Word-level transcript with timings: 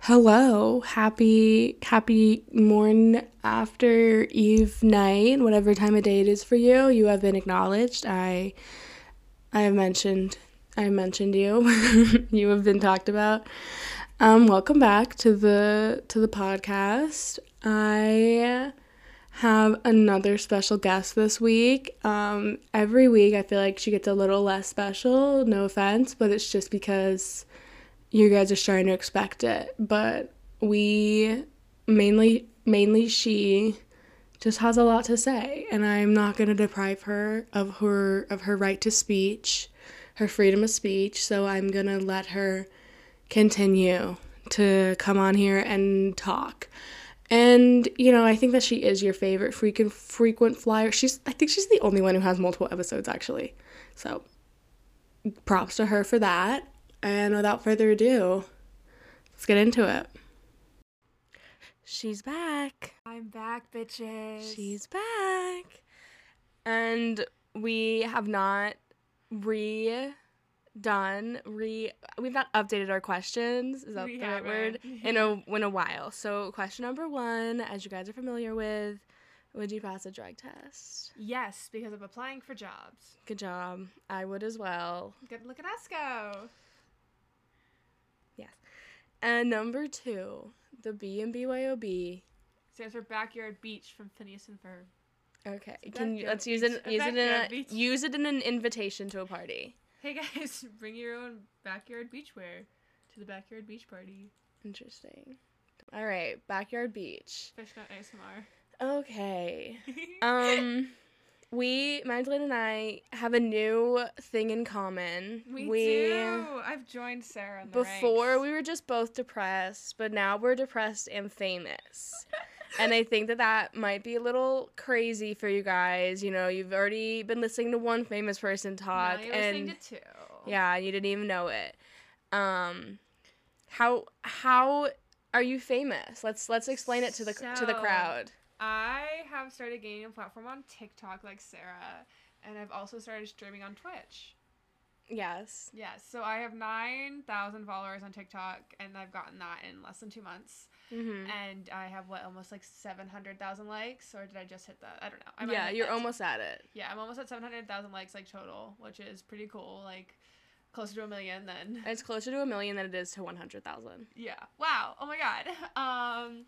Hello, 0.00 0.80
happy 0.80 1.78
happy 1.82 2.42
morn 2.52 3.22
after 3.44 4.24
eve 4.30 4.82
night, 4.82 5.38
whatever 5.38 5.74
time 5.74 5.94
of 5.94 6.02
day 6.02 6.22
it 6.22 6.28
is 6.28 6.42
for 6.42 6.56
you. 6.56 6.88
You 6.88 7.06
have 7.06 7.20
been 7.20 7.36
acknowledged. 7.36 8.04
I 8.04 8.54
I 9.52 9.60
have 9.60 9.74
mentioned 9.74 10.38
I 10.76 10.88
mentioned 10.88 11.36
you. 11.36 11.70
you 12.32 12.48
have 12.48 12.64
been 12.64 12.80
talked 12.80 13.08
about. 13.08 13.46
Um, 14.18 14.48
welcome 14.48 14.80
back 14.80 15.14
to 15.16 15.36
the 15.36 16.02
to 16.08 16.18
the 16.18 16.26
podcast. 16.28 17.38
I 17.62 18.72
have 19.40 19.78
another 19.84 20.38
special 20.38 20.78
guest 20.78 21.14
this 21.14 21.38
week. 21.38 21.98
Um, 22.02 22.56
every 22.72 23.06
week 23.06 23.34
I 23.34 23.42
feel 23.42 23.60
like 23.60 23.78
she 23.78 23.90
gets 23.90 24.08
a 24.08 24.14
little 24.14 24.42
less 24.42 24.66
special. 24.66 25.44
No 25.44 25.64
offense, 25.64 26.14
but 26.14 26.30
it's 26.30 26.50
just 26.50 26.70
because 26.70 27.44
you 28.10 28.30
guys 28.30 28.50
are 28.50 28.56
starting 28.56 28.86
to 28.86 28.94
expect 28.94 29.44
it. 29.44 29.74
But 29.78 30.32
we 30.60 31.44
mainly 31.86 32.48
mainly 32.64 33.08
she 33.08 33.76
just 34.40 34.58
has 34.58 34.78
a 34.78 34.84
lot 34.84 35.04
to 35.04 35.18
say 35.18 35.66
and 35.70 35.84
I'm 35.84 36.14
not 36.14 36.36
going 36.36 36.48
to 36.48 36.54
deprive 36.54 37.02
her 37.02 37.46
of 37.52 37.76
her 37.76 38.26
of 38.30 38.42
her 38.42 38.56
right 38.56 38.80
to 38.80 38.90
speech, 38.90 39.68
her 40.14 40.28
freedom 40.28 40.64
of 40.64 40.70
speech, 40.70 41.22
so 41.22 41.46
I'm 41.46 41.68
going 41.68 41.86
to 41.86 41.98
let 41.98 42.26
her 42.26 42.68
continue 43.28 44.16
to 44.48 44.96
come 44.98 45.18
on 45.18 45.34
here 45.34 45.58
and 45.58 46.16
talk. 46.16 46.68
And 47.30 47.88
you 47.98 48.12
know, 48.12 48.24
I 48.24 48.36
think 48.36 48.52
that 48.52 48.62
she 48.62 48.76
is 48.76 49.02
your 49.02 49.14
favorite 49.14 49.54
frequent 49.54 49.92
frequent 49.92 50.56
flyer. 50.56 50.92
She's 50.92 51.20
I 51.26 51.32
think 51.32 51.50
she's 51.50 51.68
the 51.68 51.80
only 51.80 52.00
one 52.00 52.14
who 52.14 52.20
has 52.20 52.38
multiple 52.38 52.68
episodes 52.70 53.08
actually. 53.08 53.54
So 53.94 54.22
props 55.44 55.76
to 55.76 55.86
her 55.86 56.04
for 56.04 56.18
that. 56.18 56.68
And 57.02 57.34
without 57.34 57.62
further 57.62 57.90
ado, 57.90 58.44
let's 59.32 59.46
get 59.46 59.58
into 59.58 59.86
it. 59.88 60.06
She's 61.84 62.20
back. 62.22 62.94
I'm 63.04 63.28
back, 63.28 63.70
bitches. 63.70 64.54
She's 64.54 64.86
back. 64.88 65.82
And 66.64 67.24
we 67.54 68.02
have 68.02 68.26
not 68.26 68.74
redone, 70.80 71.40
re 71.44 71.92
we've 72.20 72.32
not 72.32 72.52
updated 72.52 72.90
our 72.90 73.00
questions. 73.00 73.84
Is 73.84 73.94
that 73.94 74.06
We 74.06 74.18
the 74.18 74.26
right 74.26 74.44
word? 74.44 74.78
In 75.02 75.16
a 75.16 75.42
in 75.54 75.62
a 75.62 75.68
while. 75.70 76.10
So 76.10 76.52
question 76.52 76.84
number 76.84 77.08
one, 77.08 77.60
as 77.60 77.84
you 77.84 77.90
guys 77.90 78.08
are 78.08 78.12
familiar 78.12 78.54
with, 78.54 78.98
would 79.54 79.72
you 79.72 79.80
pass 79.80 80.06
a 80.06 80.10
drug 80.10 80.36
test? 80.36 81.12
yes, 81.16 81.68
because 81.72 81.92
I'm 81.92 82.02
applying 82.02 82.40
for 82.40 82.54
jobs. 82.54 83.16
Good 83.26 83.38
job. 83.38 83.86
I 84.10 84.24
would 84.24 84.42
as 84.42 84.58
well. 84.58 85.14
Good 85.28 85.46
look 85.46 85.58
at 85.58 85.64
us 85.64 85.88
go. 85.88 86.48
Yes. 88.36 88.50
And 89.22 89.48
number 89.48 89.88
two, 89.88 90.50
the 90.82 90.92
B 90.92 91.20
and 91.22 91.34
BYOB. 91.34 92.22
Stands 92.74 92.92
for 92.94 93.00
backyard 93.00 93.56
beach 93.62 93.94
from 93.96 94.10
Phineas 94.16 94.48
and 94.48 94.58
Ferb. 94.62 94.84
Okay. 95.46 95.76
Can 95.94 96.16
you 96.16 96.26
let's 96.26 96.46
use 96.46 96.62
it 96.62 96.82
use 96.86 97.02
it 97.06 97.16
in 97.16 97.18
a 97.18 97.74
use 97.74 98.02
it 98.02 98.14
in 98.14 98.26
an 98.26 98.40
invitation 98.40 99.08
to 99.10 99.20
a 99.20 99.26
party. 99.26 99.76
Hey 100.06 100.20
guys, 100.36 100.64
bring 100.78 100.94
your 100.94 101.16
own 101.16 101.38
backyard 101.64 102.12
beachwear 102.12 102.64
to 103.12 103.18
the 103.18 103.26
backyard 103.26 103.66
beach 103.66 103.88
party. 103.90 104.30
Interesting. 104.64 105.34
All 105.92 106.06
right, 106.06 106.36
backyard 106.46 106.92
beach. 106.92 107.50
Fishnet 107.56 107.86
ASMR. 107.90 109.00
Okay. 109.00 109.78
Um 110.22 110.90
we 111.50 112.02
Magdalene 112.04 112.42
and 112.42 112.54
I 112.54 113.00
have 113.14 113.34
a 113.34 113.40
new 113.40 114.04
thing 114.20 114.50
in 114.50 114.64
common. 114.64 115.42
we, 115.52 115.64
do. 115.66 116.46
I've 116.64 116.86
joined 116.86 117.24
Sarah 117.24 117.62
in 117.62 117.72
the 117.72 117.80
before 117.80 118.28
ranks. 118.28 118.42
we 118.42 118.52
were 118.52 118.62
just 118.62 118.86
both 118.86 119.12
depressed, 119.12 119.96
but 119.98 120.12
now 120.12 120.36
we're 120.36 120.54
depressed 120.54 121.08
and 121.10 121.32
famous. 121.32 122.26
and 122.78 122.92
I 122.92 123.04
think 123.04 123.28
that 123.28 123.38
that 123.38 123.74
might 123.74 124.02
be 124.02 124.16
a 124.16 124.20
little 124.20 124.70
crazy 124.76 125.34
for 125.34 125.48
you 125.48 125.62
guys. 125.62 126.22
You 126.22 126.30
know, 126.30 126.48
you've 126.48 126.72
already 126.72 127.22
been 127.22 127.40
listening 127.40 127.72
to 127.72 127.78
one 127.78 128.04
famous 128.04 128.38
person 128.38 128.76
talk, 128.76 129.20
and 129.20 129.32
listening 129.32 129.76
to 129.80 129.96
two. 129.96 130.06
yeah, 130.46 130.76
you 130.76 130.92
didn't 130.92 131.06
even 131.06 131.26
know 131.26 131.48
it. 131.48 131.76
Um, 132.32 132.98
how 133.68 134.04
how 134.22 134.88
are 135.34 135.42
you 135.42 135.60
famous? 135.60 136.24
Let's 136.24 136.48
let's 136.48 136.68
explain 136.68 137.04
it 137.04 137.14
to 137.14 137.24
the 137.24 137.32
to 137.32 137.66
the 137.66 137.74
crowd. 137.74 138.32
I 138.58 139.04
have 139.30 139.52
started 139.52 139.82
gaining 139.82 140.06
a 140.06 140.10
platform 140.10 140.46
on 140.46 140.64
TikTok 140.68 141.22
like 141.24 141.40
Sarah, 141.40 142.06
and 142.42 142.58
I've 142.58 142.70
also 142.72 142.98
started 142.98 143.28
streaming 143.28 143.62
on 143.62 143.74
Twitch. 143.74 144.34
Yes. 145.08 145.70
Yes, 145.72 146.02
so 146.10 146.22
I 146.22 146.38
have 146.38 146.52
9,000 146.52 147.64
followers 147.64 148.02
on 148.02 148.12
TikTok, 148.12 148.58
and 148.80 148.96
I've 148.96 149.12
gotten 149.12 149.38
that 149.38 149.58
in 149.68 149.82
less 149.82 149.98
than 149.98 150.10
two 150.10 150.22
months. 150.22 150.68
Hmm 150.90 151.24
And 151.30 151.68
I 151.72 151.86
have, 151.86 152.08
what, 152.08 152.24
almost 152.24 152.52
like 152.52 152.62
700,000 152.64 153.66
likes? 153.68 154.14
Or 154.14 154.26
did 154.26 154.36
I 154.36 154.44
just 154.44 154.66
hit 154.66 154.80
that? 154.80 154.98
I 155.02 155.08
don't 155.08 155.20
know. 155.20 155.32
I 155.38 155.52
Yeah, 155.52 155.70
you're 155.70 155.90
almost 155.90 156.20
at 156.20 156.40
it. 156.40 156.62
Yeah, 156.74 156.88
I'm 156.90 156.98
almost 156.98 157.18
at 157.18 157.28
700,000 157.28 157.92
likes, 157.92 158.14
like, 158.14 158.30
total, 158.30 158.74
which 158.78 159.00
is 159.00 159.22
pretty 159.22 159.46
cool. 159.46 159.82
Like, 159.84 160.16
closer 160.72 160.94
to 160.96 161.04
a 161.04 161.08
million 161.08 161.46
then. 161.46 161.82
It's 161.86 162.02
closer 162.02 162.30
to 162.30 162.42
a 162.42 162.46
million 162.46 162.76
than 162.76 162.86
it 162.86 162.94
is 162.94 163.10
to 163.12 163.22
one 163.24 163.36
hundred 163.36 163.64
thousand. 163.64 164.06
Yeah. 164.14 164.34
Wow. 164.58 164.94
Oh 165.00 165.06
my 165.06 165.16
god. 165.16 165.46
Um, 165.76 166.44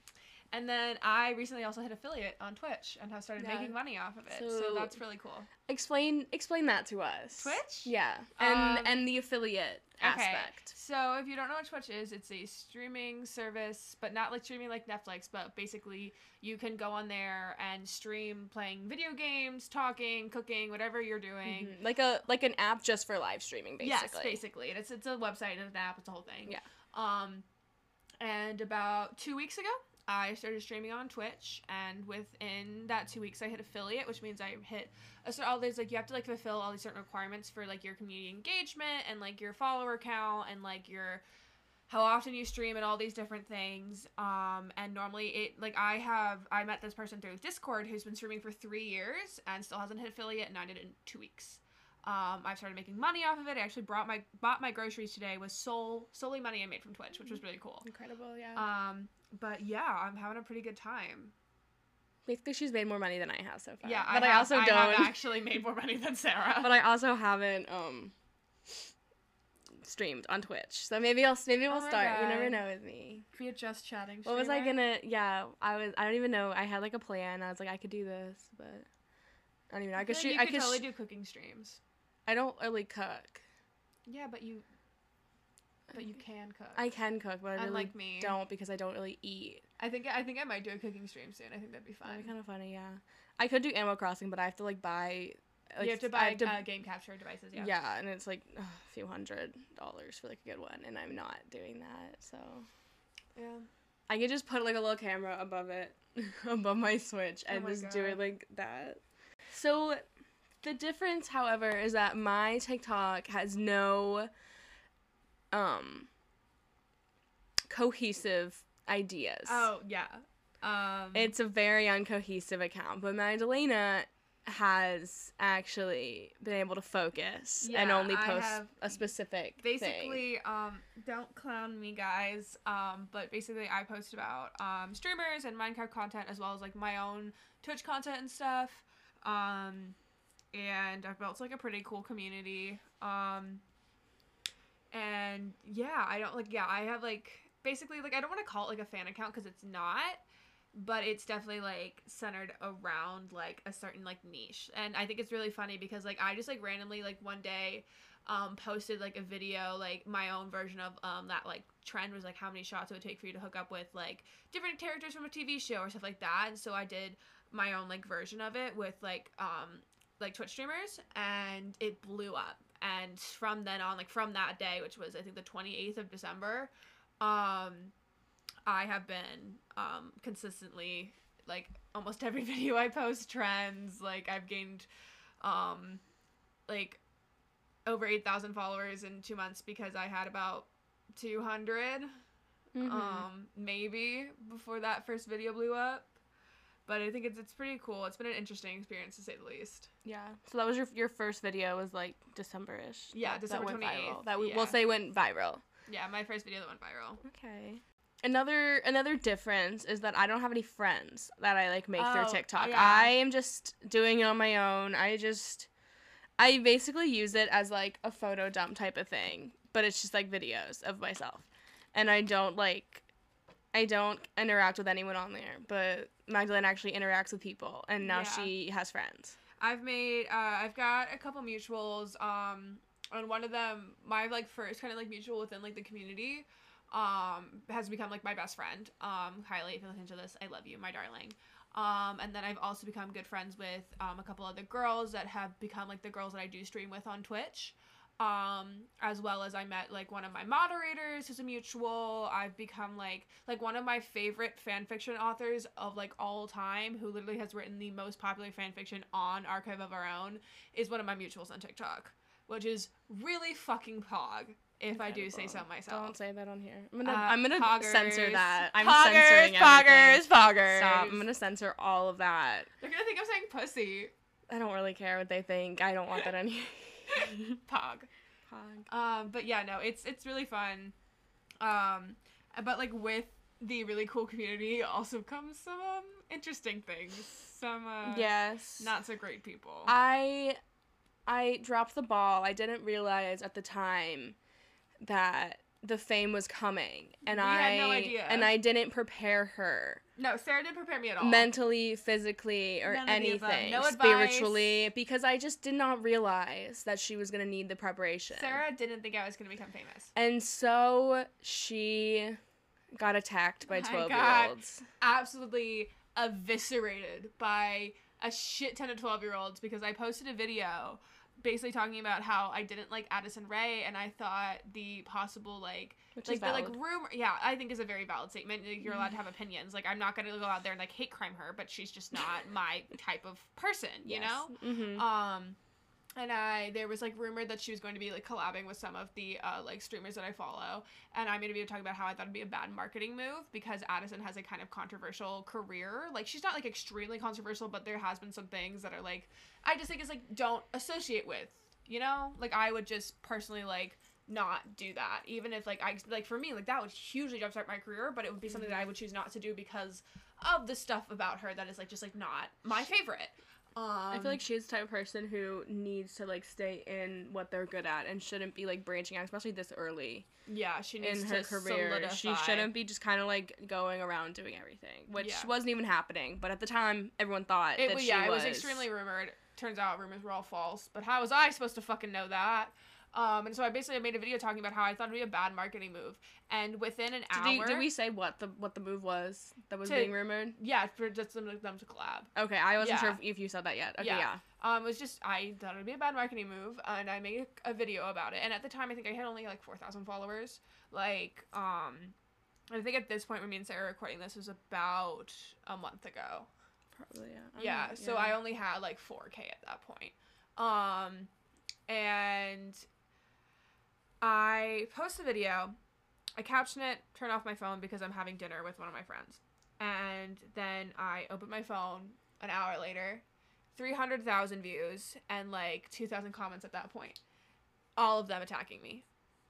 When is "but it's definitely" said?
150.75-151.61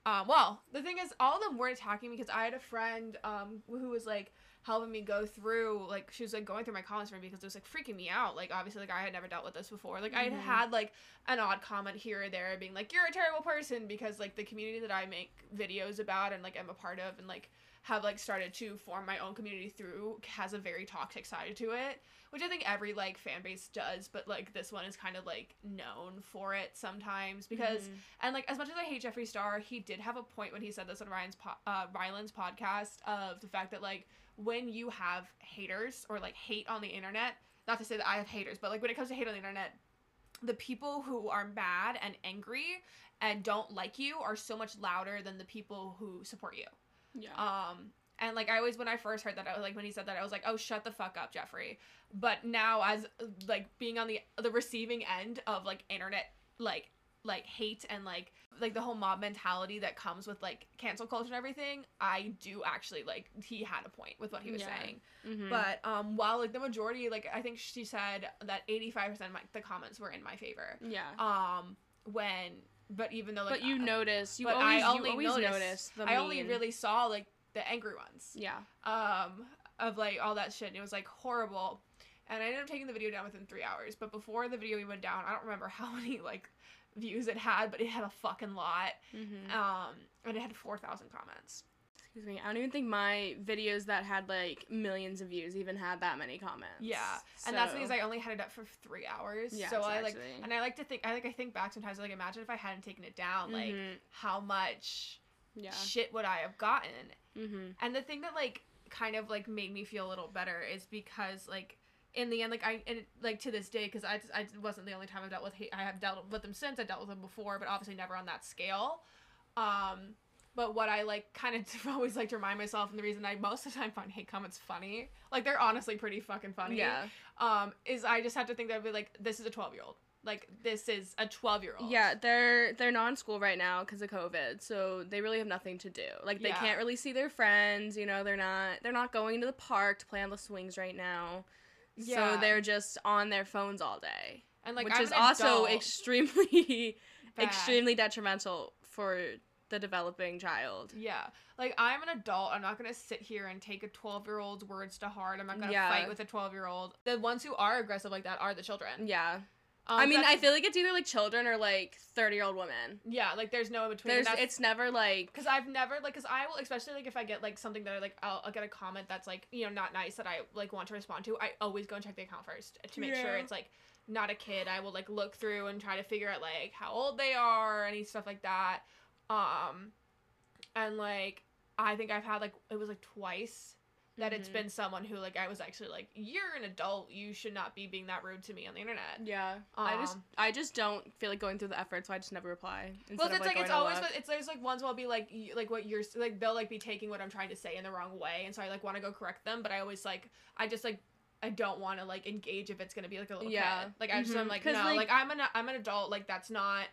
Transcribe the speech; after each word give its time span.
Um, 0.07 0.29
well, 0.29 0.63
the 0.73 0.83
thing 0.83 0.99
is, 1.03 1.13
all 1.19 1.37
of 1.37 1.43
them 1.43 1.59
weren't 1.59 1.79
attacking 1.79 2.11
me 2.11 2.17
because 2.17 2.31
I 2.33 2.45
had 2.45 2.55
a 2.55 2.61
friend 2.61 3.17
um, 3.25 3.63
who 3.69 3.89
was 3.89 4.07
like 4.07 4.33
helping 4.69 4.93
me 4.93 5.01
go 5.01 5.27
through, 5.27 5.85
like, 5.89 6.11
she 6.13 6.23
was 6.23 6.33
like 6.33 6.45
going 6.45 6.65
through 6.65 6.75
my 6.75 6.83
comments 6.83 7.11
for 7.11 7.17
me 7.17 7.23
because 7.23 7.43
it 7.43 7.47
was 7.47 7.57
like 7.57 7.65
freaking 7.67 7.97
me 7.97 8.09
out. 8.09 8.37
Like, 8.37 8.51
obviously, 8.55 8.81
like, 8.81 8.91
I 8.93 9.01
had 9.01 9.13
never 9.13 9.27
dealt 9.27 9.45
with 9.45 9.55
this 9.55 9.69
before. 9.71 10.01
Like, 10.01 10.15
I 10.15 10.23
had 10.25 10.33
had 10.35 10.71
like 10.73 10.93
an 11.27 11.41
odd 11.41 11.61
comment 11.63 11.97
here 11.97 12.23
or 12.23 12.29
there 12.29 12.57
being 12.61 12.75
like, 12.75 12.93
you're 12.93 13.07
a 13.07 13.13
terrible 13.13 13.43
person 13.43 13.87
because 13.89 14.21
like 14.21 14.37
the 14.37 14.45
community 14.45 14.79
that 14.81 14.93
I 14.95 15.07
make 15.07 15.33
videos 15.57 15.99
about 15.99 16.33
and 16.33 16.43
like 16.43 16.57
I'm 16.59 16.71
a 16.71 16.75
part 16.75 17.01
of 17.01 17.19
and 17.19 17.27
like 17.27 17.51
have 17.83 18.05
like 18.05 18.19
started 18.19 18.53
to 18.55 18.77
form 18.77 19.07
my 19.07 19.19
own 19.19 19.35
community 19.35 19.69
through 19.71 20.21
has 20.27 20.53
a 20.53 20.59
very 20.59 20.85
toxic 20.85 21.25
side 21.25 21.57
to 21.57 21.71
it 21.71 22.03
which 22.31 22.43
i 22.43 22.49
think 22.49 22.63
every 22.71 22.93
like 22.93 23.17
fan 23.17 23.41
base 23.43 23.69
does 23.69 24.09
but 24.09 24.29
like 24.29 24.53
this 24.53 24.71
one 24.71 24.85
is 24.85 24.95
kind 24.97 25.17
of 25.17 25.25
like 25.25 25.55
known 25.65 26.21
for 26.21 26.53
it 26.55 26.71
sometimes 26.75 27.47
because 27.47 27.83
Mhm. 27.85 27.97
and 28.23 28.35
like 28.35 28.45
as 28.51 28.59
much 28.59 28.69
as 28.69 28.75
i 28.77 28.85
hate 28.85 29.03
jeffree 29.03 29.27
star 29.27 29.59
he 29.61 29.79
did 29.79 30.01
have 30.01 30.17
a 30.19 30.23
point 30.23 30.53
when 30.53 30.61
he 30.61 30.71
said 30.71 30.87
this 30.87 31.01
on 31.01 31.09
ryan's 31.09 31.37
po- 31.37 31.57
uh 31.67 31.87
ryland's 31.95 32.33
podcast 32.33 32.97
of 33.07 33.41
the 33.41 33.47
fact 33.49 33.71
that 33.71 33.81
like 33.81 34.07
when 34.43 34.69
you 34.69 34.89
have 34.91 35.27
haters 35.39 36.07
or 36.09 36.19
like 36.19 36.35
hate 36.35 36.69
on 36.69 36.81
the 36.81 36.89
internet 36.89 37.35
not 37.67 37.79
to 37.79 37.85
say 37.85 37.97
that 37.97 38.09
i 38.09 38.17
have 38.17 38.27
haters 38.27 38.59
but 38.61 38.71
like 38.71 38.81
when 38.81 38.91
it 38.91 38.95
comes 38.95 39.09
to 39.09 39.15
hate 39.15 39.27
on 39.27 39.33
the 39.33 39.39
internet 39.39 39.75
the 40.43 40.55
people 40.55 41.03
who 41.03 41.29
are 41.29 41.49
mad 41.55 41.99
and 42.03 42.15
angry 42.25 42.83
and 43.21 43.43
don't 43.43 43.73
like 43.73 43.99
you 43.99 44.17
are 44.19 44.37
so 44.37 44.57
much 44.57 44.79
louder 44.79 45.21
than 45.25 45.39
the 45.39 45.45
people 45.45 45.97
who 45.99 46.21
support 46.23 46.57
you 46.57 46.67
yeah. 47.15 47.31
um, 47.37 47.91
and 48.21 48.35
like 48.35 48.51
I 48.51 48.59
always, 48.59 48.77
when 48.77 48.89
I 48.89 48.97
first 48.97 49.25
heard 49.25 49.37
that, 49.37 49.47
I 49.47 49.53
was 49.55 49.63
like, 49.63 49.77
when 49.77 49.85
he 49.85 49.93
said 49.93 50.07
that, 50.07 50.17
I 50.17 50.23
was 50.23 50.33
like, 50.33 50.43
oh, 50.47 50.57
shut 50.57 50.85
the 50.85 50.91
fuck 50.91 51.17
up, 51.21 51.33
Jeffree. 51.33 51.77
But 52.13 52.45
now, 52.45 52.83
as 52.85 53.07
like 53.47 53.67
being 53.79 53.99
on 53.99 54.09
the 54.09 54.21
the 54.43 54.51
receiving 54.51 55.05
end 55.21 55.41
of 55.47 55.65
like 55.65 55.85
internet 55.89 56.27
like 56.59 56.91
like 57.25 57.45
hate 57.45 57.85
and 57.91 58.05
like 58.05 58.33
like 58.61 58.75
the 58.75 58.81
whole 58.81 58.95
mob 58.95 59.21
mentality 59.21 59.79
that 59.79 59.95
comes 59.97 60.27
with 60.27 60.41
like 60.43 60.67
cancel 60.79 61.07
culture 61.07 61.27
and 61.27 61.35
everything, 61.35 61.85
I 62.01 62.33
do 62.41 62.63
actually 62.65 63.05
like 63.05 63.31
he 63.43 63.63
had 63.63 63.81
a 63.87 63.89
point 63.89 64.15
with 64.19 64.33
what 64.33 64.43
he 64.43 64.51
was 64.51 64.63
Yeah. 64.63 64.69
saying. 64.83 65.01
Mhm. 65.27 65.51
But 65.51 65.81
um, 65.89 66.17
while 66.17 66.39
like 66.39 66.53
the 66.53 66.59
majority, 66.61 67.09
like 67.09 67.29
I 67.33 67.41
think 67.43 67.59
she 67.59 67.85
said 67.85 68.29
that 68.45 68.63
eighty 68.69 68.91
five 68.91 69.11
percent 69.11 69.33
of 69.35 69.41
the 69.53 69.61
comments 69.61 70.01
were 70.01 70.11
in 70.11 70.23
my 70.23 70.37
favor. 70.37 70.79
yeah. 70.81 71.03
Um, 71.19 71.77
when 72.13 72.53
but 72.91 73.13
even 73.13 73.35
though 73.35 73.45
like 73.45 73.61
but 73.61 73.63
you 73.65 73.75
uh, 73.77 73.79
notice, 73.79 74.41
you 74.41 74.47
but 74.47 74.55
always, 74.57 74.83
I 74.83 74.89
only 74.89 75.11
always 75.11 75.27
notice- 75.29 75.51
notice 75.51 75.91
the 75.97 76.05
I 76.05 76.17
only 76.17 76.43
really 76.43 76.71
saw 76.71 77.07
like 77.07 77.27
the 77.55 77.67
angry 77.69 77.95
ones. 77.97 78.31
Yeah. 78.35 78.59
Um, 78.85 79.47
of 79.79 79.97
like 79.99 80.19
all 80.23 80.35
that 80.37 80.53
shit. 80.53 80.69
And 80.69 80.77
it 80.77 80.81
was 80.81 80.93
like 80.93 81.07
horrible. 81.07 81.81
And 82.31 82.43
I 82.43 82.47
ended 82.47 82.61
up 82.63 82.67
taking 82.69 82.87
the 82.87 82.93
video 82.93 83.11
down 83.11 83.25
within 83.25 83.47
three 83.47 83.63
hours. 83.63 83.95
But 83.95 84.11
before 84.13 84.49
the 84.49 84.57
video 84.57 84.77
even 84.79 84.89
went 84.89 85.01
down, 85.03 85.25
I 85.27 85.33
don't 85.33 85.45
remember 85.45 85.69
how 85.81 85.93
many 85.93 86.19
like 86.21 86.49
views 86.99 87.29
it 87.29 87.37
had, 87.37 87.71
but 87.71 87.81
it 87.81 87.89
had 87.89 88.05
a 88.05 88.11
fucking 88.11 88.55
lot. 88.55 88.93
Mm-hmm. 89.15 89.51
Um, 89.57 89.95
and 90.25 90.37
it 90.37 90.41
had 90.41 90.55
four 90.57 90.77
thousand 90.79 91.09
comments. 91.11 91.65
Excuse 92.05 92.27
me. 92.27 92.41
I 92.43 92.49
don't 92.49 92.57
even 92.57 92.71
think 92.71 92.87
my 92.87 93.37
videos 93.45 93.85
that 93.87 94.03
had 94.05 94.29
like 94.29 94.67
millions 94.71 95.21
of 95.21 95.29
views 95.29 95.57
even 95.57 95.77
had 95.77 96.01
that 96.01 96.19
many 96.19 96.39
comments. 96.39 96.81
Yeah, 96.81 96.99
and 97.47 97.55
that's 97.55 97.73
because 97.75 97.91
I 97.91 98.01
only 98.01 98.19
had 98.19 98.33
it 98.33 98.41
up 98.41 98.51
for 98.51 98.65
three 98.83 99.07
hours. 99.07 99.53
Yeah, 99.53 99.69
so 99.71 99.83
I 99.83 100.01
like, 100.01 100.17
and 100.43 100.53
I 100.53 100.61
like 100.61 100.77
to 100.77 100.85
think, 100.85 101.07
I 101.07 101.13
like, 101.13 101.27
I 101.27 101.33
think 101.33 101.55
back 101.55 101.73
sometimes, 101.73 101.99
like, 101.99 102.11
imagine 102.11 102.43
if 102.43 102.51
I 102.51 102.57
hadn't 102.57 102.83
taken 102.83 103.05
it 103.05 103.15
down, 103.15 103.53
like, 103.53 103.75
Mhm. 103.75 103.97
how 104.11 104.41
much 104.41 105.21
Yeah. 105.55 105.71
shit 105.71 106.13
would 106.13 106.25
I 106.25 106.39
have 106.39 106.57
gotten? 106.59 107.13
Mm-hmm. 107.37 107.71
And 107.83 107.95
the 107.95 108.03
thing 108.03 108.23
that 108.23 108.35
like 108.35 108.63
kind 108.91 109.15
of 109.15 109.29
like 109.29 109.47
made 109.47 109.73
me 109.73 109.85
feel 109.85 110.07
a 110.07 110.09
little 110.09 110.29
better 110.29 110.61
is 110.63 110.87
because 110.87 111.47
like 111.47 111.77
in 112.19 112.31
the 112.31 112.43
end 112.43 112.51
like 112.51 112.65
I 112.67 112.83
and 112.87 112.99
like 113.23 113.41
to 113.41 113.51
this 113.51 113.69
day 113.69 113.85
because 113.85 114.05
I, 114.05 114.21
I 114.35 114.47
wasn't 114.63 114.87
the 114.87 114.93
only 114.93 115.07
time 115.07 115.23
I've 115.25 115.31
dealt 115.31 115.45
with 115.45 115.55
hate 115.55 115.71
I 115.73 115.83
have 115.85 116.01
dealt 116.01 116.31
with 116.31 116.43
them 116.43 116.53
since 116.53 116.79
I 116.81 116.83
dealt 116.85 117.01
with 117.01 117.09
them 117.09 117.21
before 117.21 117.59
but 117.59 117.69
obviously 117.69 117.95
never 117.95 118.17
on 118.17 118.27
that 118.27 118.45
scale. 118.45 119.01
Um 119.57 120.15
but 120.57 120.75
what 120.75 120.89
I 120.89 121.03
like 121.03 121.33
kind 121.35 121.55
of 121.55 121.87
always 121.87 122.17
like 122.17 122.29
to 122.31 122.37
remind 122.37 122.59
myself 122.59 122.91
and 122.91 122.99
the 122.99 123.03
reason 123.03 123.25
I 123.25 123.37
most 123.37 123.65
of 123.67 123.73
the 123.73 123.79
time 123.79 123.93
find 123.93 124.11
hate 124.11 124.27
comments 124.29 124.59
funny 124.59 125.11
like 125.31 125.45
they're 125.45 125.61
honestly 125.61 125.95
pretty 125.97 126.21
fucking 126.21 126.53
funny 126.55 126.79
Yeah. 126.79 127.05
um 127.39 127.73
is 127.87 128.05
I 128.05 128.21
just 128.21 128.37
have 128.37 128.47
to 128.49 128.55
think 128.55 128.69
that 128.69 128.77
I'd 128.77 128.85
be 128.85 128.91
like 128.91 129.11
this 129.21 129.39
is 129.41 129.47
a 129.47 129.51
12 129.51 129.75
year 129.75 129.83
old 129.87 129.95
like 130.25 130.49
this 130.65 130.89
is 130.89 131.15
a 131.19 131.27
12 131.27 131.63
year 131.63 131.75
old 131.79 131.89
Yeah, 131.89 132.15
they're 132.21 132.73
they're 132.73 132.91
not 132.91 133.11
in 133.11 133.17
school 133.17 133.39
right 133.39 133.57
now 133.57 133.85
because 133.85 134.03
of 134.03 134.11
COVID, 134.11 134.61
so 134.61 135.05
they 135.09 135.21
really 135.21 135.39
have 135.39 135.47
nothing 135.47 135.79
to 135.79 135.91
do. 135.91 136.09
Like 136.25 136.43
they 136.43 136.49
Yeah. 136.49 136.59
can't 136.59 136.77
really 136.77 136.97
see 136.97 137.13
their 137.13 137.31
friends. 137.31 137.97
You 137.97 138.05
know, 138.05 138.25
they're 138.25 138.37
not 138.37 138.79
they're 138.83 138.93
not 138.93 139.13
going 139.13 139.41
to 139.41 139.47
the 139.47 139.53
park 139.53 140.01
to 140.01 140.07
play 140.07 140.21
on 140.21 140.31
the 140.31 140.37
swings 140.37 140.77
right 140.77 140.97
now. 140.97 141.45
Yeah. 141.99 142.35
So 142.35 142.41
they're 142.41 142.61
just 142.61 142.99
on 143.05 143.29
their 143.31 143.45
phones 143.45 143.81
all 143.83 143.99
day, 144.01 144.45
and 144.65 144.77
like 144.77 144.85
which 144.85 144.95
I'm 144.97 145.03
is 145.03 145.13
also 145.13 145.67
extremely 145.67 146.97
extremely 147.39 147.95
detrimental 147.95 148.73
for 148.83 149.21
the 149.71 149.79
developing 149.79 150.39
child. 150.39 150.93
Yeah. 150.97 151.27
Like 151.59 151.75
I'm 151.77 152.03
an 152.03 152.09
adult. 152.11 152.53
I'm 152.53 152.63
not 152.63 152.79
gonna 152.79 152.95
sit 152.95 153.21
here 153.21 153.47
and 153.49 153.61
take 153.61 153.83
a 153.83 153.89
12 153.89 154.27
year 154.27 154.39
old's 154.39 154.65
words 154.65 154.99
to 154.99 155.09
heart. 155.09 155.41
I'm 155.41 155.47
not 155.47 155.61
gonna 155.61 155.73
Yeah. 155.73 155.91
fight 155.91 156.09
with 156.09 156.21
a 156.21 156.25
12 156.25 156.53
year 156.53 156.67
old. 156.67 156.95
The 157.05 157.19
ones 157.19 157.43
who 157.45 157.55
are 157.57 157.79
aggressive 157.79 158.11
like 158.11 158.25
that 158.25 158.41
are 158.41 158.55
the 158.55 158.63
children. 158.63 159.07
Yeah. 159.07 159.41
Um, 159.91 160.01
I 160.01 160.07
mean, 160.07 160.21
I 160.25 160.37
feel 160.37 160.53
like 160.53 160.65
it's 160.65 160.77
either 160.77 160.93
like 160.93 161.07
children 161.07 161.47
or 161.47 161.57
like 161.57 161.97
30 162.15 162.37
year 162.37 162.45
old 162.45 162.57
women. 162.57 163.01
yeah, 163.09 163.33
like 163.37 163.51
there's 163.51 163.71
no 163.71 163.85
in 163.85 163.91
between. 163.91 164.15
There's 164.15 164.27
it's 164.39 164.61
never 164.61 164.91
like 164.91 165.33
because 165.33 165.47
I've 165.47 165.67
never 165.67 165.95
like 166.03 166.13
because 166.13 166.27
I 166.29 166.47
will 166.47 166.57
especially 166.61 166.93
like 166.93 167.07
if 167.07 167.17
I 167.17 167.25
get 167.25 167.43
like 167.43 167.57
something 167.59 167.85
that 167.85 167.95
I 167.95 167.99
like 167.99 168.17
I'll, 168.23 168.43
I'll 168.45 168.53
get 168.53 168.63
a 168.63 168.69
comment 168.69 169.07
that's 169.09 169.27
like 169.27 169.49
you 169.51 169.65
know 169.65 169.73
not 169.73 169.95
nice 169.95 170.17
that 170.17 170.27
I 170.27 170.41
like 170.55 170.75
want 170.75 170.89
to 170.89 170.95
respond 170.95 171.25
to. 171.25 171.39
I 171.41 171.53
always 171.61 171.87
go 171.87 171.97
and 171.97 172.05
check 172.05 172.17
the 172.17 172.23
account 172.23 172.45
first 172.45 172.79
to 172.93 173.01
make 173.01 173.15
sure 173.15 173.37
it's 173.37 173.51
like 173.51 173.71
not 174.07 174.31
a 174.31 174.35
kid. 174.35 174.69
I 174.69 174.81
will 174.81 174.93
like 174.93 175.09
look 175.09 175.37
through 175.37 175.69
and 175.69 175.81
try 175.81 175.97
to 175.97 176.03
figure 176.03 176.29
out 176.29 176.43
like 176.43 176.73
how 176.73 176.93
old 176.93 177.19
they 177.19 177.33
are 177.33 177.87
any 177.87 178.05
stuff 178.05 178.27
like 178.27 178.43
that. 178.43 178.81
Um, 179.31 179.93
and 180.77 180.99
like 180.99 181.45
I 181.79 181.97
think 181.97 182.11
I've 182.11 182.25
had 182.25 182.43
like 182.43 182.53
it 182.71 182.77
was 182.79 182.91
like 182.91 183.01
twice 183.01 183.75
that 184.19 184.33
it's 184.33 184.49
Mhm. 184.49 184.53
been 184.53 184.69
someone 184.69 185.05
who 185.05 185.17
like 185.17 185.37
I 185.37 185.49
was 185.49 185.61
actually 185.61 185.89
like 185.89 186.09
you're 186.15 186.55
an 186.57 186.65
adult. 186.65 187.11
You 187.11 187.33
should 187.33 187.55
not 187.55 187.75
be 187.75 187.87
being 187.87 188.07
that 188.07 188.23
rude 188.25 188.43
to 188.45 188.53
me 188.53 188.67
on 188.67 188.75
the 188.75 188.81
internet. 188.81 189.21
Yeah, 189.23 189.59
I 189.77 189.97
just 189.97 190.17
Um, 190.17 190.25
I 190.37 190.53
just 190.53 190.75
don't 190.75 191.13
feel 191.19 191.31
like 191.31 191.39
going 191.39 191.59
through 191.59 191.69
the 191.69 191.79
effort, 191.81 192.05
so 192.07 192.13
I 192.15 192.19
just 192.19 192.33
never 192.33 192.49
reply. 192.49 192.93
Well, 193.17 193.29
it's 193.33 193.41
like, 193.47 193.57
it's 193.57 193.71
always 193.71 193.99
it's 194.15 194.29
there's 194.29 194.47
like 194.49 194.61
ones 194.63 194.83
where 194.83 194.89
I'll 194.89 194.95
be 194.95 195.07
like 195.07 195.29
y- 195.33 195.53
like 195.55 195.71
what 195.71 195.87
you're 195.87 196.03
like 196.17 196.39
they'll 196.41 196.55
like 196.55 196.69
be 196.69 196.79
taking 196.79 197.11
what 197.11 197.21
I'm 197.21 197.31
trying 197.31 197.49
to 197.51 197.57
say 197.57 197.77
in 197.77 197.85
the 197.85 197.91
wrong 197.91 198.19
way, 198.19 198.43
and 198.45 198.55
so 198.55 198.61
I 198.63 198.69
like 198.69 198.83
want 198.85 198.97
to 198.97 199.01
go 199.03 199.13
correct 199.13 199.45
them, 199.45 199.63
but 199.63 199.73
I 199.73 199.81
always 199.81 200.05
like 200.05 200.29
I 200.57 200.67
just 200.67 200.85
like 200.85 201.01
I 201.43 201.51
don't 201.51 201.79
want 201.79 202.01
to 202.01 202.05
like 202.05 202.27
engage 202.27 202.71
if 202.71 202.81
it's 202.81 202.95
gonna 202.95 203.09
be 203.09 203.21
like 203.21 203.31
a 203.31 203.37
little 203.37 203.51
Yeah. 203.53 203.85
kid. 203.85 203.95
Like 204.01 204.11
I 204.13 204.23
just 204.23 204.37
I'm 204.37 204.49
like 204.49 204.65
no, 204.65 204.73
like- 204.73 204.97
like, 204.97 205.11
I'm 205.11 205.31
an 205.31 205.41
I'm 205.55 205.69
an 205.69 205.77
adult. 205.77 206.11
Like 206.11 206.27
that's 206.27 206.51
not 206.51 206.87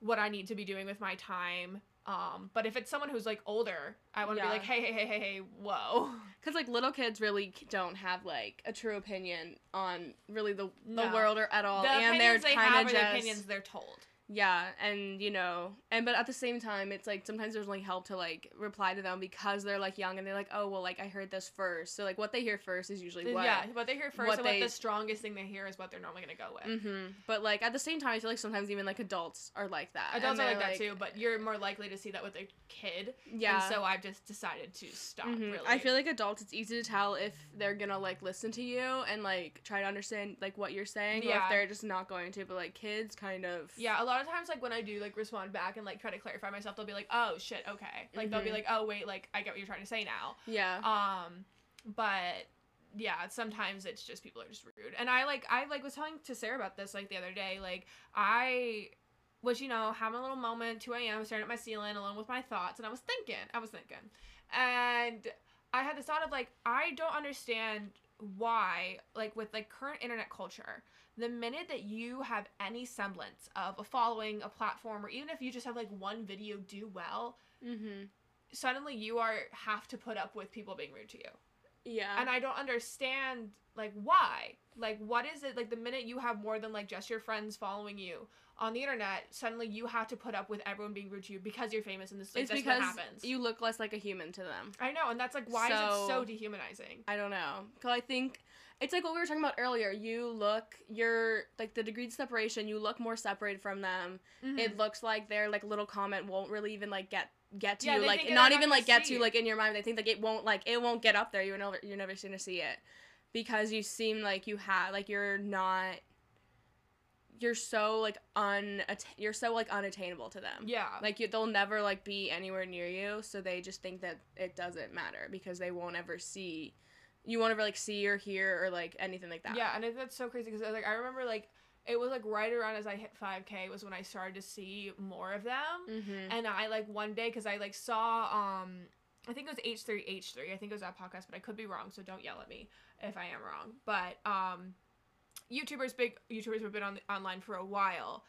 what 0.00 0.18
I 0.18 0.28
need 0.28 0.48
to 0.48 0.56
be 0.56 0.64
doing 0.64 0.86
with 0.86 0.98
my 1.00 1.14
time. 1.14 1.80
Um, 2.06 2.50
but 2.52 2.66
if 2.66 2.76
it's 2.76 2.90
someone 2.90 3.10
who's 3.10 3.26
like 3.26 3.40
older, 3.46 3.96
I 4.14 4.24
want 4.24 4.38
to 4.38 4.42
Yeah. 4.42 4.48
be 4.48 4.52
like, 4.58 4.64
hey, 4.64 4.80
hey, 4.82 4.92
hey, 4.92 5.06
hey, 5.06 5.20
hey, 5.20 5.38
whoa. 5.60 6.10
Because 6.42 6.56
like 6.56 6.66
little 6.66 6.90
kids 6.90 7.20
really 7.20 7.54
don't 7.70 7.94
have 7.94 8.24
like 8.24 8.62
a 8.64 8.72
true 8.72 8.96
opinion 8.96 9.54
on 9.72 10.12
really 10.28 10.52
the 10.52 10.70
the 10.84 10.90
No. 11.06 11.12
world 11.12 11.38
or 11.38 11.48
at 11.52 11.64
all, 11.64 11.84
the 11.84 11.88
and 11.88 12.20
they're 12.20 12.36
they 12.38 12.54
kind 12.56 12.74
of 12.74 12.82
just 12.90 12.94
the 12.94 13.16
opinions 13.16 13.42
they're 13.44 13.60
told. 13.60 13.98
Yeah, 14.32 14.66
and 14.82 15.20
you 15.20 15.30
know, 15.30 15.72
and 15.90 16.04
but 16.06 16.14
at 16.14 16.26
the 16.26 16.32
same 16.32 16.60
time, 16.60 16.92
it's 16.92 17.06
like 17.06 17.26
sometimes 17.26 17.54
there's 17.54 17.68
like 17.68 17.82
help 17.82 18.06
to 18.06 18.16
like 18.16 18.50
reply 18.58 18.94
to 18.94 19.02
them 19.02 19.20
because 19.20 19.62
they're 19.64 19.78
like 19.78 19.98
young 19.98 20.18
and 20.18 20.26
they're 20.26 20.34
like, 20.34 20.48
oh 20.54 20.68
well, 20.68 20.82
like 20.82 21.00
I 21.00 21.08
heard 21.08 21.30
this 21.30 21.48
first, 21.48 21.96
so 21.96 22.04
like 22.04 22.18
what 22.18 22.32
they 22.32 22.40
hear 22.42 22.58
first 22.58 22.90
is 22.90 23.02
usually 23.02 23.32
what. 23.32 23.44
Yeah, 23.44 23.64
what 23.72 23.86
they 23.86 23.94
hear 23.94 24.10
first 24.10 24.28
what 24.28 24.38
and 24.38 24.46
they- 24.46 24.60
what 24.60 24.66
the 24.66 24.72
strongest 24.72 25.22
thing 25.22 25.34
they 25.34 25.42
hear 25.46 25.66
is 25.66 25.78
what 25.78 25.90
they're 25.90 26.00
normally 26.00 26.22
gonna 26.22 26.34
go 26.34 26.54
with. 26.54 26.82
Mm-hmm. 26.82 27.06
But 27.26 27.42
like 27.42 27.62
at 27.62 27.72
the 27.72 27.78
same 27.78 28.00
time, 28.00 28.10
I 28.14 28.18
feel 28.20 28.30
like 28.30 28.38
sometimes 28.38 28.70
even 28.70 28.86
like 28.86 28.98
adults 28.98 29.50
are 29.54 29.68
like 29.68 29.92
that. 29.92 30.12
Adults 30.14 30.40
are 30.40 30.44
like 30.46 30.58
they're, 30.58 30.68
that 30.68 30.78
too, 30.78 30.92
but 30.98 31.16
you're 31.16 31.38
more 31.38 31.58
likely 31.58 31.88
to 31.88 31.98
see 31.98 32.10
that 32.12 32.22
with 32.22 32.36
a 32.36 32.48
kid. 32.68 33.14
Yeah. 33.30 33.64
And 33.64 33.74
so 33.74 33.82
I've 33.82 34.02
just 34.02 34.24
decided 34.26 34.72
to 34.74 34.86
stop. 34.94 35.26
Mhm. 35.26 35.52
Really. 35.52 35.66
I 35.66 35.78
feel 35.78 35.92
like 35.94 36.06
adults, 36.06 36.40
it's 36.42 36.54
easy 36.54 36.82
to 36.82 36.88
tell 36.88 37.14
if 37.14 37.34
they're 37.56 37.74
gonna 37.74 37.98
like 37.98 38.22
listen 38.22 38.50
to 38.52 38.62
you 38.62 38.80
and 38.80 39.22
like 39.22 39.60
try 39.64 39.80
to 39.80 39.86
understand 39.86 40.36
like 40.40 40.56
what 40.56 40.72
you're 40.72 40.86
saying, 40.86 41.26
or 41.26 41.36
if 41.36 41.42
they're 41.50 41.66
just 41.66 41.84
not 41.84 42.08
going 42.08 42.32
to. 42.32 42.44
But 42.44 42.56
like 42.56 42.74
kids, 42.74 43.14
kind 43.14 43.44
of. 43.44 43.70
Yeah, 43.76 44.02
a 44.02 44.04
lot 44.04 44.21
of 44.22 44.32
times, 44.32 44.48
like 44.48 44.62
when 44.62 44.72
I 44.72 44.80
do 44.80 45.00
like 45.00 45.16
respond 45.16 45.52
back 45.52 45.76
and 45.76 45.84
like 45.86 46.00
try 46.00 46.10
to 46.10 46.18
clarify 46.18 46.50
myself, 46.50 46.76
they'll 46.76 46.86
be 46.86 46.92
like, 46.92 47.08
"Oh 47.12 47.34
shit, 47.38 47.64
okay." 47.68 48.08
Like 48.14 48.30
they'll 48.30 48.42
be 48.42 48.50
Mhm. 48.50 48.54
like, 48.54 48.66
"Oh 48.70 48.84
wait, 48.86 49.06
like 49.06 49.28
I 49.34 49.42
get 49.42 49.50
what 49.52 49.58
you're 49.58 49.66
trying 49.66 49.80
to 49.80 49.86
say 49.86 50.04
now." 50.04 50.36
Yeah. 50.46 50.78
Um, 50.78 51.44
but 51.84 52.46
yeah, 52.94 53.26
sometimes 53.28 53.86
it's 53.86 54.04
just 54.04 54.22
people 54.22 54.42
are 54.42 54.48
just 54.48 54.64
rude. 54.64 54.94
And 54.98 55.08
I 55.10 55.24
like 55.24 55.46
I 55.50 55.64
like 55.66 55.82
was 55.82 55.94
telling 55.94 56.14
to 56.24 56.34
Sarah 56.34 56.56
about 56.56 56.76
this 56.76 56.94
like 56.94 57.08
the 57.08 57.16
other 57.16 57.32
day. 57.32 57.58
Like 57.60 57.86
I 58.14 58.90
was 59.42 59.60
you 59.60 59.68
know 59.68 59.92
having 59.92 60.18
a 60.18 60.22
little 60.22 60.36
moment, 60.36 60.80
two 60.82 60.94
a.m. 60.94 61.24
staring 61.24 61.42
at 61.42 61.48
my 61.48 61.56
ceiling 61.56 61.96
alone 61.96 62.16
with 62.16 62.28
my 62.28 62.42
thoughts, 62.42 62.78
and 62.78 62.86
I 62.86 62.90
was 62.90 63.00
thinking, 63.00 63.36
I 63.54 63.58
was 63.58 63.70
thinking, 63.70 64.10
and 64.56 65.26
I 65.74 65.82
had 65.82 65.96
this 65.96 66.04
thought 66.06 66.22
of 66.24 66.30
like 66.30 66.50
I 66.66 66.92
don't 66.92 67.14
understand 67.14 67.90
why 68.36 68.98
like 69.16 69.34
with 69.36 69.52
like 69.52 69.68
current 69.68 69.98
internet 70.02 70.30
culture 70.30 70.82
the 71.18 71.28
minute 71.28 71.66
that 71.68 71.82
you 71.82 72.22
have 72.22 72.46
any 72.60 72.84
semblance 72.84 73.48
of 73.56 73.74
a 73.78 73.84
following 73.84 74.40
a 74.42 74.48
platform 74.48 75.04
or 75.04 75.08
even 75.08 75.28
if 75.28 75.42
you 75.42 75.52
just 75.52 75.66
have 75.66 75.76
like 75.76 75.90
one 75.98 76.24
video 76.24 76.56
do 76.68 76.88
well 76.94 77.36
mm-hmm. 77.66 78.04
suddenly 78.52 78.94
you 78.94 79.18
are 79.18 79.34
have 79.50 79.86
to 79.88 79.98
put 79.98 80.16
up 80.16 80.34
with 80.34 80.50
people 80.52 80.74
being 80.74 80.92
rude 80.92 81.08
to 81.08 81.18
you 81.18 81.30
Yeah. 81.84 82.16
and 82.18 82.30
I 82.30 82.38
don't 82.38 82.56
understand 82.58 83.50
like 83.76 83.92
why 84.02 84.54
like 84.76 84.98
what 85.04 85.24
is 85.34 85.42
it 85.42 85.56
like 85.56 85.70
the 85.70 85.76
minute 85.76 86.04
you 86.04 86.18
have 86.18 86.40
more 86.42 86.58
than 86.58 86.72
like 86.72 86.88
just 86.88 87.10
your 87.10 87.20
friends 87.20 87.56
following 87.56 87.98
you 87.98 88.26
on 88.62 88.72
the 88.72 88.80
internet 88.80 89.24
suddenly 89.30 89.66
you 89.66 89.86
have 89.86 90.06
to 90.06 90.16
put 90.16 90.34
up 90.34 90.48
with 90.48 90.62
everyone 90.64 90.94
being 90.94 91.10
rude 91.10 91.24
to 91.24 91.32
you 91.34 91.38
because 91.40 91.72
you're 91.72 91.82
famous 91.82 92.12
and 92.12 92.20
this 92.20 92.34
like, 92.34 92.44
it's 92.44 92.52
because 92.52 92.78
what 92.78 92.82
happens 92.82 93.22
you 93.24 93.38
look 93.38 93.60
less 93.60 93.78
like 93.80 93.92
a 93.92 93.96
human 93.98 94.32
to 94.32 94.40
them. 94.40 94.72
i 94.80 94.90
know 94.92 95.10
and 95.10 95.18
that's 95.20 95.34
like 95.34 95.44
why 95.48 95.66
is 95.66 95.72
it 95.72 95.76
So- 95.76 96.08
so 96.08 96.24
dehumanizing 96.24 97.02
I 97.08 97.16
don't 97.16 97.30
know. 97.30 97.64
Cause 97.82 97.90
I 97.90 98.00
think 98.00 98.40
it's 98.80 98.92
like 98.92 99.04
what 99.04 99.12
we 99.14 99.20
were 99.20 99.26
talking 99.26 99.42
about 99.42 99.54
earlier. 99.58 99.90
You 99.92 100.28
look, 100.28 100.74
you're 100.88 101.42
like 101.58 101.72
the 101.74 101.84
degrees 101.84 102.08
of 102.08 102.14
separation. 102.14 102.66
You 102.66 102.80
look 102.80 102.98
more 102.98 103.16
separated 103.16 103.62
from 103.62 103.80
them. 103.80 104.18
Mm-hmm. 104.44 104.58
It 104.58 104.76
looks 104.76 105.04
like 105.04 105.28
their 105.28 105.48
like 105.48 105.62
little 105.62 105.86
comment 105.86 106.26
won't 106.26 106.50
really 106.50 106.74
even 106.74 106.90
like 106.90 107.08
get 107.08 107.30
get 107.58 107.78
to 107.80 107.86
Yeah, 107.86 107.96
you. 107.98 108.06
Like 108.06 108.28
not 108.30 108.50
even 108.50 108.70
like 108.70 108.86
get 108.86 109.04
to 109.04 109.12
you 109.14 109.20
like 109.20 109.36
in 109.36 109.46
your 109.46 109.56
mind. 109.56 109.76
They 109.76 109.82
think 109.82 109.96
like 109.98 110.08
it 110.08 110.20
won't 110.20 110.44
like 110.44 110.62
it 110.66 110.82
won't 110.82 111.00
get 111.00 111.14
up 111.14 111.30
there. 111.30 111.42
You're 111.42 111.58
never 111.58 111.78
you're 111.82 111.96
never 111.96 112.12
gonna 112.20 112.38
see 112.40 112.56
it 112.60 112.78
because 113.32 113.70
you 113.72 113.82
seem 113.84 114.20
like 114.20 114.46
you 114.48 114.56
have 114.56 114.92
like 114.92 115.08
you're 115.08 115.38
not. 115.38 115.94
You're 117.42 117.54
so 117.54 117.98
like 118.00 118.18
un 118.36 118.82
you're 119.16 119.32
so 119.32 119.52
like 119.52 119.68
unattainable 119.70 120.30
to 120.30 120.40
them. 120.40 120.64
yeah 120.64 120.86
Like 121.02 121.20
you, 121.20 121.28
they'll 121.28 121.46
never 121.46 121.82
like 121.82 122.04
be 122.04 122.30
anywhere 122.30 122.64
near 122.64 122.86
you, 122.86 123.22
so 123.22 123.40
they 123.40 123.60
just 123.60 123.82
think 123.82 124.00
that 124.02 124.20
it 124.36 124.56
doesn't 124.56 124.94
matter 124.94 125.28
because 125.30 125.58
they 125.58 125.70
won't 125.70 125.96
ever 125.96 126.18
see, 126.18 126.74
you 127.24 127.38
won't 127.38 127.50
ever 127.50 127.62
like 127.62 127.76
see 127.76 128.06
or 128.06 128.16
hear 128.16 128.64
or 128.64 128.70
like 128.70 128.96
anything 128.98 129.28
like 129.28 129.42
that. 129.42 129.56
Yeah, 129.56 129.72
and 129.74 129.84
it, 129.84 129.96
that's 129.96 130.16
so 130.16 130.28
crazy 130.28 130.50
because 130.50 130.66
like 130.72 130.86
I 130.86 130.92
remember 130.92 131.24
like 131.24 131.48
it 131.84 131.98
was 131.98 132.10
like 132.10 132.22
right 132.24 132.52
around 132.52 132.76
as 132.76 132.86
I 132.86 132.94
hit 132.94 133.10
5k 133.20 133.68
was 133.68 133.82
when 133.82 133.92
I 133.92 134.02
started 134.02 134.36
to 134.36 134.42
see 134.42 134.92
more 134.98 135.32
of 135.32 135.42
them. 135.42 135.86
Mm-hmm. 135.90 136.30
And 136.30 136.46
I 136.46 136.68
like 136.68 136.88
one 136.88 137.12
day 137.14 137.28
because 137.28 137.46
I 137.46 137.56
like 137.56 137.74
saw 137.74 138.24
um 138.32 138.82
I 139.28 139.32
think 139.32 139.48
it 139.48 139.56
was 139.56 139.80
H3 139.80 140.18
H3. 140.18 140.52
I 140.52 140.56
think 140.56 140.72
it 140.72 140.74
was 140.74 140.80
that 140.82 140.98
podcast, 140.98 141.26
but 141.28 141.36
I 141.36 141.38
could 141.38 141.56
be 141.56 141.66
wrong, 141.66 141.90
so 141.90 142.02
don't 142.02 142.24
yell 142.24 142.40
at 142.40 142.48
me 142.48 142.68
if 143.02 143.16
I 143.16 143.24
am 143.26 143.40
wrong. 143.42 143.72
But 143.84 144.18
um 144.30 144.74
YouTubers 145.52 145.96
big 145.96 146.16
YouTubers 146.30 146.62
have 146.62 146.72
been 146.72 146.82
on 146.82 146.98
online 147.08 147.40
for 147.40 147.56
a 147.56 147.64
while. 147.64 148.24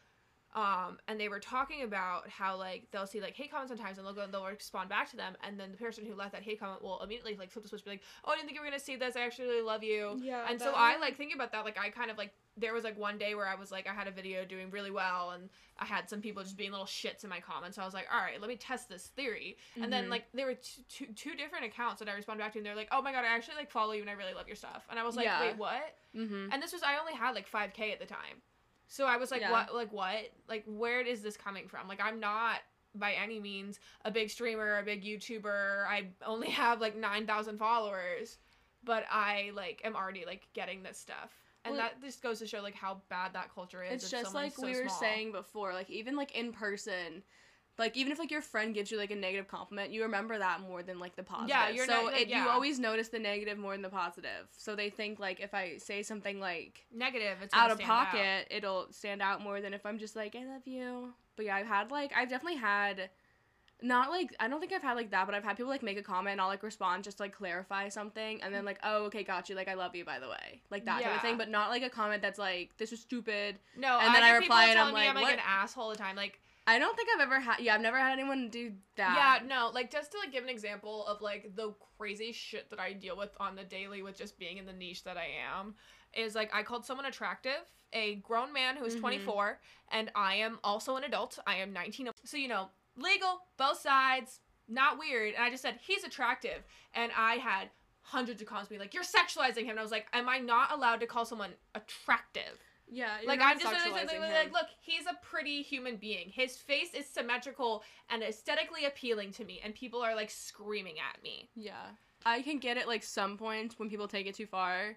Um, 0.56 1.00
and 1.08 1.20
they 1.20 1.30
were 1.30 1.40
talking 1.40 1.82
about 1.82 2.30
how 2.30 2.58
like 2.58 2.88
they'll 2.92 3.08
see 3.08 3.20
like 3.20 3.36
hate 3.36 3.50
comments 3.50 3.72
sometimes 3.72 3.98
and 3.98 4.06
they'll 4.06 4.14
go 4.14 4.22
and 4.22 4.32
they'll 4.32 4.46
respond 4.46 4.88
back 4.88 5.10
to 5.10 5.18
them 5.18 5.36
and 5.44 5.60
then 5.60 5.72
the 5.72 5.78
person 5.78 6.06
who 6.06 6.14
left 6.14 6.34
that 6.34 6.44
hate 6.44 6.60
comment 6.60 6.84
will 6.84 7.02
immediately 7.02 7.36
like 7.36 7.50
flip 7.50 7.64
the 7.64 7.70
switch 7.70 7.82
and 7.82 7.86
be 7.86 7.92
like, 7.92 8.04
Oh, 8.24 8.32
I 8.32 8.36
didn't 8.36 8.46
think 8.46 8.58
you 8.58 8.62
were 8.62 8.68
gonna 8.68 8.80
see 8.80 8.96
this, 8.96 9.16
I 9.16 9.22
actually 9.22 9.48
really 9.48 9.64
love 9.64 9.82
you. 9.82 10.20
Yeah, 10.22 10.46
And 10.48 10.62
so 10.62 10.72
I 10.76 11.00
like 11.00 11.18
thinking 11.18 11.36
about 11.36 11.54
that, 11.54 11.66
like 11.66 11.80
I 11.80 11.90
kind 11.90 12.12
of 12.12 12.20
like 12.20 12.34
there 12.56 12.74
was 12.74 12.84
like 12.84 12.98
one 13.00 13.18
day 13.18 13.34
where 13.34 13.48
I 13.48 13.56
was 13.56 13.72
like 13.72 13.88
I 13.88 13.94
had 13.94 14.08
a 14.08 14.12
video 14.12 14.46
doing 14.46 14.70
really 14.70 14.92
well 14.92 15.32
and 15.32 15.50
I 15.80 15.86
had 15.86 16.08
some 16.10 16.22
people 16.22 16.44
just 16.44 16.56
being 16.56 16.70
little 16.72 16.86
shits 16.86 17.24
in 17.24 17.30
my 17.30 17.40
comments. 17.40 17.76
So 17.78 17.82
I 17.82 17.86
was 17.86 17.94
like, 17.96 18.06
all 18.14 18.20
right, 18.22 18.40
let 18.40 18.48
me 18.48 18.56
test 18.56 18.88
this 18.90 19.08
theory. 19.08 19.58
And 19.82 19.92
then 19.92 20.06
Mhm. 20.06 20.10
like 20.10 20.26
there 20.34 20.46
were 20.46 20.58
two 20.90 21.36
different 21.36 21.66
accounts 21.66 22.00
that 22.00 22.08
I 22.10 22.14
responded 22.14 22.44
back 22.44 22.54
to 22.54 22.60
and 22.60 22.66
they're 22.66 22.76
like, 22.76 22.90
oh 22.92 23.02
my 23.02 23.12
god, 23.12 23.26
I 23.26 23.30
actually 23.36 23.56
like 23.56 23.72
follow 23.72 23.94
you 23.94 24.02
and 24.02 24.10
I 24.10 24.14
really 24.14 24.34
love 24.36 24.48
your 24.48 24.56
stuff. 24.56 24.86
And 24.90 25.00
I 25.00 25.04
was 25.04 25.16
like, 25.16 25.26
Yeah. 25.26 25.42
wait, 25.42 25.58
what? 25.58 25.96
Mm-hmm. 26.16 26.50
And 26.52 26.62
this 26.62 26.74
was 26.74 26.84
I 26.84 26.98
only 27.00 27.14
had 27.14 27.32
like 27.34 27.50
5k 27.50 27.92
at 27.92 28.00
the 28.00 28.06
time. 28.06 28.42
So 28.88 29.06
I 29.08 29.18
was 29.18 29.32
like, 29.32 29.42
Yeah. 29.42 29.52
what 29.52 29.74
like 29.74 29.92
what? 29.92 30.30
Like 30.48 30.64
where 30.68 31.02
is 31.02 31.22
this 31.24 31.36
coming 31.36 31.68
from? 31.68 31.88
Like 31.88 32.02
I'm 32.04 32.20
not 32.20 32.58
by 32.94 33.14
any 33.14 33.40
means 33.40 33.80
a 34.06 34.12
big 34.12 34.30
streamer, 34.30 34.78
a 34.78 34.84
big 34.84 35.04
YouTuber. 35.04 35.88
I 35.88 36.10
only 36.24 36.50
have 36.52 36.80
like 36.82 36.96
9,000 36.96 37.58
followers, 37.58 38.38
but 38.84 39.06
I 39.10 39.50
like 39.56 39.82
am 39.84 39.96
already 39.96 40.26
like 40.28 40.48
getting 40.54 40.84
this 40.84 41.00
stuff. 41.00 41.32
And 41.66 41.76
Well, 41.76 41.84
that 41.84 42.02
just 42.02 42.22
goes 42.22 42.40
to 42.40 42.48
show 42.48 42.62
like 42.62 42.76
how 42.76 43.02
bad 43.10 43.34
that 43.34 43.54
culture 43.54 43.84
is. 43.84 44.04
It's 44.04 44.12
just 44.12 44.34
like 44.34 44.56
so 44.56 44.66
we 44.66 44.76
were 44.76 44.90
small. 44.90 45.00
saying 45.00 45.32
before, 45.32 45.74
like 45.74 45.90
even 45.90 46.16
like 46.16 46.36
in 46.36 46.52
person, 46.52 47.24
like 47.80 47.96
even 47.96 48.12
if 48.12 48.20
like 48.20 48.32
your 48.32 48.42
friend 48.42 48.74
gives 48.74 48.92
you 48.92 48.98
like 48.98 49.12
a 49.12 49.16
negative 49.16 49.48
compliment, 49.48 49.92
you 49.92 50.04
remember 50.04 50.38
that 50.38 50.60
more 50.62 50.84
than 50.84 51.00
like 51.00 51.16
the 51.16 51.24
positive. 51.24 51.50
Yeah, 51.50 51.70
you're 51.70 51.86
so 51.86 52.04
not- 52.04 52.18
it, 52.18 52.28
you 52.28 52.48
always 52.50 52.80
notice 52.80 53.08
the 53.08 53.20
negative 53.20 53.58
more 53.58 53.74
than 53.74 53.82
the 53.82 53.90
positive. 53.90 54.48
So 54.58 54.76
they 54.76 54.90
think 54.90 55.20
like 55.20 55.40
if 55.40 55.54
I 55.54 55.78
say 55.78 56.04
something 56.04 56.40
like 56.40 56.86
negative. 56.94 57.38
It's 57.42 57.54
out 57.54 57.72
of 57.72 57.78
stand 57.78 57.90
out. 57.92 58.06
pocket, 58.08 58.48
it'll 58.52 58.88
stand 58.92 59.22
out 59.22 59.42
more 59.42 59.62
than 59.62 59.74
if 59.74 59.86
I'm 59.86 59.98
just 59.98 60.16
like, 60.16 60.36
I 60.36 60.46
love 60.46 60.68
you. 60.68 61.14
But 61.36 61.46
yeah, 61.46 61.56
I've 61.56 61.68
had 61.68 61.92
like 61.92 62.12
I've 62.16 62.30
definitely 62.30 62.60
had 62.60 63.10
not 63.82 64.10
like 64.10 64.34
I 64.40 64.48
don't 64.48 64.60
think 64.60 64.72
I've 64.72 64.82
had 64.82 64.94
like 64.94 65.12
that, 65.12 65.26
but 65.26 65.36
I've 65.36 65.44
had 65.44 65.58
people 65.58 65.70
like 65.70 65.84
make 65.84 65.98
a 65.98 66.04
comment 66.04 66.34
and 66.34 66.42
I'll 66.42 66.48
like 66.48 66.64
respond 66.64 67.04
just 67.04 67.18
to, 67.18 67.24
like 67.24 67.36
clarify 67.36 67.90
something 67.90 68.42
and 68.42 68.54
then 68.54 68.64
like, 68.66 68.80
oh 68.84 69.06
okay, 69.06 69.24
got 69.24 69.50
you, 69.50 69.56
like 69.56 69.68
I 69.68 69.74
love 69.74 69.96
you 69.96 70.06
by 70.06 70.20
the 70.20 70.28
way. 70.30 70.62
Like 70.70 70.86
that 70.86 71.02
type 71.02 71.16
of 71.16 71.22
thing. 71.22 71.38
But 71.38 71.50
not 71.50 71.70
like 71.70 71.84
a 71.84 71.90
comment 71.90 72.22
that's 72.22 72.40
like, 72.40 72.78
This 72.78 72.92
is 72.94 73.02
stupid. 73.02 73.58
No, 73.78 74.00
And 74.00 74.16
then 74.16 74.24
I 74.24 74.32
reply 74.38 74.68
and 74.68 74.80
I'm 74.80 74.94
me 74.94 75.02
I'm 75.02 75.16
like, 75.16 75.16
like 75.16 75.24
what? 75.24 75.34
an 75.34 75.40
asshole 75.46 75.86
all 75.86 75.90
the 75.90 75.98
time. 75.98 76.16
Like 76.16 76.40
I 76.66 76.80
don't 76.80 76.96
think 76.96 77.10
I've 77.14 77.20
ever 77.22 77.42
had 77.42 77.60
yeah, 77.60 77.76
I've 77.76 77.82
never 77.82 77.98
had 77.98 78.14
anyone 78.14 78.50
do 78.50 78.72
that. 78.96 79.40
Yeah, 79.42 79.46
no, 79.48 79.70
like 79.74 79.92
just 79.92 80.12
to 80.14 80.18
like 80.20 80.32
give 80.32 80.44
an 80.46 80.50
example 80.50 81.06
of 81.08 81.22
like 81.22 81.54
the 81.56 81.74
crazy 81.98 82.32
shit 82.32 82.70
that 82.70 82.80
I 82.80 82.94
deal 82.94 83.18
with 83.18 83.32
on 83.38 83.56
the 83.56 83.64
daily 83.66 84.02
with 84.02 84.18
just 84.18 84.40
being 84.40 84.58
in 84.60 84.66
the 84.66 84.72
niche 84.74 85.04
that 85.04 85.18
I 85.18 85.28
am 85.54 85.76
is 86.14 86.36
like 86.36 86.56
I 86.56 86.64
called 86.64 86.86
someone 86.86 87.06
attractive, 87.06 87.60
a 87.92 88.16
grown 88.16 88.54
man 88.54 88.78
who 88.78 88.86
is 88.86 88.96
Mhm. 88.96 89.00
24 89.02 89.60
and 89.92 90.10
I 90.16 90.36
am 90.36 90.60
also 90.64 90.96
an 90.96 91.04
adult. 91.04 91.38
I 91.46 91.58
am 91.58 91.74
19. 91.74 92.12
So 92.24 92.38
you 92.38 92.48
know, 92.48 92.70
legal, 92.98 93.42
both 93.58 93.80
sides, 93.80 94.40
not 94.68 94.98
weird. 94.98 95.34
And 95.36 95.44
I 95.44 95.50
just 95.50 95.62
said 95.62 95.80
he's 95.82 96.04
attractive 96.04 96.64
and 96.94 97.12
I 97.18 97.36
had 97.36 97.70
hundreds 98.02 98.42
of 98.42 98.48
comments 98.48 98.68
being 98.68 98.82
like 98.82 98.94
you're 98.94 99.04
sexualizing 99.04 99.64
him 99.64 99.72
and 99.72 99.80
I 99.80 99.82
was 99.82 99.92
like 99.92 100.08
am 100.12 100.28
I 100.28 100.38
not 100.38 100.74
allowed 100.74 101.00
to 101.00 101.08
call 101.08 101.26
someone 101.26 101.52
attractive? 101.74 102.60
Yeah. 102.92 103.18
like 103.26 103.40
I'm 103.42 103.60
just 103.60 103.74
like, 103.74 103.92
like, 103.94 104.52
look, 104.52 104.68
he's 104.82 105.06
a 105.06 105.16
pretty 105.26 105.62
human 105.62 105.98
being. 105.98 106.30
His 106.30 106.58
face 106.58 106.94
is 106.94 107.08
symmetrical 107.08 107.84
and 108.10 108.22
aesthetically 108.22 108.86
appealing 108.86 109.32
to 109.34 109.46
me, 109.46 109.62
and 109.64 109.74
people 109.74 110.02
are 110.02 110.16
like 110.16 110.30
screaming 110.30 110.96
at 111.00 111.22
me. 111.24 111.50
Yeah. 111.56 111.92
I 112.26 112.42
can 112.42 112.60
get 112.60 112.78
it 112.78 112.88
like 112.88 113.04
some 113.04 113.38
points 113.38 113.80
when 113.80 113.90
people 113.90 114.08
take 114.08 114.28
it 114.28 114.36
too 114.36 114.46
far 114.46 114.96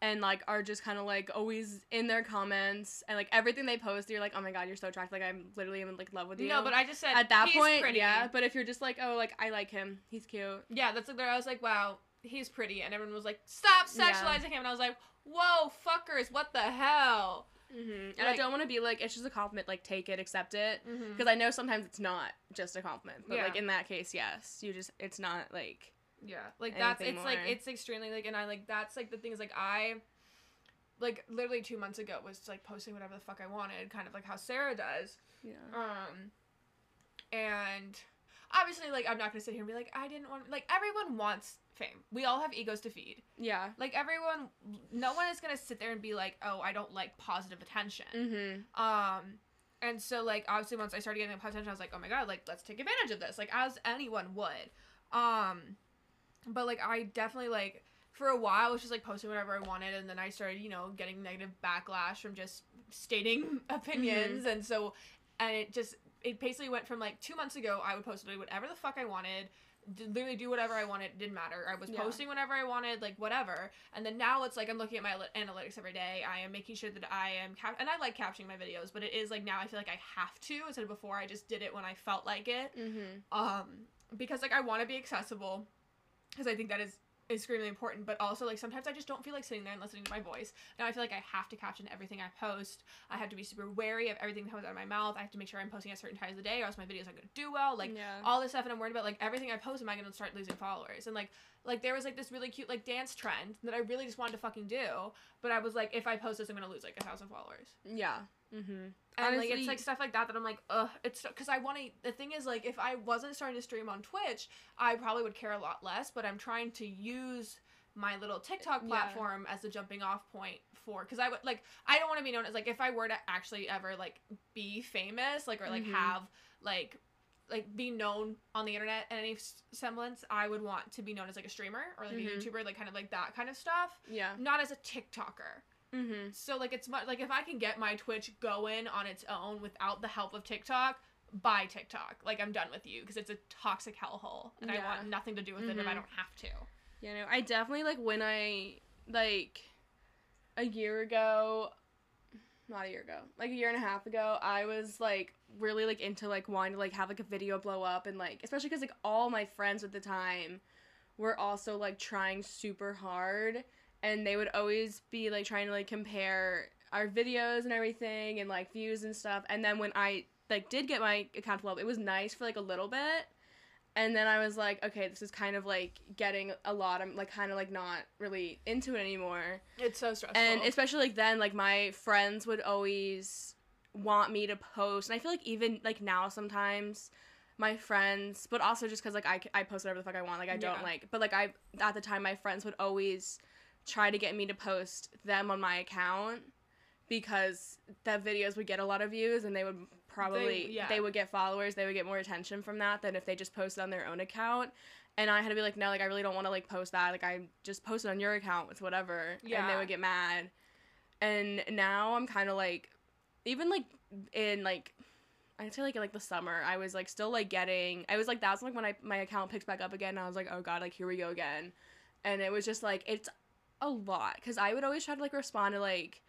and 0.00 0.20
like 0.20 0.42
are 0.46 0.62
just 0.62 0.84
kind 0.84 0.98
of 0.98 1.04
like 1.06 1.30
always 1.34 1.80
in 1.90 2.06
their 2.06 2.22
comments 2.22 3.02
and 3.08 3.16
like 3.16 3.28
everything 3.32 3.66
they 3.66 3.78
post 3.78 4.08
you're 4.10 4.20
like, 4.20 4.32
"Oh 4.36 4.40
my 4.40 4.52
god, 4.52 4.66
you're 4.68 4.76
so 4.76 4.88
attractive. 4.88 5.12
Like 5.18 5.28
I'm 5.28 5.46
literally 5.56 5.80
in 5.80 5.96
like 5.96 6.12
love 6.12 6.28
with 6.28 6.40
you." 6.40 6.48
No, 6.48 6.62
but 6.62 6.72
I 6.74 6.84
just 6.84 7.00
said 7.00 7.12
at 7.14 7.28
that 7.30 7.48
point, 7.54 7.80
pretty. 7.82 7.98
yeah, 7.98 8.28
but 8.32 8.42
if 8.44 8.54
you're 8.54 8.64
just 8.64 8.80
like, 8.80 8.98
"Oh, 9.02 9.16
like 9.16 9.32
I 9.38 9.50
like 9.50 9.70
him. 9.70 9.98
He's 10.10 10.26
cute." 10.26 10.64
yeah, 10.70 10.92
that's 10.92 11.08
like 11.08 11.16
there. 11.16 11.28
I 11.28 11.36
was 11.36 11.46
like, 11.46 11.62
wow, 11.62 11.98
he's 12.22 12.48
pretty, 12.48 12.82
and 12.82 12.94
everyone 12.94 13.14
was 13.14 13.24
like, 13.24 13.40
stop 13.44 13.86
Yeah. 13.94 14.10
sexualizing 14.12 14.50
him, 14.50 14.58
and 14.58 14.66
I 14.68 14.70
was 14.70 14.80
like, 14.80 14.96
whoa, 15.24 15.70
fuckers, 15.86 16.30
what 16.32 16.52
the 16.52 16.60
hell? 16.60 17.46
Mhm. 17.76 18.14
And 18.18 18.26
I 18.26 18.34
don't 18.34 18.50
want 18.50 18.62
to 18.62 18.68
be 18.68 18.80
like 18.80 19.02
it's 19.02 19.12
just 19.14 19.26
a 19.26 19.30
compliment, 19.30 19.68
like 19.68 19.84
take 19.84 20.08
it, 20.08 20.18
accept 20.18 20.54
it. 20.54 20.80
Mm-hmm. 20.88 21.12
Because 21.12 21.30
I 21.30 21.34
know 21.34 21.50
sometimes 21.50 21.84
it's 21.84 22.00
not 22.00 22.32
just 22.54 22.76
a 22.76 22.80
compliment, 22.82 23.24
but 23.28 23.36
Yeah. 23.36 23.44
like 23.44 23.56
in 23.56 23.66
that 23.66 23.86
case, 23.86 24.14
yes, 24.14 24.58
you 24.62 24.72
just 24.72 24.90
it's 24.98 25.18
not 25.18 25.52
like 25.52 25.92
Yeah, 26.24 26.38
like 26.58 26.76
that's 26.78 27.00
it's 27.00 27.24
like 27.24 27.38
it's 27.46 27.68
extremely 27.68 28.10
like, 28.10 28.26
and 28.26 28.36
I 28.36 28.46
like 28.46 28.66
that's 28.66 28.96
like 28.96 29.10
the 29.10 29.16
thing 29.16 29.32
is 29.32 29.38
like 29.38 29.52
I, 29.56 29.94
like 31.00 31.24
literally 31.28 31.62
two 31.62 31.78
months 31.78 31.98
ago 31.98 32.18
was 32.24 32.40
like 32.48 32.64
posting 32.64 32.94
whatever 32.94 33.14
the 33.14 33.20
fuck 33.20 33.40
I 33.42 33.46
wanted, 33.46 33.90
kind 33.90 34.06
of 34.08 34.14
like 34.14 34.24
how 34.24 34.36
Sarah 34.36 34.74
does. 34.76 35.16
yeah, 35.42 35.52
Um, 35.74 36.30
and 37.32 37.98
obviously, 38.52 38.90
like, 38.90 39.06
I'm 39.08 39.18
not 39.18 39.32
gonna 39.32 39.40
sit 39.40 39.52
here 39.54 39.62
and 39.62 39.68
be 39.68 39.74
like, 39.74 39.90
I 39.94 40.08
didn't 40.08 40.30
want. 40.30 40.50
Like, 40.50 40.68
everyone 40.74 41.16
wants 41.16 41.58
fame. 41.74 42.02
We 42.10 42.24
all 42.24 42.40
have 42.40 42.52
egos 42.52 42.80
to 42.80 42.90
feed. 42.90 43.22
yeah, 43.38 43.68
Like, 43.78 43.94
everyone, 43.94 44.48
no 44.92 45.12
one 45.14 45.28
is 45.28 45.40
gonna 45.40 45.56
sit 45.56 45.78
there 45.78 45.92
and 45.92 46.02
be 46.02 46.14
like, 46.14 46.36
oh, 46.42 46.60
I 46.60 46.72
don't 46.72 46.92
like 46.92 47.16
positive 47.18 47.60
attention. 47.62 48.06
Mm-hmm. 48.14 48.82
Um, 48.82 49.38
and 49.80 50.00
so 50.02 50.24
like 50.24 50.44
obviously 50.48 50.76
once 50.76 50.92
I 50.94 50.98
started 50.98 51.20
getting 51.20 51.34
the 51.34 51.40
positive 51.40 51.62
attention, 51.62 51.70
I 51.70 51.72
was 51.72 51.80
like, 51.80 51.92
oh 51.94 51.98
my 51.98 52.08
god, 52.08 52.26
like 52.28 52.42
let's 52.48 52.62
take 52.62 52.80
advantage 52.80 53.12
of 53.12 53.20
this, 53.20 53.38
like 53.38 53.50
as 53.52 53.78
anyone 53.84 54.34
would. 54.34 54.70
Um, 55.12 55.76
but 56.46 56.66
like 56.66 56.78
I 56.84 57.04
definitely 57.04 57.50
like 57.50 57.84
for 58.12 58.28
a 58.28 58.36
while 58.36 58.68
I 58.68 58.70
was 58.70 58.80
just 58.80 58.92
like 58.92 59.02
posting 59.04 59.30
whatever 59.30 59.54
I 59.56 59.60
wanted, 59.60 59.94
and 59.94 60.08
then 60.08 60.18
I 60.18 60.30
started 60.30 60.60
you 60.60 60.68
know 60.68 60.90
getting 60.96 61.22
negative 61.22 61.50
backlash 61.62 62.18
from 62.18 62.34
just 62.34 62.64
stating 62.90 63.60
opinions, 63.70 64.46
and 64.46 64.64
so 64.64 64.94
and 65.40 65.54
it 65.54 65.72
just 65.72 65.94
it 66.22 66.40
basically 66.40 66.68
went 66.68 66.86
from 66.86 66.98
like 66.98 67.20
two 67.20 67.36
months 67.36 67.54
ago 67.56 67.80
I 67.84 67.94
would 67.94 68.04
post 68.04 68.26
whatever 68.26 68.66
the 68.66 68.74
fuck 68.74 68.96
I 68.98 69.04
wanted. 69.04 69.48
Literally 70.12 70.36
do 70.36 70.50
whatever 70.50 70.74
I 70.74 70.84
wanted. 70.84 71.16
Didn't 71.16 71.32
matter. 71.32 71.64
I 71.66 71.74
was 71.74 71.88
Yeah. 71.88 72.02
posting 72.02 72.28
whenever 72.28 72.52
I 72.52 72.62
wanted, 72.64 73.00
like 73.00 73.14
whatever. 73.16 73.70
And 73.94 74.04
then 74.04 74.18
now 74.18 74.42
it's 74.42 74.54
like 74.54 74.68
I'm 74.68 74.76
looking 74.76 74.98
at 74.98 75.02
my 75.04 75.14
analytics 75.34 75.78
every 75.78 75.94
day. 75.94 76.22
I 76.30 76.40
am 76.40 76.52
making 76.52 76.74
sure 76.74 76.90
that 76.90 77.04
I 77.10 77.30
am 77.42 77.54
cap- 77.54 77.76
and 77.80 77.88
I 77.88 77.96
like 77.96 78.14
captioning 78.14 78.48
my 78.48 78.56
videos, 78.56 78.92
but 78.92 79.02
it 79.02 79.14
is 79.14 79.30
like 79.30 79.44
now 79.44 79.58
I 79.60 79.66
feel 79.66 79.78
like 79.80 79.88
I 79.88 79.98
have 80.20 80.38
to 80.40 80.60
instead 80.66 80.82
of 80.82 80.88
before 80.88 81.16
I 81.16 81.26
just 81.26 81.48
did 81.48 81.62
it 81.62 81.72
when 81.74 81.86
I 81.86 81.94
felt 81.94 82.26
like 82.26 82.48
it. 82.48 82.74
mhm, 82.76 83.22
Um, 83.32 83.86
because 84.16 84.42
like 84.42 84.52
I 84.52 84.60
want 84.60 84.82
to 84.82 84.86
be 84.88 84.96
accessible, 84.98 85.66
because 86.30 86.46
I 86.46 86.54
think 86.54 86.68
that 86.68 86.80
is 86.80 86.98
extremely 87.30 87.68
important. 87.68 88.06
But 88.06 88.16
also 88.20 88.46
like 88.46 88.58
sometimes 88.58 88.86
I 88.86 88.92
just 88.92 89.06
don't 89.06 89.22
feel 89.22 89.34
like 89.34 89.44
sitting 89.44 89.64
there 89.64 89.72
and 89.72 89.82
listening 89.82 90.04
to 90.04 90.10
my 90.10 90.20
voice. 90.20 90.52
Now 90.78 90.86
I 90.86 90.92
feel 90.92 91.02
like 91.02 91.12
I 91.12 91.22
have 91.32 91.48
to 91.50 91.56
caption 91.56 91.88
everything 91.92 92.20
I 92.20 92.28
post. 92.40 92.84
I 93.10 93.16
have 93.16 93.28
to 93.30 93.36
be 93.36 93.44
super 93.44 93.70
wary 93.70 94.08
of 94.08 94.16
everything 94.20 94.44
that 94.44 94.50
comes 94.50 94.64
out 94.64 94.70
of 94.70 94.76
my 94.76 94.84
mouth. 94.84 95.16
I 95.16 95.20
have 95.20 95.30
to 95.32 95.38
make 95.38 95.48
sure 95.48 95.60
I'm 95.60 95.70
posting 95.70 95.92
at 95.92 95.98
certain 95.98 96.16
times 96.16 96.32
of 96.32 96.36
the 96.38 96.42
day, 96.42 96.62
or 96.62 96.66
else 96.66 96.78
my 96.78 96.84
videos 96.84 97.06
aren't 97.06 97.16
gonna 97.16 97.28
do 97.34 97.52
well. 97.52 97.76
Like 97.76 97.94
yeah, 97.94 98.20
all 98.24 98.40
this 98.40 98.50
stuff 98.52 98.64
and 98.64 98.72
I'm 98.72 98.78
worried 98.78 98.92
about 98.92 99.04
like 99.04 99.18
everything 99.20 99.50
I 99.50 99.56
post 99.56 99.82
am 99.82 99.88
I 99.88 99.96
gonna 99.96 100.12
start 100.12 100.34
losing 100.34 100.54
followers 100.56 101.06
and 101.06 101.14
like 101.14 101.30
like 101.64 101.82
there 101.82 101.94
was 101.94 102.04
like 102.04 102.16
this 102.16 102.32
really 102.32 102.48
cute 102.48 102.68
like 102.68 102.84
dance 102.84 103.14
trend 103.14 103.56
that 103.62 103.74
I 103.74 103.78
really 103.78 104.06
just 104.06 104.16
wanted 104.16 104.32
to 104.32 104.38
fucking 104.38 104.66
do 104.68 105.12
but 105.42 105.50
I 105.50 105.58
was 105.58 105.74
like 105.74 105.90
if 105.92 106.06
I 106.06 106.16
post 106.16 106.38
this 106.38 106.48
I'm 106.48 106.56
gonna 106.56 106.68
lose 106.68 106.84
like 106.84 106.94
a 106.98 107.04
thousand 107.04 107.28
followers 107.28 107.68
yeah, 107.84 108.20
mhm. 108.54 108.92
And 109.18 109.36
like 109.36 109.50
it's 109.50 109.66
like 109.66 109.78
stuff 109.78 109.98
like 110.00 110.12
that 110.12 110.26
that 110.28 110.36
I'm 110.36 110.44
like 110.44 110.58
ugh 110.70 110.88
it's 111.04 111.22
because 111.22 111.48
I 111.48 111.58
want 111.58 111.78
to 111.78 111.84
the 112.02 112.12
thing 112.12 112.32
is 112.32 112.46
like 112.46 112.64
if 112.64 112.78
I 112.78 112.94
wasn't 112.96 113.34
starting 113.36 113.56
to 113.56 113.62
stream 113.62 113.88
on 113.88 114.02
Twitch 114.02 114.48
I 114.78 114.94
probably 114.96 115.22
would 115.22 115.34
care 115.34 115.52
a 115.52 115.58
lot 115.58 115.82
less 115.82 116.10
but 116.10 116.24
I'm 116.24 116.38
trying 116.38 116.70
to 116.72 116.86
use 116.86 117.58
my 117.94 118.16
little 118.16 118.38
TikTok 118.38 118.82
Yeah. 118.82 118.88
platform 118.88 119.46
as 119.50 119.64
a 119.64 119.68
jumping 119.68 120.02
off 120.02 120.30
point 120.32 120.58
for 120.74 121.02
because 121.02 121.18
I 121.18 121.28
would 121.28 121.40
like 121.44 121.62
I 121.86 121.98
don't 121.98 122.08
want 122.08 122.18
to 122.18 122.24
be 122.24 122.32
known 122.32 122.46
as 122.46 122.54
like 122.54 122.68
if 122.68 122.80
I 122.80 122.90
were 122.90 123.08
to 123.08 123.14
actually 123.26 123.68
ever 123.68 123.94
like 123.98 124.20
be 124.54 124.80
famous 124.82 125.46
like 125.48 125.60
or 125.60 125.68
like 125.68 125.84
Mhm. 125.84 125.92
have 125.92 126.22
like 126.62 126.96
like 127.50 127.74
be 127.74 127.90
known 127.90 128.36
on 128.54 128.66
the 128.66 128.74
internet 128.74 129.06
in 129.10 129.16
any 129.16 129.36
semblance 129.72 130.22
I 130.30 130.48
would 130.48 130.60
want 130.62 130.92
to 130.92 131.02
be 131.02 131.14
known 131.14 131.28
as 131.30 131.34
like 131.36 131.46
a 131.46 131.50
streamer 131.50 131.82
or 131.98 132.04
like 132.06 132.14
Mhm. 132.16 132.26
a 132.26 132.30
YouTuber 132.38 132.64
like 132.64 132.76
kind 132.76 132.88
of 132.88 132.94
like 132.94 133.10
that 133.10 133.34
kind 133.34 133.48
of 133.48 133.56
stuff 133.56 133.98
Yeah. 134.08 134.34
not 134.38 134.60
as 134.60 134.70
a 134.70 134.76
TikToker 134.76 135.62
Mm-hmm. 135.94 136.28
so 136.32 136.56
like 136.58 136.72
it's 136.72 136.88
much 136.88 137.06
like 137.06 137.20
if 137.20 137.30
I 137.30 137.42
can 137.42 137.58
get 137.58 137.78
my 137.78 137.94
Twitch 137.94 138.30
going 138.40 138.86
on 138.88 139.06
its 139.06 139.24
own 139.28 139.62
without 139.62 140.02
the 140.02 140.08
help 140.08 140.34
of 140.34 140.44
TikTok 140.44 140.96
bye 141.32 141.66
TikTok 141.66 142.16
like 142.24 142.40
I'm 142.40 142.52
done 142.52 142.68
with 142.70 142.86
you 142.86 143.00
because 143.00 143.16
it's 143.16 143.30
a 143.30 143.36
toxic 143.48 143.96
hellhole 143.96 144.50
and 144.60 144.70
I 144.70 144.78
want 144.84 145.08
nothing 145.08 145.36
to 145.36 145.42
do 145.42 145.54
with 145.54 145.64
it 145.64 145.78
if 145.78 145.86
I 145.86 145.92
Mhm. 145.92 145.94
don't 145.94 146.10
have 146.16 146.34
to 146.36 146.48
You 147.00 147.14
know, 147.14 147.26
I 147.30 147.40
definitely 147.40 147.84
like 147.84 147.98
when 147.98 148.20
I 148.22 148.80
like 149.08 149.62
a 150.56 150.64
year 150.64 151.00
ago, 151.00 151.70
not 152.68 152.84
a 152.86 152.90
year 152.90 153.02
ago, 153.02 153.20
like 153.38 153.50
a 153.50 153.54
year 153.54 153.68
and 153.68 153.76
a 153.76 153.80
half 153.80 154.06
ago, 154.06 154.36
I 154.42 154.66
was 154.66 155.00
like 155.00 155.32
really 155.58 155.86
like 155.86 156.00
into 156.00 156.28
like 156.28 156.48
wanting 156.48 156.72
to 156.72 156.78
like 156.78 156.92
have 156.92 157.08
like 157.08 157.20
a 157.20 157.24
video 157.24 157.58
blow 157.58 157.82
up 157.82 158.06
and 158.06 158.18
like 158.18 158.40
especially 158.44 158.68
because 158.68 158.82
like 158.82 158.92
all 159.04 159.30
my 159.30 159.44
friends 159.44 159.84
at 159.84 159.92
the 159.92 160.00
time 160.00 160.60
were 161.16 161.38
also 161.38 161.78
like 161.78 161.98
trying 161.98 162.42
super 162.42 162.92
hard 162.92 163.64
and 164.02 164.26
they 164.26 164.36
would 164.36 164.48
always 164.54 165.02
be 165.10 165.30
like 165.30 165.44
trying 165.44 165.66
to 165.66 165.72
like 165.72 165.86
compare 165.86 166.68
our 166.92 167.06
videos 167.08 167.64
and 167.64 167.72
everything 167.72 168.40
and 168.40 168.48
like 168.48 168.72
views 168.72 169.04
and 169.04 169.14
stuff 169.14 169.44
and 169.48 169.64
then 169.64 169.78
when 169.78 169.92
I 169.94 170.24
like 170.50 170.70
did 170.70 170.88
get 170.88 171.00
my 171.00 171.26
account 171.36 171.62
blow 171.62 171.72
up, 171.72 171.78
it 171.78 171.86
was 171.86 171.98
nice 171.98 172.32
for 172.34 172.44
like 172.44 172.56
a 172.56 172.60
little 172.60 172.88
bit 172.88 173.26
and 173.96 174.14
then 174.14 174.28
I 174.28 174.38
was 174.38 174.56
like, 174.56 174.82
okay, 174.84 175.08
this 175.08 175.22
is 175.22 175.30
kind 175.32 175.56
of 175.56 175.66
like 175.66 175.98
getting 176.16 176.52
a 176.64 176.72
lot. 176.72 177.02
I'm 177.02 177.16
like 177.16 177.32
kind 177.32 177.50
of 177.50 177.56
like 177.56 177.72
not 177.72 177.98
really 178.20 178.60
into 178.64 178.94
it 178.94 179.00
anymore. 179.00 179.60
it's 179.76 179.98
so 179.98 180.14
stressful 180.14 180.40
And 180.40 180.62
especially 180.62 181.00
like 181.00 181.16
then, 181.16 181.38
like 181.40 181.52
my 181.52 181.90
friends 181.90 182.46
would 182.46 182.60
always 182.60 183.56
want 183.94 184.30
me 184.32 184.46
to 184.46 184.56
post, 184.56 185.10
and 185.10 185.16
I 185.16 185.18
feel 185.18 185.32
like 185.32 185.44
even 185.44 185.80
like 185.82 186.00
now 186.00 186.28
sometimes 186.28 187.10
my 187.56 187.76
friends, 187.76 188.46
but 188.48 188.60
also 188.60 188.86
just 188.86 189.02
because 189.02 189.14
like 189.14 189.26
I, 189.26 189.40
I 189.52 189.64
post 189.64 189.84
whatever 189.84 189.98
the 189.98 190.04
fuck 190.04 190.14
I 190.14 190.22
want, 190.22 190.38
like 190.38 190.48
I 190.48 190.56
don't 190.58 190.76
Yeah. 190.76 190.82
like, 190.82 191.08
but 191.10 191.20
like 191.20 191.32
I 191.32 191.52
at 191.80 191.94
the 191.94 192.00
time 192.00 192.22
my 192.22 192.36
friends 192.36 192.64
would 192.64 192.74
always 192.78 193.40
try 193.86 194.10
to 194.10 194.18
get 194.18 194.36
me 194.36 194.46
to 194.46 194.54
post 194.54 195.14
them 195.24 195.50
on 195.50 195.60
my 195.60 195.78
account 195.78 196.40
because 197.08 197.78
the 198.04 198.20
videos 198.24 198.56
would 198.56 198.66
get 198.66 198.80
a 198.80 198.84
lot 198.84 199.00
of 199.00 199.10
views 199.10 199.44
and 199.44 199.56
they 199.56 199.64
would 199.64 199.78
probably 200.06 200.66
they, 200.66 200.72
yeah. 200.72 201.00
would 201.00 201.12
get 201.12 201.30
followers 201.30 201.74
they 201.74 201.86
would 201.86 201.94
get 201.94 202.04
more 202.04 202.18
attention 202.18 202.62
from 202.62 202.78
that 202.78 203.00
than 203.02 203.16
if 203.16 203.24
they 203.24 203.34
just 203.34 203.54
posted 203.54 203.82
on 203.82 203.90
their 203.90 204.06
own 204.06 204.20
account 204.20 204.70
and 205.16 205.30
i 205.30 205.40
had 205.40 205.48
to 205.48 205.54
be 205.54 205.62
like 205.62 205.76
no 205.76 205.88
like 205.88 206.00
i 206.00 206.04
really 206.04 206.22
don't 206.22 206.34
want 206.34 206.46
to 206.46 206.50
like 206.50 206.68
post 206.68 206.92
that 206.92 207.12
like 207.12 207.24
i 207.24 207.40
just 207.62 207.84
post 207.84 208.04
it 208.04 208.08
on 208.08 208.20
your 208.20 208.34
account 208.34 208.68
with 208.68 208.82
whatever 208.82 209.36
yeah. 209.44 209.60
and 209.60 209.70
they 209.70 209.76
would 209.76 209.88
get 209.88 210.00
mad 210.00 210.50
and 211.20 211.62
now 211.70 212.14
i'm 212.14 212.26
kind 212.26 212.48
of 212.50 212.56
like 212.56 212.90
even 213.44 213.70
like 213.70 213.84
in 214.32 214.62
like 214.62 214.92
I'd 215.60 215.74
say 215.74 215.82
like 215.82 215.96
like 215.96 216.12
the 216.12 216.20
summer, 216.20 216.62
I 216.64 216.76
was 216.76 216.94
like 216.94 217.08
still 217.08 217.30
like 217.30 217.48
getting. 217.48 218.04
I 218.08 218.16
was 218.16 218.28
like 218.28 218.40
that's 218.40 218.62
like 218.62 218.74
when 218.74 218.84
I 218.84 218.94
my 219.02 219.16
account 219.18 219.50
picked 219.50 219.66
back 219.66 219.80
up 219.80 219.92
again. 219.92 220.10
And 220.10 220.20
I 220.20 220.26
was 220.26 220.36
like, 220.36 220.48
oh 220.52 220.60
god, 220.60 220.82
like 220.82 220.92
here 220.92 221.06
we 221.06 221.16
go 221.16 221.30
again, 221.30 221.72
and 222.24 222.40
it 222.40 222.52
was 222.52 222.64
just 222.64 222.82
like 222.82 223.02
it's 223.06 223.28
a 223.80 223.88
lot 223.88 224.36
because 224.36 224.58
I 224.58 224.74
would 224.74 224.84
always 224.84 225.04
try 225.04 225.14
to 225.14 225.20
like 225.20 225.32
respond 225.32 225.74
to 225.74 225.80
like. 225.80 226.22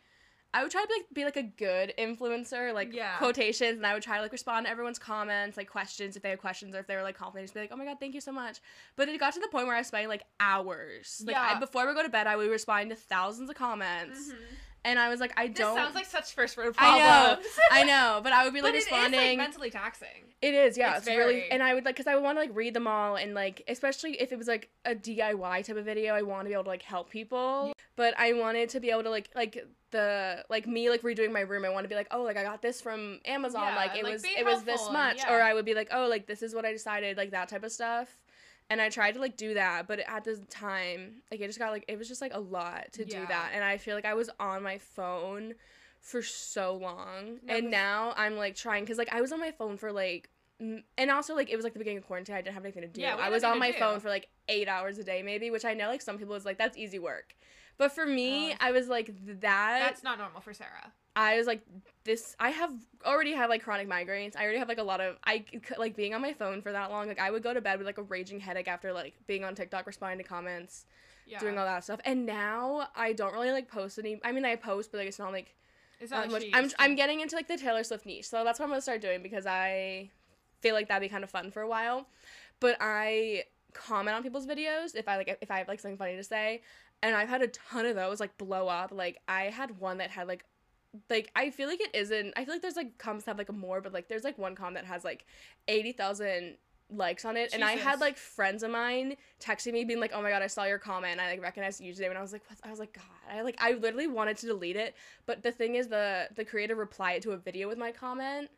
I 0.52 0.64
would 0.64 0.72
try 0.72 0.82
to 0.82 0.88
be 0.88 0.94
like, 0.96 1.06
be 1.14 1.26
like 1.26 1.38
a 1.38 1.44
good 1.44 1.94
influencer, 2.00 2.74
like 2.74 2.92
Yeah. 2.92 3.18
quotations, 3.20 3.78
and 3.78 3.86
I 3.86 3.94
would 3.94 4.02
try 4.02 4.16
to 4.16 4.24
like 4.24 4.32
respond 4.32 4.66
to 4.66 4.72
everyone's 4.72 4.98
comments, 4.98 5.58
like 5.58 5.70
questions 5.70 6.16
if 6.16 6.24
they 6.24 6.32
had 6.32 6.40
questions 6.40 6.74
or 6.74 6.80
if 6.80 6.88
they 6.88 6.96
were 6.96 7.04
like 7.04 7.16
complimenting, 7.16 7.46
just 7.46 7.54
be 7.54 7.60
like, 7.60 7.70
"Oh 7.72 7.76
my 7.76 7.86
god, 7.86 8.00
thank 8.00 8.16
you 8.16 8.22
so 8.22 8.32
much." 8.32 8.58
But 8.96 9.10
it 9.10 9.20
got 9.20 9.34
to 9.36 9.40
the 9.40 9.48
point 9.50 9.68
where 9.68 9.76
I 9.76 9.80
was 9.80 9.88
spending 9.88 10.10
like 10.10 10.24
hours. 10.40 11.22
Like 11.24 11.36
I, 11.36 11.60
before 11.60 11.88
we 11.88 11.94
go 11.94 12.02
to 12.02 12.10
bed, 12.10 12.26
I 12.26 12.36
would 12.36 12.50
respond 12.50 12.90
to 12.90 12.96
thousands 12.96 13.50
of 13.52 13.56
comments, 13.58 14.30
Mhm. 14.32 14.38
And 14.86 14.98
I 14.98 15.10
was 15.10 15.20
like, 15.20 15.34
I 15.38 15.48
don't. 15.48 15.76
This 15.76 15.84
sounds 15.84 15.96
like 15.96 16.06
such 16.06 16.34
first 16.34 16.58
world 16.58 16.76
I 16.78 16.98
know, 16.98 17.26
problems. 17.26 17.60
I 17.72 17.84
know, 17.84 18.20
but 18.24 18.34
I 18.34 18.46
would 18.46 18.54
be 18.54 18.62
like 18.62 18.74
but 18.74 18.76
it 18.76 18.80
is 18.80 18.86
responding. 18.86 19.20
like 19.20 19.38
mentally 19.38 19.70
taxing. 19.70 20.08
It 20.42 20.54
is, 20.54 20.78
yeah. 20.78 20.98
It's 20.98 21.08
It's, 21.08 21.18
really, 21.18 21.52
and 21.52 21.62
I 21.62 21.74
would 21.74 21.84
like, 21.84 21.98
cause 21.98 22.08
I 22.08 22.16
would 22.16 22.24
want 22.24 22.38
to 22.38 22.42
like 22.42 22.56
read 22.56 22.74
them 22.74 22.88
all, 22.88 23.16
and 23.16 23.34
like, 23.34 23.64
especially 23.68 24.22
if 24.22 24.32
it 24.32 24.38
was 24.38 24.48
like 24.48 24.70
a 24.86 24.96
DIY 24.96 25.66
type 25.66 25.76
of 25.76 25.84
video, 25.84 26.14
I 26.14 26.22
want 26.22 26.46
to 26.46 26.50
be 26.50 26.54
able 26.54 26.64
to 26.64 26.70
like 26.70 26.84
help 26.84 27.10
people. 27.10 27.74
But 27.96 28.14
I 28.18 28.32
wanted 28.34 28.70
to 28.70 28.80
be 28.80 28.92
able 28.92 29.04
to 29.04 29.10
like, 29.10 29.30
like 29.36 29.66
the 29.92 30.46
like 30.50 30.68
me 30.68 30.90
like 30.90 31.02
redoing 31.02 31.34
my 31.34 31.42
room. 31.42 31.66
I 31.66 31.70
want 31.70 31.84
to 31.84 31.90
be 31.90 31.96
like, 31.96 32.08
oh, 32.12 32.22
like 32.24 32.38
I 32.38 32.44
got 32.44 32.62
this 32.62 32.80
from 32.80 33.20
Amazon. 33.26 33.64
Yeah, 33.68 33.76
like 33.76 33.96
it 33.98 34.04
like, 34.04 34.14
was, 34.14 34.24
it 34.24 34.46
was 34.46 34.64
this 34.64 34.90
much, 34.92 35.18
yeah. 35.18 35.34
or 35.34 35.42
I 35.42 35.54
would 35.54 35.66
be 35.66 35.74
like, 35.74 35.90
oh, 35.92 36.08
like 36.08 36.26
this 36.26 36.42
is 36.42 36.56
what 36.56 36.66
I 36.66 36.72
decided, 36.72 37.18
like 37.18 37.32
that 37.32 37.50
type 37.50 37.64
of 37.64 37.72
stuff. 37.72 38.18
And 38.70 38.80
I 38.80 38.90
tried 38.90 39.14
to 39.16 39.20
like 39.20 39.36
do 39.36 39.56
that, 39.56 39.88
but 39.88 40.00
at 40.00 40.24
the 40.26 40.38
time, 40.50 41.24
like 41.32 41.40
it 41.42 41.48
just 41.48 41.58
got 41.58 41.72
like 41.72 41.86
it 41.88 41.98
was 41.98 42.08
just 42.08 42.22
like 42.22 42.34
a 42.36 42.40
lot 42.40 42.92
to 42.94 43.06
do 43.06 43.26
that, 43.28 43.52
and 43.54 43.64
I 43.64 43.78
feel 43.78 43.96
like 43.96 44.06
I 44.06 44.14
was 44.14 44.30
on 44.40 44.62
my 44.62 44.78
phone 44.78 45.56
for 46.00 46.22
so 46.22 46.76
long, 46.76 47.40
That 47.48 47.58
and 47.58 47.66
was- 47.66 47.72
now 47.72 48.14
I'm 48.16 48.38
like 48.38 48.56
trying 48.56 48.84
because 48.84 48.98
like 48.98 49.12
I 49.14 49.22
was 49.22 49.32
on 49.32 49.40
my 49.40 49.52
phone 49.52 49.78
for 49.78 49.92
like 49.92 50.30
and 50.60 51.10
also 51.10 51.36
like 51.36 51.50
it 51.50 51.56
was 51.56 51.64
like 51.64 51.74
the 51.74 51.80
beginning 51.80 51.98
of 52.00 52.06
quarantine. 52.06 52.36
I 52.36 52.42
didn't 52.42 52.54
have 52.54 52.64
anything 52.66 52.82
to 52.84 52.88
do. 52.88 53.02
Yeah, 53.02 53.16
i 53.16 53.30
was 53.30 53.44
on 53.44 53.58
my 53.60 53.72
do. 53.72 53.80
phone 53.80 54.00
for 54.02 54.10
like 54.10 54.28
eight 54.50 54.68
hours 54.68 54.98
a 54.98 55.04
day 55.04 55.22
maybe 55.22 55.52
which 55.52 55.64
i 55.64 55.74
know 55.74 55.88
like 55.88 56.02
some 56.02 56.18
people 56.18 56.36
is 56.36 56.44
like 56.46 56.58
that's 56.58 56.78
easy 56.78 57.00
work. 57.00 57.34
But 57.78 57.92
for 57.94 58.06
me 58.06 58.54
i 58.60 58.72
was 58.72 58.88
like 58.88 59.10
that 59.42 59.80
That's 59.80 60.04
not 60.04 60.18
normal 60.20 60.42
for 60.42 60.54
Sarah. 60.54 60.92
I 61.20 61.38
was 61.38 61.48
like 61.48 61.62
this 62.04 62.36
i 62.40 62.50
have 62.50 62.72
already 63.06 63.34
had 63.34 63.50
like 63.50 63.64
chronic 63.64 63.88
migraines 63.90 64.36
i 64.38 64.44
already 64.44 64.58
have 64.58 64.68
like 64.70 64.78
a 64.78 64.84
lot 64.84 65.02
of 65.02 65.18
i 65.26 65.44
like 65.78 65.96
being 65.96 66.14
on 66.14 66.22
my 66.22 66.34
phone 66.34 66.62
for 66.62 66.72
that 66.72 66.90
long 66.90 67.08
like 67.08 67.20
i 67.20 67.30
would 67.30 67.44
go 67.44 67.54
to 67.54 67.62
bed 67.62 67.78
with 67.78 67.86
like 67.86 67.98
a 67.98 68.04
raging 68.04 68.40
headache 68.40 68.68
after 68.68 68.94
like 68.94 69.14
being 69.28 69.44
on 69.44 69.54
tiktok 69.56 69.86
responding 69.88 70.18
to 70.18 70.24
comments 70.24 70.86
Yeah. 71.26 71.40
doing 71.40 71.58
all 71.58 71.66
that 71.66 71.84
stuff 71.84 72.00
and 72.06 72.26
now 72.26 72.88
i 72.96 73.14
don't 73.14 73.34
really 73.34 73.52
like 73.52 73.70
post 73.70 74.00
any 74.00 74.20
i 74.24 74.32
mean 74.32 74.46
i 74.46 74.56
post 74.56 74.92
but 74.92 74.98
like 75.00 75.08
it's 75.08 75.20
not 75.20 75.32
like 75.32 75.56
It's 76.00 76.12
not 76.12 76.30
not 76.30 76.32
much. 76.32 76.46
I'm. 76.54 76.70
I'm 76.80 76.96
getting 76.96 77.20
into 77.20 77.36
like 77.36 77.48
the 77.50 77.58
Taylor 77.58 77.84
Swift 77.84 78.06
niche, 78.06 78.28
so 78.30 78.44
that's 78.46 78.58
what 78.60 78.66
I'm 78.68 78.72
gonna 78.72 78.82
start 78.82 79.02
doing 79.02 79.22
because 79.22 79.46
I 79.46 80.10
feel 80.62 80.74
like 80.74 80.88
that'd 80.88 81.02
be 81.02 81.10
kind 81.16 81.26
of 81.26 81.30
fun 81.30 81.52
for 81.52 81.62
a 81.62 81.68
while. 81.68 82.08
But 82.62 82.78
I 82.80 83.44
comment 83.74 84.16
on 84.16 84.24
people's 84.24 84.48
videos 84.48 84.96
if 84.96 85.08
I 85.10 85.18
like 85.18 85.30
if 85.46 85.52
I 85.52 85.58
have 85.60 85.68
like 85.68 85.82
something 85.82 85.98
funny 85.98 86.16
to 86.16 86.24
say, 86.24 86.62
and 87.04 87.12
I've 87.20 87.28
had 87.28 87.42
a 87.42 87.50
ton 87.50 87.86
of 87.86 87.96
those 87.96 88.22
like 88.24 88.38
blow 88.38 88.70
up. 88.70 88.92
Like 88.94 89.18
I 89.28 89.44
had 89.60 89.70
one 89.88 89.98
that 89.98 90.10
had 90.12 90.26
like 90.34 90.46
like 91.10 91.32
I 91.36 91.50
feel 91.50 91.68
like 91.68 91.82
it 91.82 91.92
isn't. 91.94 92.34
I 92.36 92.46
feel 92.46 92.54
like 92.54 92.62
there's 92.62 92.76
like 92.76 92.98
comments 92.98 93.26
have 93.26 93.38
like 93.38 93.50
a 93.50 93.54
more, 93.54 93.82
but 93.82 93.94
like 93.94 94.08
there's 94.08 94.24
like 94.24 94.38
one 94.38 94.56
comment 94.56 94.86
that 94.86 94.92
has 94.92 95.04
like 95.04 95.26
eighty 95.68 95.92
thousand 95.92 96.58
likes 96.92 97.26
on 97.26 97.38
it, 97.38 97.54
and 97.54 97.64
I 97.64 97.74
had 97.74 98.00
like 98.00 98.18
friends 98.18 98.64
of 98.64 98.72
mine 98.72 99.16
texting 99.40 99.74
me 99.74 99.84
being 99.84 100.00
like, 100.00 100.12
"Oh 100.14 100.22
my 100.22 100.30
god, 100.30 100.42
I 100.42 100.48
saw 100.48 100.66
your 100.66 100.80
comment." 100.80 101.14
And 101.14 101.22
I 101.22 101.30
like 101.32 101.42
recognized 101.42 101.82
you 101.82 101.94
username, 101.94 102.10
and 102.10 102.18
I 102.18 102.22
was 102.22 102.34
like, 102.34 102.42
what? 102.50 102.60
I 102.64 102.70
was 102.70 102.80
like, 102.80 102.94
God, 102.94 103.36
I 103.38 103.42
like 103.42 103.58
I 103.60 103.74
literally 103.74 104.08
wanted 104.08 104.38
to 104.38 104.48
delete 104.48 104.76
it, 104.76 104.96
but 105.26 105.44
the 105.44 105.52
thing 105.52 105.76
is, 105.76 105.88
the 105.88 106.30
the 106.36 106.46
creator 106.46 106.76
replied 106.76 107.22
to 107.24 107.32
a 107.32 107.38
video 107.38 107.68
with 107.68 107.78
my 107.78 107.92
comment. 107.92 108.50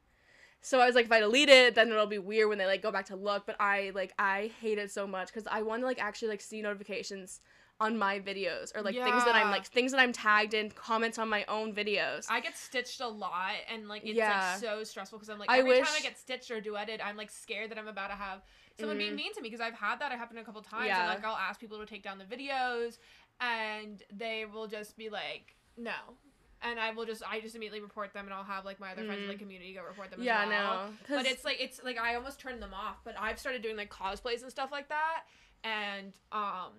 So 0.64 0.80
I 0.80 0.86
was 0.86 0.94
like, 0.94 1.06
if 1.06 1.12
I 1.12 1.20
delete 1.20 1.50
it, 1.50 1.74
then 1.74 1.90
it'll 1.90 2.06
be 2.06 2.20
weird 2.20 2.48
when 2.48 2.60
they 2.60 2.68
like 2.68 2.84
go 2.84 2.92
back 2.92 3.08
to 3.08 3.16
look. 3.16 3.46
But 3.46 3.56
I 3.60 3.92
like 3.94 4.14
I 4.18 4.52
hate 4.62 4.78
it 4.78 4.92
so 4.92 5.06
much 5.06 5.28
because 5.28 5.48
I 5.52 5.64
want 5.64 5.82
to 5.82 5.86
like 5.86 6.02
actually 6.02 6.30
like 6.30 6.42
see 6.42 6.62
notifications 6.62 7.42
on 7.82 7.98
my 7.98 8.20
videos 8.20 8.72
or 8.76 8.82
like 8.84 8.96
things 8.96 9.26
that 9.26 9.36
I'm 9.36 9.50
like 9.50 9.66
things 9.66 9.92
that 9.92 10.00
I'm 10.00 10.14
tagged 10.14 10.54
in 10.54 10.70
comments 10.70 11.18
on 11.18 11.28
my 11.30 11.44
own 11.48 11.74
videos. 11.74 12.28
I 12.30 12.40
get 12.40 12.56
stitched 12.56 13.02
a 13.02 13.08
lot, 13.08 13.54
and 13.74 13.88
like 13.88 14.04
it's 14.06 14.14
Yeah. 14.16 14.52
like 14.54 14.60
so 14.60 14.84
stressful 14.84 15.18
because 15.18 15.30
I'm 15.30 15.40
like 15.40 15.50
I 15.50 15.60
every 15.60 15.74
time 15.80 15.88
I 15.98 16.02
get 16.02 16.18
stitched 16.18 16.52
or 16.52 16.62
duetted, 16.62 17.00
I'm 17.04 17.18
like 17.18 17.32
scared 17.32 17.72
that 17.72 17.78
I'm 17.80 17.88
about 17.88 18.10
to 18.10 18.16
have 18.16 18.42
someone 18.80 18.98
being 19.00 19.14
Mhm. 19.14 19.16
mean 19.16 19.34
to 19.34 19.42
me 19.42 19.50
because 19.50 19.62
I've 19.62 19.74
had 19.74 19.98
that 20.00 20.12
happen 20.12 20.38
a 20.38 20.44
couple 20.44 20.62
times. 20.62 20.88
Yeah. 20.88 21.00
And 21.00 21.08
like 21.10 21.26
I'll 21.26 21.36
ask 21.36 21.60
people 21.60 21.80
to 21.80 21.86
take 21.88 22.04
down 22.04 22.20
the 22.20 22.26
videos, 22.26 23.00
and 23.40 24.02
they 24.14 24.46
will 24.46 24.68
just 24.68 24.96
be 24.96 25.10
like, 25.10 25.56
no. 25.78 25.94
And 26.64 26.80
I 26.80 26.92
will 26.92 27.06
just, 27.06 27.24
I 27.28 27.40
just 27.40 27.56
immediately 27.56 27.82
report 27.82 28.14
them, 28.14 28.26
and 28.26 28.34
I'll 28.36 28.44
have 28.44 28.66
like 28.66 28.80
my 28.80 28.92
other 28.92 29.04
friends 29.04 29.24
in 29.24 29.28
the 29.28 29.34
Mm. 29.34 29.40
community 29.40 29.74
go 29.74 29.82
report 29.84 30.12
them. 30.12 30.22
yeah, 30.22 30.44
as 30.44 30.48
well. 30.50 30.90
no, 31.10 31.16
But 31.18 31.26
it's 31.26 31.44
like 31.44 31.58
it's 31.60 31.82
like 31.84 31.98
I 31.98 32.14
almost 32.14 32.40
turned 32.40 32.62
them 32.62 32.74
off. 32.76 32.98
But 33.04 33.16
I've 33.20 33.40
started 33.40 33.64
doing 33.64 33.76
like 33.76 33.90
cosplays 33.90 34.44
and 34.44 34.52
stuff 34.52 34.72
like 34.72 34.88
that, 34.90 35.24
and 35.64 36.14
um, 36.32 36.74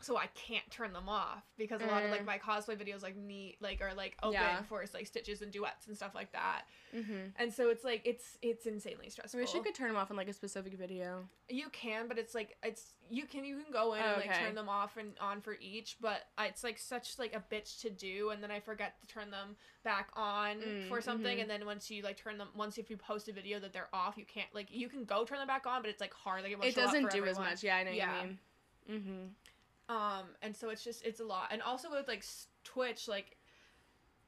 so 0.00 0.16
I 0.16 0.26
can't 0.28 0.68
turn 0.70 0.92
them 0.92 1.08
off 1.08 1.42
because 1.56 1.80
a 1.82 1.86
lot 1.86 2.04
of 2.04 2.10
like 2.10 2.22
Mm. 2.22 2.26
my 2.26 2.38
cosplay 2.38 2.76
videos 2.76 3.02
like 3.02 3.16
need 3.16 3.56
like 3.60 3.80
are 3.80 3.94
like 3.94 4.16
open 4.22 4.32
Yeah. 4.34 4.62
for 4.62 4.84
like 4.94 5.06
stitches 5.06 5.42
and 5.42 5.50
duets 5.52 5.86
and 5.88 5.96
stuff 5.96 6.14
like 6.14 6.32
that. 6.32 6.62
hmm 6.92 7.26
And 7.36 7.52
so 7.52 7.68
it's 7.70 7.84
like 7.84 8.02
it's 8.04 8.38
it's 8.42 8.66
insanely 8.66 9.10
stressful. 9.10 9.38
I 9.38 9.42
wish 9.42 9.54
you 9.54 9.62
could 9.62 9.74
turn 9.74 9.88
them 9.88 9.96
off 9.96 10.10
in 10.10 10.16
like 10.16 10.28
a 10.28 10.32
specific 10.32 10.74
video. 10.78 11.28
You 11.48 11.68
can, 11.70 12.08
but 12.08 12.18
it's 12.18 12.34
like 12.34 12.56
it's 12.62 12.92
you 13.10 13.24
can 13.26 13.44
you 13.44 13.56
can 13.56 13.72
go 13.72 13.94
in 13.94 14.02
and 14.04 14.16
like 14.16 14.30
Okay. 14.30 14.44
turn 14.44 14.54
them 14.54 14.68
off 14.68 14.96
and 14.96 15.12
on 15.20 15.40
for 15.40 15.56
each, 15.60 15.96
but 16.00 16.26
it's 16.38 16.62
like 16.62 16.78
such 16.78 17.18
like 17.18 17.34
a 17.34 17.42
bitch 17.52 17.80
to 17.80 17.90
do, 17.90 18.30
and 18.30 18.42
then 18.42 18.50
I 18.50 18.60
forget 18.60 19.00
to 19.00 19.06
turn 19.06 19.30
them 19.30 19.56
back 19.82 20.10
on 20.14 20.56
Mm, 20.58 20.88
for 20.88 21.00
something, 21.00 21.38
mhm. 21.38 21.40
and 21.42 21.50
then 21.50 21.64
once 21.66 21.90
you 21.90 22.02
like 22.02 22.16
turn 22.18 22.38
them, 22.38 22.48
once 22.54 22.76
if 22.78 22.88
you 22.90 22.96
post 22.96 23.28
a 23.28 23.32
video 23.32 23.58
that 23.60 23.72
they're 23.72 23.88
off, 23.92 24.16
you 24.16 24.24
can't 24.26 24.52
like 24.54 24.66
you 24.70 24.88
can 24.88 25.04
go 25.04 25.24
turn 25.24 25.38
them 25.38 25.46
back 25.48 25.66
on, 25.66 25.80
but 25.82 25.88
it's 25.90 26.00
like 26.00 26.12
hard. 26.14 26.42
Like 26.42 26.52
it, 26.52 26.58
won't 26.58 26.68
It 26.68 26.74
show 26.74 26.82
doesn't 26.82 27.10
for 27.10 27.10
do 27.16 27.24
as 27.24 27.38
much. 27.38 27.62
Yeah, 27.64 27.76
I 27.76 27.82
know 27.84 27.92
Yeah. 27.92 28.12
what 28.12 28.22
you 28.22 28.28
mean. 28.28 28.38
hmm 29.08 29.26
Um, 29.88 30.26
and 30.42 30.54
so 30.54 30.68
it's 30.70 30.84
just 30.84 31.04
it's 31.04 31.20
a 31.20 31.24
lot, 31.24 31.48
and 31.50 31.62
also 31.62 31.90
with 31.90 32.08
like 32.08 32.24
Twitch, 32.64 33.08
like 33.08 33.36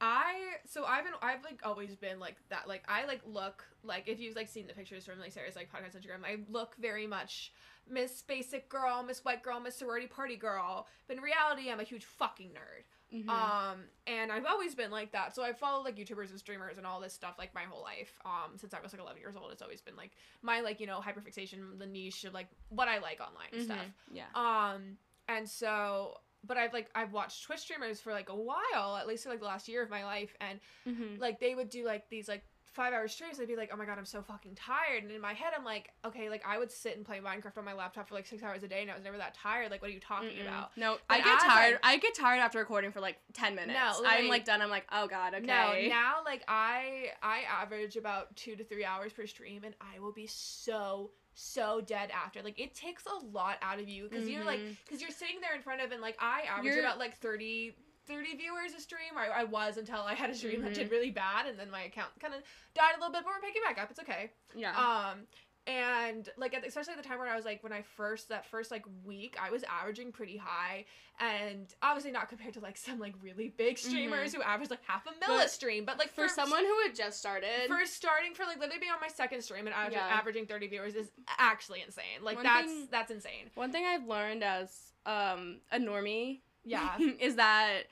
I 0.01 0.35
so 0.65 0.85
I've 0.85 1.05
been 1.05 1.13
I've 1.21 1.45
like 1.45 1.61
always 1.63 1.95
been 1.95 2.19
like 2.19 2.37
that. 2.49 2.67
Like 2.67 2.83
I 2.89 3.05
like 3.05 3.21
look 3.27 3.65
like 3.83 4.05
if 4.09 4.19
you've 4.19 4.37
like 4.37 4.49
seen 4.49 4.67
the 4.67 4.73
pictures 4.73 5.05
from 5.05 5.21
like 5.21 5.33
Sarah's 5.33 5.57
like 5.57 5.69
podcast 5.71 5.95
Instagram, 5.97 6.25
I 6.25 6.39
look 6.51 6.75
very 6.81 7.07
much 7.07 7.53
Miss 7.89 8.23
Basic 8.23 8.69
Girl, 8.71 9.03
Miss 9.03 9.23
White 9.25 9.43
Girl, 9.43 9.61
Miss 9.61 9.77
Sorority 9.77 10.07
Party 10.07 10.37
Girl. 10.37 10.87
But 11.07 11.19
in 11.19 11.23
reality, 11.23 11.71
I'm 11.71 11.81
a 11.81 11.85
huge 11.85 12.07
fucking 12.07 12.49
nerd. 12.51 12.85
Mhm. 13.15 13.29
Um, 13.29 13.81
and 14.07 14.31
I've 14.33 14.47
always 14.47 14.75
been 14.77 14.93
like 14.93 15.13
that. 15.13 15.35
So 15.35 15.43
I 15.43 15.53
follow 15.53 15.83
like 15.83 15.97
YouTubers 15.97 16.31
and 16.31 16.39
streamers 16.39 16.79
and 16.79 16.87
all 16.87 17.01
this 17.01 17.13
stuff 17.13 17.35
like 17.39 17.53
my 17.55 17.65
whole 17.65 17.83
life. 17.83 18.19
Um, 18.25 18.57
since 18.57 18.73
I 18.73 18.81
was 18.81 18.93
like 18.93 19.03
11 19.03 19.21
years 19.21 19.37
old, 19.37 19.51
it's 19.53 19.61
always 19.63 19.81
been 19.83 19.97
like 19.97 20.13
my 20.41 20.61
like 20.61 20.81
you 20.81 20.87
know 20.87 21.01
hyperfixation, 21.01 21.79
the 21.79 21.87
niche 21.87 22.25
of 22.25 22.33
like 22.33 22.47
what 22.71 22.89
I 22.89 23.01
like 23.01 23.21
online 23.21 23.49
and 23.53 23.63
stuff. 23.65 23.87
Yeah. 24.13 24.25
Um, 24.35 24.97
and 25.37 25.49
so, 25.49 26.15
but 26.45 26.57
I've 26.57 26.73
like 26.73 26.89
I've 26.95 27.13
watched 27.13 27.45
Twitch 27.45 27.61
streamers 27.61 28.01
for 28.01 28.13
like 28.13 28.29
a 28.29 28.35
while, 28.37 28.97
at 28.99 29.07
least 29.07 29.25
for 29.25 29.31
like 29.31 29.41
the 29.41 29.47
last 29.47 29.69
year 29.69 29.83
of 29.83 29.91
my 29.91 30.05
life, 30.05 30.35
and 30.41 30.59
Mm-hmm. 30.89 31.21
like 31.21 31.41
they 31.41 31.55
would 31.55 31.69
do 31.71 31.85
like 31.85 32.09
these 32.11 32.29
like 32.29 32.43
five 32.73 32.93
hour 32.93 33.09
streams. 33.09 33.41
I'd 33.41 33.49
be 33.49 33.57
like, 33.57 33.71
oh 33.75 33.77
my 33.77 33.85
god, 33.85 33.99
I'm 33.99 34.05
so 34.07 34.23
fucking 34.23 34.55
tired. 34.55 35.03
And 35.03 35.11
in 35.11 35.21
my 35.21 35.33
head, 35.33 35.53
I'm 35.59 35.65
like, 35.65 35.91
okay, 36.05 36.31
like 36.31 36.43
I 36.47 36.57
would 36.57 36.71
sit 36.71 36.97
and 36.97 37.05
play 37.05 37.19
Minecraft 37.19 37.59
on 37.59 37.65
my 37.65 37.73
laptop 37.75 38.09
for 38.09 38.15
like 38.15 38.27
six 38.27 38.43
hours 38.45 38.63
a 38.63 38.69
day, 38.69 38.81
and 38.83 38.91
I 38.91 38.95
was 38.95 39.03
never 39.05 39.19
that 39.19 39.35
tired. 39.35 39.71
Like, 39.73 39.83
what 39.83 39.91
are 39.91 39.95
you 39.95 40.01
talking 40.01 40.41
about? 40.41 40.71
No, 40.77 40.97
I 41.11 41.19
get 41.21 41.41
tired. 41.41 41.79
I- 41.83 41.95
I, 41.95 41.97
get 41.99 42.15
tired 42.15 42.39
after 42.39 42.59
recording 42.61 42.93
for 42.93 43.01
like 43.01 43.19
ten 43.33 43.55
minutes. 43.57 43.77
No, 43.79 44.07
I'm 44.09 44.23
like- 44.25 44.31
like 44.31 44.45
done. 44.45 44.63
I'm 44.63 44.71
like, 44.71 44.87
oh 44.93 45.09
god, 45.09 45.35
okay. 45.35 45.45
No, 45.47 45.75
now 45.89 46.19
like 46.25 46.43
I 46.49 47.09
I 47.23 47.41
average 47.61 47.97
about 47.97 48.35
two 48.37 48.55
to 48.57 48.65
three 48.65 48.85
hours 48.85 49.13
per 49.13 49.27
stream, 49.27 49.65
and 49.65 49.75
I 49.81 49.99
will 49.99 50.13
be 50.13 50.29
so 50.29 51.11
so 51.35 51.81
dead 51.81 52.11
after. 52.11 52.43
Like 52.43 52.59
it 52.59 52.75
takes 52.75 53.05
a 53.07 53.25
lot 53.27 53.57
out 53.63 53.79
of 53.81 53.89
you 53.89 54.09
because 54.09 54.29
you're 54.29 54.45
like 54.45 54.61
because 54.85 55.01
you're 55.01 55.11
sitting 55.11 55.37
there 55.41 55.55
in 55.55 55.63
front 55.63 55.81
of 55.81 55.93
and 55.93 56.01
like 56.01 56.17
I 56.21 56.43
average 56.49 56.67
You're- 56.75 56.81
about 56.81 56.99
like 56.99 57.19
30 57.19 57.75
30 58.07 58.37
viewers 58.37 58.73
a 58.77 58.81
stream. 58.81 59.13
I, 59.17 59.41
I 59.43 59.45
was 59.45 59.77
until 59.77 60.01
I 60.01 60.15
had 60.15 60.31
a 60.31 60.35
stream 60.35 60.63
that 60.63 60.73
Mhm. 60.73 60.75
did 60.75 60.91
really 60.91 61.11
bad, 61.11 61.47
and 61.47 61.57
then 61.57 61.71
my 61.71 61.83
account 61.83 62.11
kind 62.21 62.35
of 62.35 62.43
died 62.75 62.95
a 62.97 62.99
little 62.99 63.13
bit, 63.13 63.23
but 63.25 63.33
we're 63.35 63.41
picking 63.41 63.63
back 63.65 63.81
up. 63.81 63.89
It's 63.91 64.01
okay. 64.01 64.33
yeah. 64.57 64.71
Um, 64.77 65.21
and 65.67 66.29
like 66.37 66.55
at, 66.55 66.67
especially 66.67 66.93
at 66.95 67.03
the 67.03 67.09
time 67.09 67.19
when 67.19 67.29
I 67.29 67.37
was 67.37 67.45
like 67.45 67.63
when 67.63 67.73
I 67.73 67.83
first 67.83 68.29
that 68.31 68.47
first 68.47 68.71
like 68.71 68.85
week 69.05 69.37
I 69.41 69.51
was 69.51 69.63
averaging 69.65 70.11
pretty 70.13 70.37
high, 70.37 70.87
and 71.21 71.67
obviously 71.83 72.11
not 72.11 72.29
compared 72.29 72.55
to 72.55 72.61
like 72.61 72.77
some 72.77 72.99
like 72.99 73.15
really 73.23 73.49
big 73.49 73.79
streamers 73.79 74.33
who 74.35 74.43
average 74.43 74.71
like 74.71 74.85
half 74.87 75.07
a 75.07 75.11
mil 75.21 75.37
a 75.37 75.43
But 75.43 75.51
stream, 75.51 75.85
but 75.85 75.99
like 75.99 76.11
for 76.13 76.29
someone 76.29 76.65
who 76.65 76.79
had 76.87 76.95
just 76.95 77.19
started, 77.19 77.69
for 77.69 77.85
starting 77.85 78.35
for 78.35 78.45
like 78.47 78.59
literally 78.59 78.81
being 78.81 78.93
on 78.93 79.01
my 79.01 79.09
second 79.09 79.43
stream 79.43 79.67
and 79.67 79.75
averaging, 79.75 79.99
Yeah. 79.99 80.17
averaging 80.19 80.47
30 80.47 80.67
viewers 80.69 80.95
is 80.95 81.11
actually 81.39 81.83
insane. 81.83 82.23
Like 82.23 82.37
One 82.37 82.45
that's 82.45 82.67
thing- 82.67 82.89
that's 82.91 83.11
insane. 83.11 83.51
one 83.55 83.71
thing 83.71 83.85
I've 83.85 84.07
learned 84.07 84.43
as 84.43 84.93
um 85.07 85.61
a 85.71 85.79
normie, 85.79 86.41
Yeah. 86.65 86.97
is 87.21 87.37
that 87.37 87.83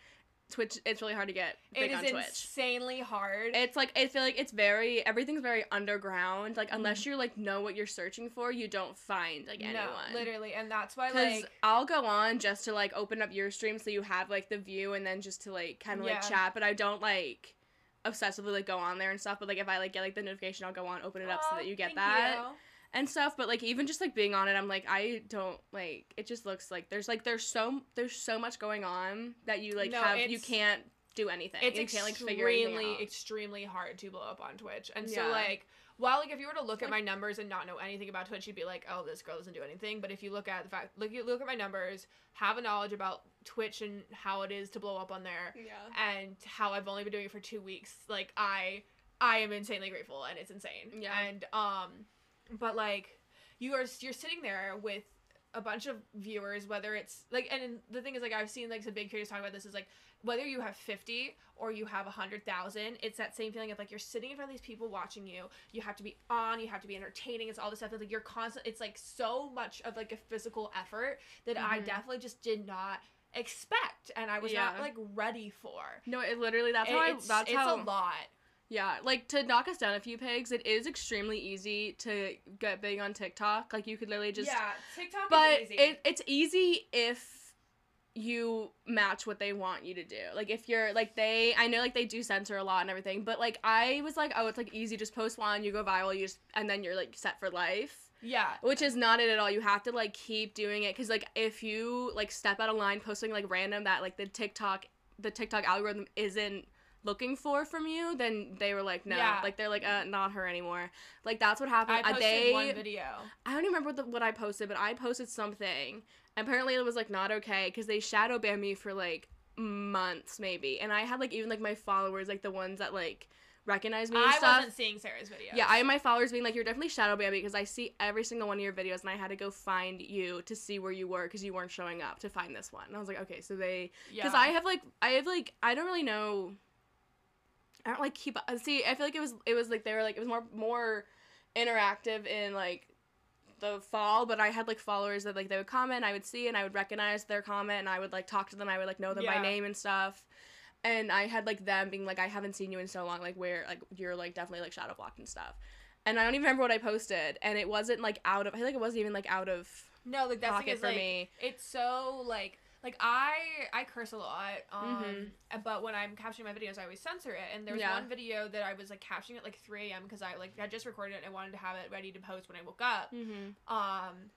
Twitch. 0.51 0.79
It's 0.87 1.03
really 1.03 1.15
hard 1.15 1.29
to 1.29 1.35
get 1.35 1.57
big 1.75 1.91
it 1.91 1.93
is 1.93 1.99
on 1.99 2.03
Twitch. 2.05 2.15
insanely 2.27 3.01
hard. 3.01 3.51
It's 3.55 3.77
like 3.77 3.93
I 3.97 4.09
feel 4.09 4.23
like 4.23 4.39
it's 4.39 4.51
very 4.53 5.05
everything's 5.07 5.43
very 5.43 5.65
underground. 5.71 6.57
Like 6.57 6.69
unless 6.73 7.01
Mm-hmm. 7.01 7.11
you 7.11 7.17
like 7.17 7.37
know 7.37 7.61
what 7.61 7.77
you're 7.77 7.87
searching 7.87 8.31
for, 8.31 8.51
you 8.51 8.67
don't 8.69 8.97
find 8.97 9.47
like 9.47 9.63
anyone. 9.63 9.85
No, 10.13 10.19
literally, 10.19 10.55
and 10.55 10.71
that's 10.71 10.97
why 10.97 11.11
like 11.11 11.51
I'll 11.63 11.85
go 11.85 12.05
on 12.07 12.39
just 12.39 12.65
to 12.65 12.73
like 12.73 12.93
open 12.97 13.21
up 13.21 13.33
your 13.33 13.51
stream 13.51 13.79
so 13.79 13.91
you 13.91 14.03
have 14.03 14.31
like 14.31 14.49
the 14.49 14.59
view 14.59 14.95
and 14.95 15.05
then 15.07 15.21
just 15.21 15.43
to 15.43 15.53
like 15.53 15.81
kind 15.85 16.01
of 16.01 16.07
Yeah. 16.07 16.15
like 16.15 16.29
chat, 16.29 16.55
but 16.55 16.63
I 16.63 16.73
don't 16.73 17.03
like 17.03 17.55
obsessively 18.05 18.53
like 18.53 18.67
go 18.67 18.79
on 18.79 18.99
there 18.99 19.11
and 19.11 19.21
stuff. 19.21 19.39
But 19.39 19.49
like 19.49 19.59
if 19.59 19.69
I 19.69 19.79
like 19.79 19.93
get 19.93 20.01
like 20.03 20.15
the 20.15 20.23
notification, 20.23 20.65
I'll 20.67 20.73
go 20.73 20.87
on, 20.87 21.03
open 21.03 21.21
it 21.23 21.29
up 21.29 21.43
so 21.51 21.57
that 21.57 21.67
you 21.67 21.77
get 21.77 21.95
that 21.97 22.37
you. 22.39 22.45
And 22.93 23.09
stuff. 23.09 23.37
But 23.37 23.49
like 23.49 23.63
even 23.63 23.87
just 23.87 24.01
like 24.01 24.15
being 24.15 24.35
on 24.35 24.49
it, 24.49 24.55
I'm 24.55 24.69
like 24.69 24.85
I 24.89 25.23
don't 25.29 25.59
like 25.73 26.13
it. 26.17 26.27
Just 26.27 26.47
looks 26.47 26.71
like 26.71 26.91
there's 26.91 27.09
like 27.09 27.25
there's 27.25 27.47
so 27.47 27.81
there's 27.95 28.17
so 28.17 28.39
much 28.39 28.59
going 28.59 28.85
on 28.85 29.35
that 29.47 29.61
you 29.61 29.75
like 29.75 29.91
No, 29.91 30.03
have 30.03 30.31
you 30.31 30.41
can't 30.41 30.83
do 31.15 31.29
anything. 31.29 31.61
It's 31.63 31.79
you 31.79 31.87
can't 31.87 32.05
like 32.05 32.17
figure 32.17 32.49
anything 32.49 32.75
extremely, 32.75 33.03
extremely 33.03 33.65
hard 33.65 33.99
to 33.99 34.11
blow 34.11 34.21
up 34.21 34.41
on 34.41 34.57
Twitch. 34.57 34.91
And 34.95 35.09
Yeah. 35.09 35.27
so 35.27 35.31
like 35.31 35.67
while 35.99 36.21
like 36.21 36.31
if 36.31 36.39
you 36.39 36.47
were 36.47 36.55
to 36.55 36.65
look 36.65 36.83
at 36.83 36.91
my 36.91 37.01
numbers 37.01 37.41
and 37.41 37.49
not 37.49 37.67
know 37.67 37.77
anything 37.77 38.09
about 38.09 38.27
Twitch, 38.27 38.47
you'd 38.47 38.55
be 38.55 38.65
like, 38.65 38.87
oh, 38.91 39.05
this 39.05 39.21
girl 39.21 39.37
doesn't 39.37 39.53
do 39.53 39.63
anything. 39.63 40.01
But 40.01 40.13
if 40.13 40.23
you 40.23 40.31
look 40.31 40.47
at 40.47 40.63
the 40.63 40.71
fact, 40.71 40.97
look, 40.97 41.11
you 41.11 41.27
look 41.27 41.41
at 41.41 41.47
my 41.47 41.57
numbers, 41.57 42.07
have 42.35 42.57
a 42.57 42.63
knowledge 42.63 42.93
about 42.93 43.23
Twitch 43.45 43.83
and 43.83 44.03
how 44.13 44.43
it 44.43 44.53
is 44.53 44.71
to 44.71 44.81
blow 44.81 44.97
up 44.97 45.11
on 45.11 45.25
there, 45.25 45.55
yeah. 45.57 45.73
and 46.17 46.37
how 46.45 46.73
I've 46.73 46.87
only 46.87 47.03
been 47.03 47.13
doing 47.13 47.25
it 47.25 47.33
for 47.33 47.41
two 47.41 47.61
weeks, 47.61 47.93
like 48.09 48.33
I, 48.37 48.85
I 49.21 49.39
am 49.39 49.51
insanely 49.51 49.91
grateful, 49.91 50.23
and 50.23 50.39
it's 50.39 50.53
insane. 50.53 51.01
Yeah. 51.01 51.11
And 51.19 51.45
um, 51.53 51.91
but 52.51 52.77
like 52.77 53.19
you 53.59 53.75
are 53.75 53.85
you're 54.01 54.13
sitting 54.13 54.41
there 54.43 54.75
with 54.83 55.05
a 55.55 55.61
bunch 55.61 55.87
of 55.87 55.97
viewers, 56.15 56.67
whether 56.69 56.95
it's 56.95 57.23
like, 57.33 57.49
and 57.51 57.79
the 57.91 58.03
thing 58.03 58.15
is, 58.15 58.21
like, 58.23 58.35
I've 58.35 58.51
seen 58.51 58.69
like 58.69 58.83
some 58.83 58.93
big 58.93 59.09
creators 59.09 59.31
talk 59.31 59.41
about 59.41 59.53
this 59.53 59.65
is 59.65 59.73
like 59.75 59.89
whether 60.23 60.45
you 60.47 60.61
have 60.61 60.77
50 60.77 61.35
or 61.57 61.73
you 61.73 61.87
have 61.87 62.05
100,000, 62.05 62.99
it's 63.03 63.17
that 63.19 63.35
same 63.35 63.51
feeling 63.53 63.71
of 63.71 63.79
like 63.79 63.91
you're 63.91 63.99
sitting 63.99 64.31
in 64.31 64.37
front 64.37 64.51
of 64.51 64.55
these 64.55 64.61
people 64.61 64.89
watching 64.89 65.27
you. 65.27 65.45
You 65.73 65.81
have 65.81 65.97
to 65.97 66.03
be 66.03 66.19
on, 66.29 66.61
you 66.61 66.69
have 66.69 66.83
to 66.83 66.87
be 66.89 66.97
entertaining. 66.97 67.49
It's 67.49 67.59
all 67.59 67.71
this 67.71 67.79
stuff. 67.79 67.93
It's 67.93 68.01
like 68.03 68.11
you're 68.11 68.21
constant, 68.21 68.67
it's 68.67 68.81
like 68.81 68.99
so 68.99 69.49
much 69.51 69.81
of 69.87 69.97
like 69.97 70.13
a 70.13 70.17
physical 70.17 70.71
effort 70.79 71.19
that 71.47 71.57
I 71.59 71.79
Mhm. 71.81 71.87
definitely 71.87 72.19
just 72.19 72.43
did 72.43 72.67
not 72.67 72.99
expect 73.35 74.11
and 74.17 74.31
I 74.31 74.39
was 74.41 74.53
not 74.53 74.79
like 74.81 74.95
ready 75.15 75.51
for. 75.51 75.83
No, 76.07 76.21
it 76.21 76.39
literally 76.39 76.73
that's 76.73 76.91
It- 76.91 76.93
how 76.93 76.99
I, 77.01 77.13
that's 77.15 77.49
it's 77.51 77.53
how 77.53 77.77
a 77.77 77.83
lot. 77.83 78.13
Yeah, 78.71 78.97
like 79.03 79.29
to 79.29 79.43
knock 79.43 79.67
us 79.69 79.79
down 79.79 79.95
a 79.95 80.01
few 80.01 80.19
pegs, 80.19 80.53
it 80.53 80.67
is 80.67 80.87
extremely 80.87 81.39
easy 81.39 81.93
to 82.01 82.35
get 82.59 82.83
big 82.83 83.01
on 83.01 83.15
TikTok. 83.15 83.73
Like 83.73 83.87
you 83.87 83.97
could 83.97 84.09
literally 84.09 84.33
just 84.33 84.51
yeah, 84.51 84.73
TikTok 84.95 85.31
But 85.31 85.63
is 85.63 85.71
easy. 85.71 85.83
it 85.83 86.01
it's 86.05 86.23
easy 86.27 86.87
if 86.93 87.37
you 88.15 88.71
match 88.87 89.27
what 89.27 89.39
they 89.39 89.53
want 89.53 89.85
you 89.85 89.95
to 89.95 90.05
do. 90.05 90.17
Like 90.35 90.51
if 90.51 90.69
you're 90.69 90.93
like 90.93 91.15
they 91.17 91.55
I 91.57 91.67
know 91.69 91.79
like 91.79 91.95
they 91.95 92.05
do 92.05 92.23
censor 92.23 92.57
a 92.57 92.65
lot 92.65 92.83
and 92.83 92.91
everything, 92.91 93.23
but 93.25 93.39
like 93.39 93.59
I 93.65 94.01
was 94.05 94.17
like, 94.17 94.33
oh, 94.37 94.49
it's 94.49 94.59
like 94.59 94.75
easy, 94.75 94.97
just 94.97 95.15
post 95.15 95.39
one, 95.39 95.63
you 95.65 95.73
go 95.73 95.85
viral, 95.85 96.15
you 96.15 96.27
just 96.27 96.39
and 96.55 96.69
then 96.69 96.83
you're 96.83 96.97
like 96.97 97.13
set 97.15 97.39
for 97.41 97.49
life. 97.51 98.11
yeah. 98.21 98.49
Which 98.63 98.83
is 98.83 98.97
not 98.97 99.21
it 99.21 99.31
at 99.31 99.39
all. 99.39 99.51
You 99.51 99.61
have 99.61 99.83
to 99.85 99.93
like 99.93 100.13
keep 100.15 100.55
doing 100.55 100.83
it 100.83 100.95
cuz 100.97 101.09
like 101.09 101.27
if 101.35 101.63
you 101.63 102.11
like 102.15 102.31
step 102.33 102.61
out 102.61 102.69
of 102.69 102.77
line 102.77 103.01
posting 103.01 103.31
like 103.31 103.49
random 103.49 103.85
that 103.85 104.03
like 104.03 104.17
the 104.17 104.27
TikTok 104.27 104.87
the 105.19 105.31
TikTok 105.31 105.65
algorithm 105.67 106.07
isn't 106.17 106.67
looking 107.05 107.37
for 107.37 107.65
from 107.65 107.87
you, 107.87 108.17
then 108.17 108.57
they 108.59 108.75
were 108.75 108.83
like, 108.83 109.07
no, 109.07 109.17
Yeah. 109.17 109.41
like 109.43 109.57
they're 109.57 109.69
like, 109.69 109.85
uh, 109.85 110.05
not 110.05 110.33
her 110.33 110.47
anymore. 110.47 110.91
Like 111.25 111.41
that's 111.41 111.61
what 111.61 111.69
I 111.69 111.73
happened. 111.73 111.99
Uh, 112.05 112.09
posted 112.11 112.21
they, 112.21 112.53
one 112.53 112.75
video. 112.75 113.03
I 113.47 113.53
don't 113.53 113.65
even 113.65 113.75
remember 113.75 113.89
what, 113.89 113.97
the, 113.97 114.05
what 114.07 114.23
I 114.23 114.33
posted, 114.33 114.69
but 114.69 114.79
I 114.79 114.95
posted 114.95 115.29
something. 115.29 116.03
Apparently, 116.37 116.75
it 116.75 116.85
was 116.85 116.97
like 116.97 117.11
not 117.11 117.31
okay 117.31 117.67
because 117.67 117.87
they 117.87 118.01
shadow 118.01 118.39
banned 118.39 118.61
me 118.61 118.75
for 118.75 118.95
like 118.95 119.29
months, 119.57 120.39
maybe. 120.39 120.81
And 120.81 120.93
I 120.93 121.01
had 121.03 121.21
like 121.21 121.33
even 121.33 121.51
like 121.51 121.61
my 121.61 121.75
followers, 121.75 122.29
like 122.29 122.43
the 122.43 122.51
ones 122.51 122.79
that 122.79 122.95
like 122.95 123.29
recognize 123.67 124.11
me 124.11 124.17
and 124.17 124.27
I 124.27 124.37
stuff. 124.39 124.57
wasn't 124.57 124.75
seeing 124.75 124.99
Sarah's 124.99 125.29
videos. 125.29 125.55
Yeah, 125.55 125.67
I 125.69 125.79
had 125.79 125.87
my 125.87 125.99
followers 125.99 126.33
being 126.33 126.43
like, 126.43 126.55
"You're 126.55 126.65
definitely 126.65 126.89
shadow 126.89 127.17
banned 127.17 127.33
because 127.33 127.55
I 127.55 127.65
see 127.65 127.95
every 128.01 128.25
single 128.25 128.49
one 128.49 128.57
of 128.59 128.63
your 128.63 128.73
videos, 128.73 129.03
and 129.03 129.11
I 129.11 129.17
had 129.17 129.29
to 129.29 129.37
go 129.37 129.51
find 129.51 130.01
you 130.01 130.43
to 130.43 130.57
see 130.57 130.79
where 130.79 130.93
you 130.93 131.07
were 131.07 131.25
because 131.25 131.45
you 131.45 131.53
weren't 131.53 131.71
showing 131.71 132.03
up 132.03 132.19
to 132.21 132.31
find 132.31 132.57
this 132.57 132.73
one." 132.73 132.85
And 132.87 132.97
I 132.97 132.99
was 132.99 133.09
like, 133.09 133.21
"Okay, 133.23 133.41
so 133.41 133.55
they 133.55 133.91
because 134.11 134.33
Yeah. 134.33 134.41
I 134.41 134.49
have 134.49 134.65
like 134.65 134.81
I 135.03 135.11
have 135.11 135.27
like 135.27 135.55
I 135.63 135.75
don't 135.75 135.87
really 135.87 136.03
know. 136.03 136.53
I 137.87 137.91
don't 137.91 138.01
like 138.01 138.15
keep 138.15 138.37
see. 138.63 138.85
I 138.85 138.95
feel 138.95 139.07
like 139.07 139.15
it 139.15 139.21
was 139.21 139.35
it 139.47 139.55
was 139.55 139.69
like 139.71 139.85
they 139.85 139.95
were 139.95 140.03
like 140.03 140.17
it 140.17 140.21
was 140.21 140.29
more 140.29 140.45
more 140.55 141.05
interactive 141.57 142.27
in 142.27 142.55
like 142.55 142.87
the 143.61 143.81
fall, 143.91 144.27
but 144.27 144.39
I 144.41 144.49
had 144.49 144.69
like 144.69 144.79
followers 144.79 145.25
that 145.25 145.35
like 145.35 145.49
they 145.49 145.57
would 145.57 145.67
comment, 145.67 146.05
I 146.05 146.13
would 146.13 146.25
see, 146.25 146.49
and 146.49 146.57
I 146.57 146.63
would 146.63 146.75
recognize 146.75 147.25
their 147.25 147.43
comment, 147.43 147.81
and 147.81 147.89
I 147.89 147.99
would 147.99 148.13
like 148.13 148.27
talk 148.27 148.51
to 148.51 148.57
them, 148.57 148.69
I 148.69 148.79
would 148.79 148.87
like 148.87 149.01
know 149.01 149.15
them 149.15 149.25
Yeah. 149.25 149.37
by 149.37 149.43
name 149.43 149.65
and 149.65 149.77
stuff. 149.77 150.25
And 150.85 151.11
I 151.11 151.27
had 151.27 151.45
like 151.47 151.65
them 151.65 151.91
being 151.91 152.05
like, 152.07 152.21
I 152.21 152.29
haven't 152.29 152.55
seen 152.55 152.71
you 152.71 152.79
in 152.79 152.87
so 152.87 153.05
long, 153.05 153.21
like 153.21 153.35
where 153.35 153.65
like 153.67 153.81
you're 153.97 154.15
like 154.15 154.35
definitely 154.35 154.61
like 154.61 154.73
shadow 154.73 154.95
blocked 154.97 155.19
and 155.19 155.29
stuff. 155.29 155.57
And 156.07 156.19
I 156.21 156.25
don't 156.25 156.35
even 156.35 156.45
remember 156.45 156.63
what 156.63 156.71
I 156.71 156.79
posted, 156.79 157.39
and 157.43 157.59
it 157.59 157.69
wasn't 157.69 158.01
like 158.01 158.21
out 158.25 158.47
of. 158.47 158.55
I 158.55 158.59
feel 158.59 158.67
like 158.67 158.75
it 158.75 158.81
wasn't 158.81 159.01
even 159.01 159.13
like 159.13 159.27
out 159.29 159.49
of 159.49 159.69
No, 160.05 160.27
like 160.29 160.41
that's 160.41 160.53
pocket 160.53 160.75
is 160.75 160.81
for 160.81 160.87
like 160.87 160.97
me. 160.97 161.31
it's 161.41 161.65
so 161.65 162.23
like 162.25 162.59
like 162.83 162.97
I 163.01 163.35
I 163.73 163.85
curse 163.85 164.13
a 164.13 164.17
lot, 164.19 164.53
um, 164.73 165.31
Mhm. 165.53 165.63
but 165.65 165.83
when 165.83 165.95
I'm 165.95 166.15
captioning 166.17 166.45
my 166.45 166.53
videos, 166.55 166.79
I 166.79 166.85
always 166.85 167.01
censor 167.01 167.35
it. 167.35 167.43
And 167.55 167.67
there 167.67 167.75
was 167.75 167.81
Yeah. 167.81 167.95
one 167.95 168.09
video 168.09 168.47
that 168.49 168.63
I 168.63 168.75
was 168.75 168.89
like 168.91 169.01
captioning 169.01 169.37
at 169.37 169.45
like 169.45 169.59
3 169.59 169.91
a.m. 169.91 170.05
because 170.05 170.23
I 170.23 170.37
like 170.37 170.59
I 170.61 170.67
just 170.67 170.87
recorded 170.87 171.15
it 171.15 171.19
and 171.19 171.27
I 171.27 171.31
wanted 171.31 171.51
to 171.53 171.59
have 171.59 171.77
it 171.77 171.91
ready 171.91 172.13
to 172.13 172.21
post 172.21 172.49
when 172.49 172.57
I 172.57 172.63
woke 172.63 172.81
up. 172.81 173.13
Mm-hmm. 173.13 173.73
Um, 173.75 174.31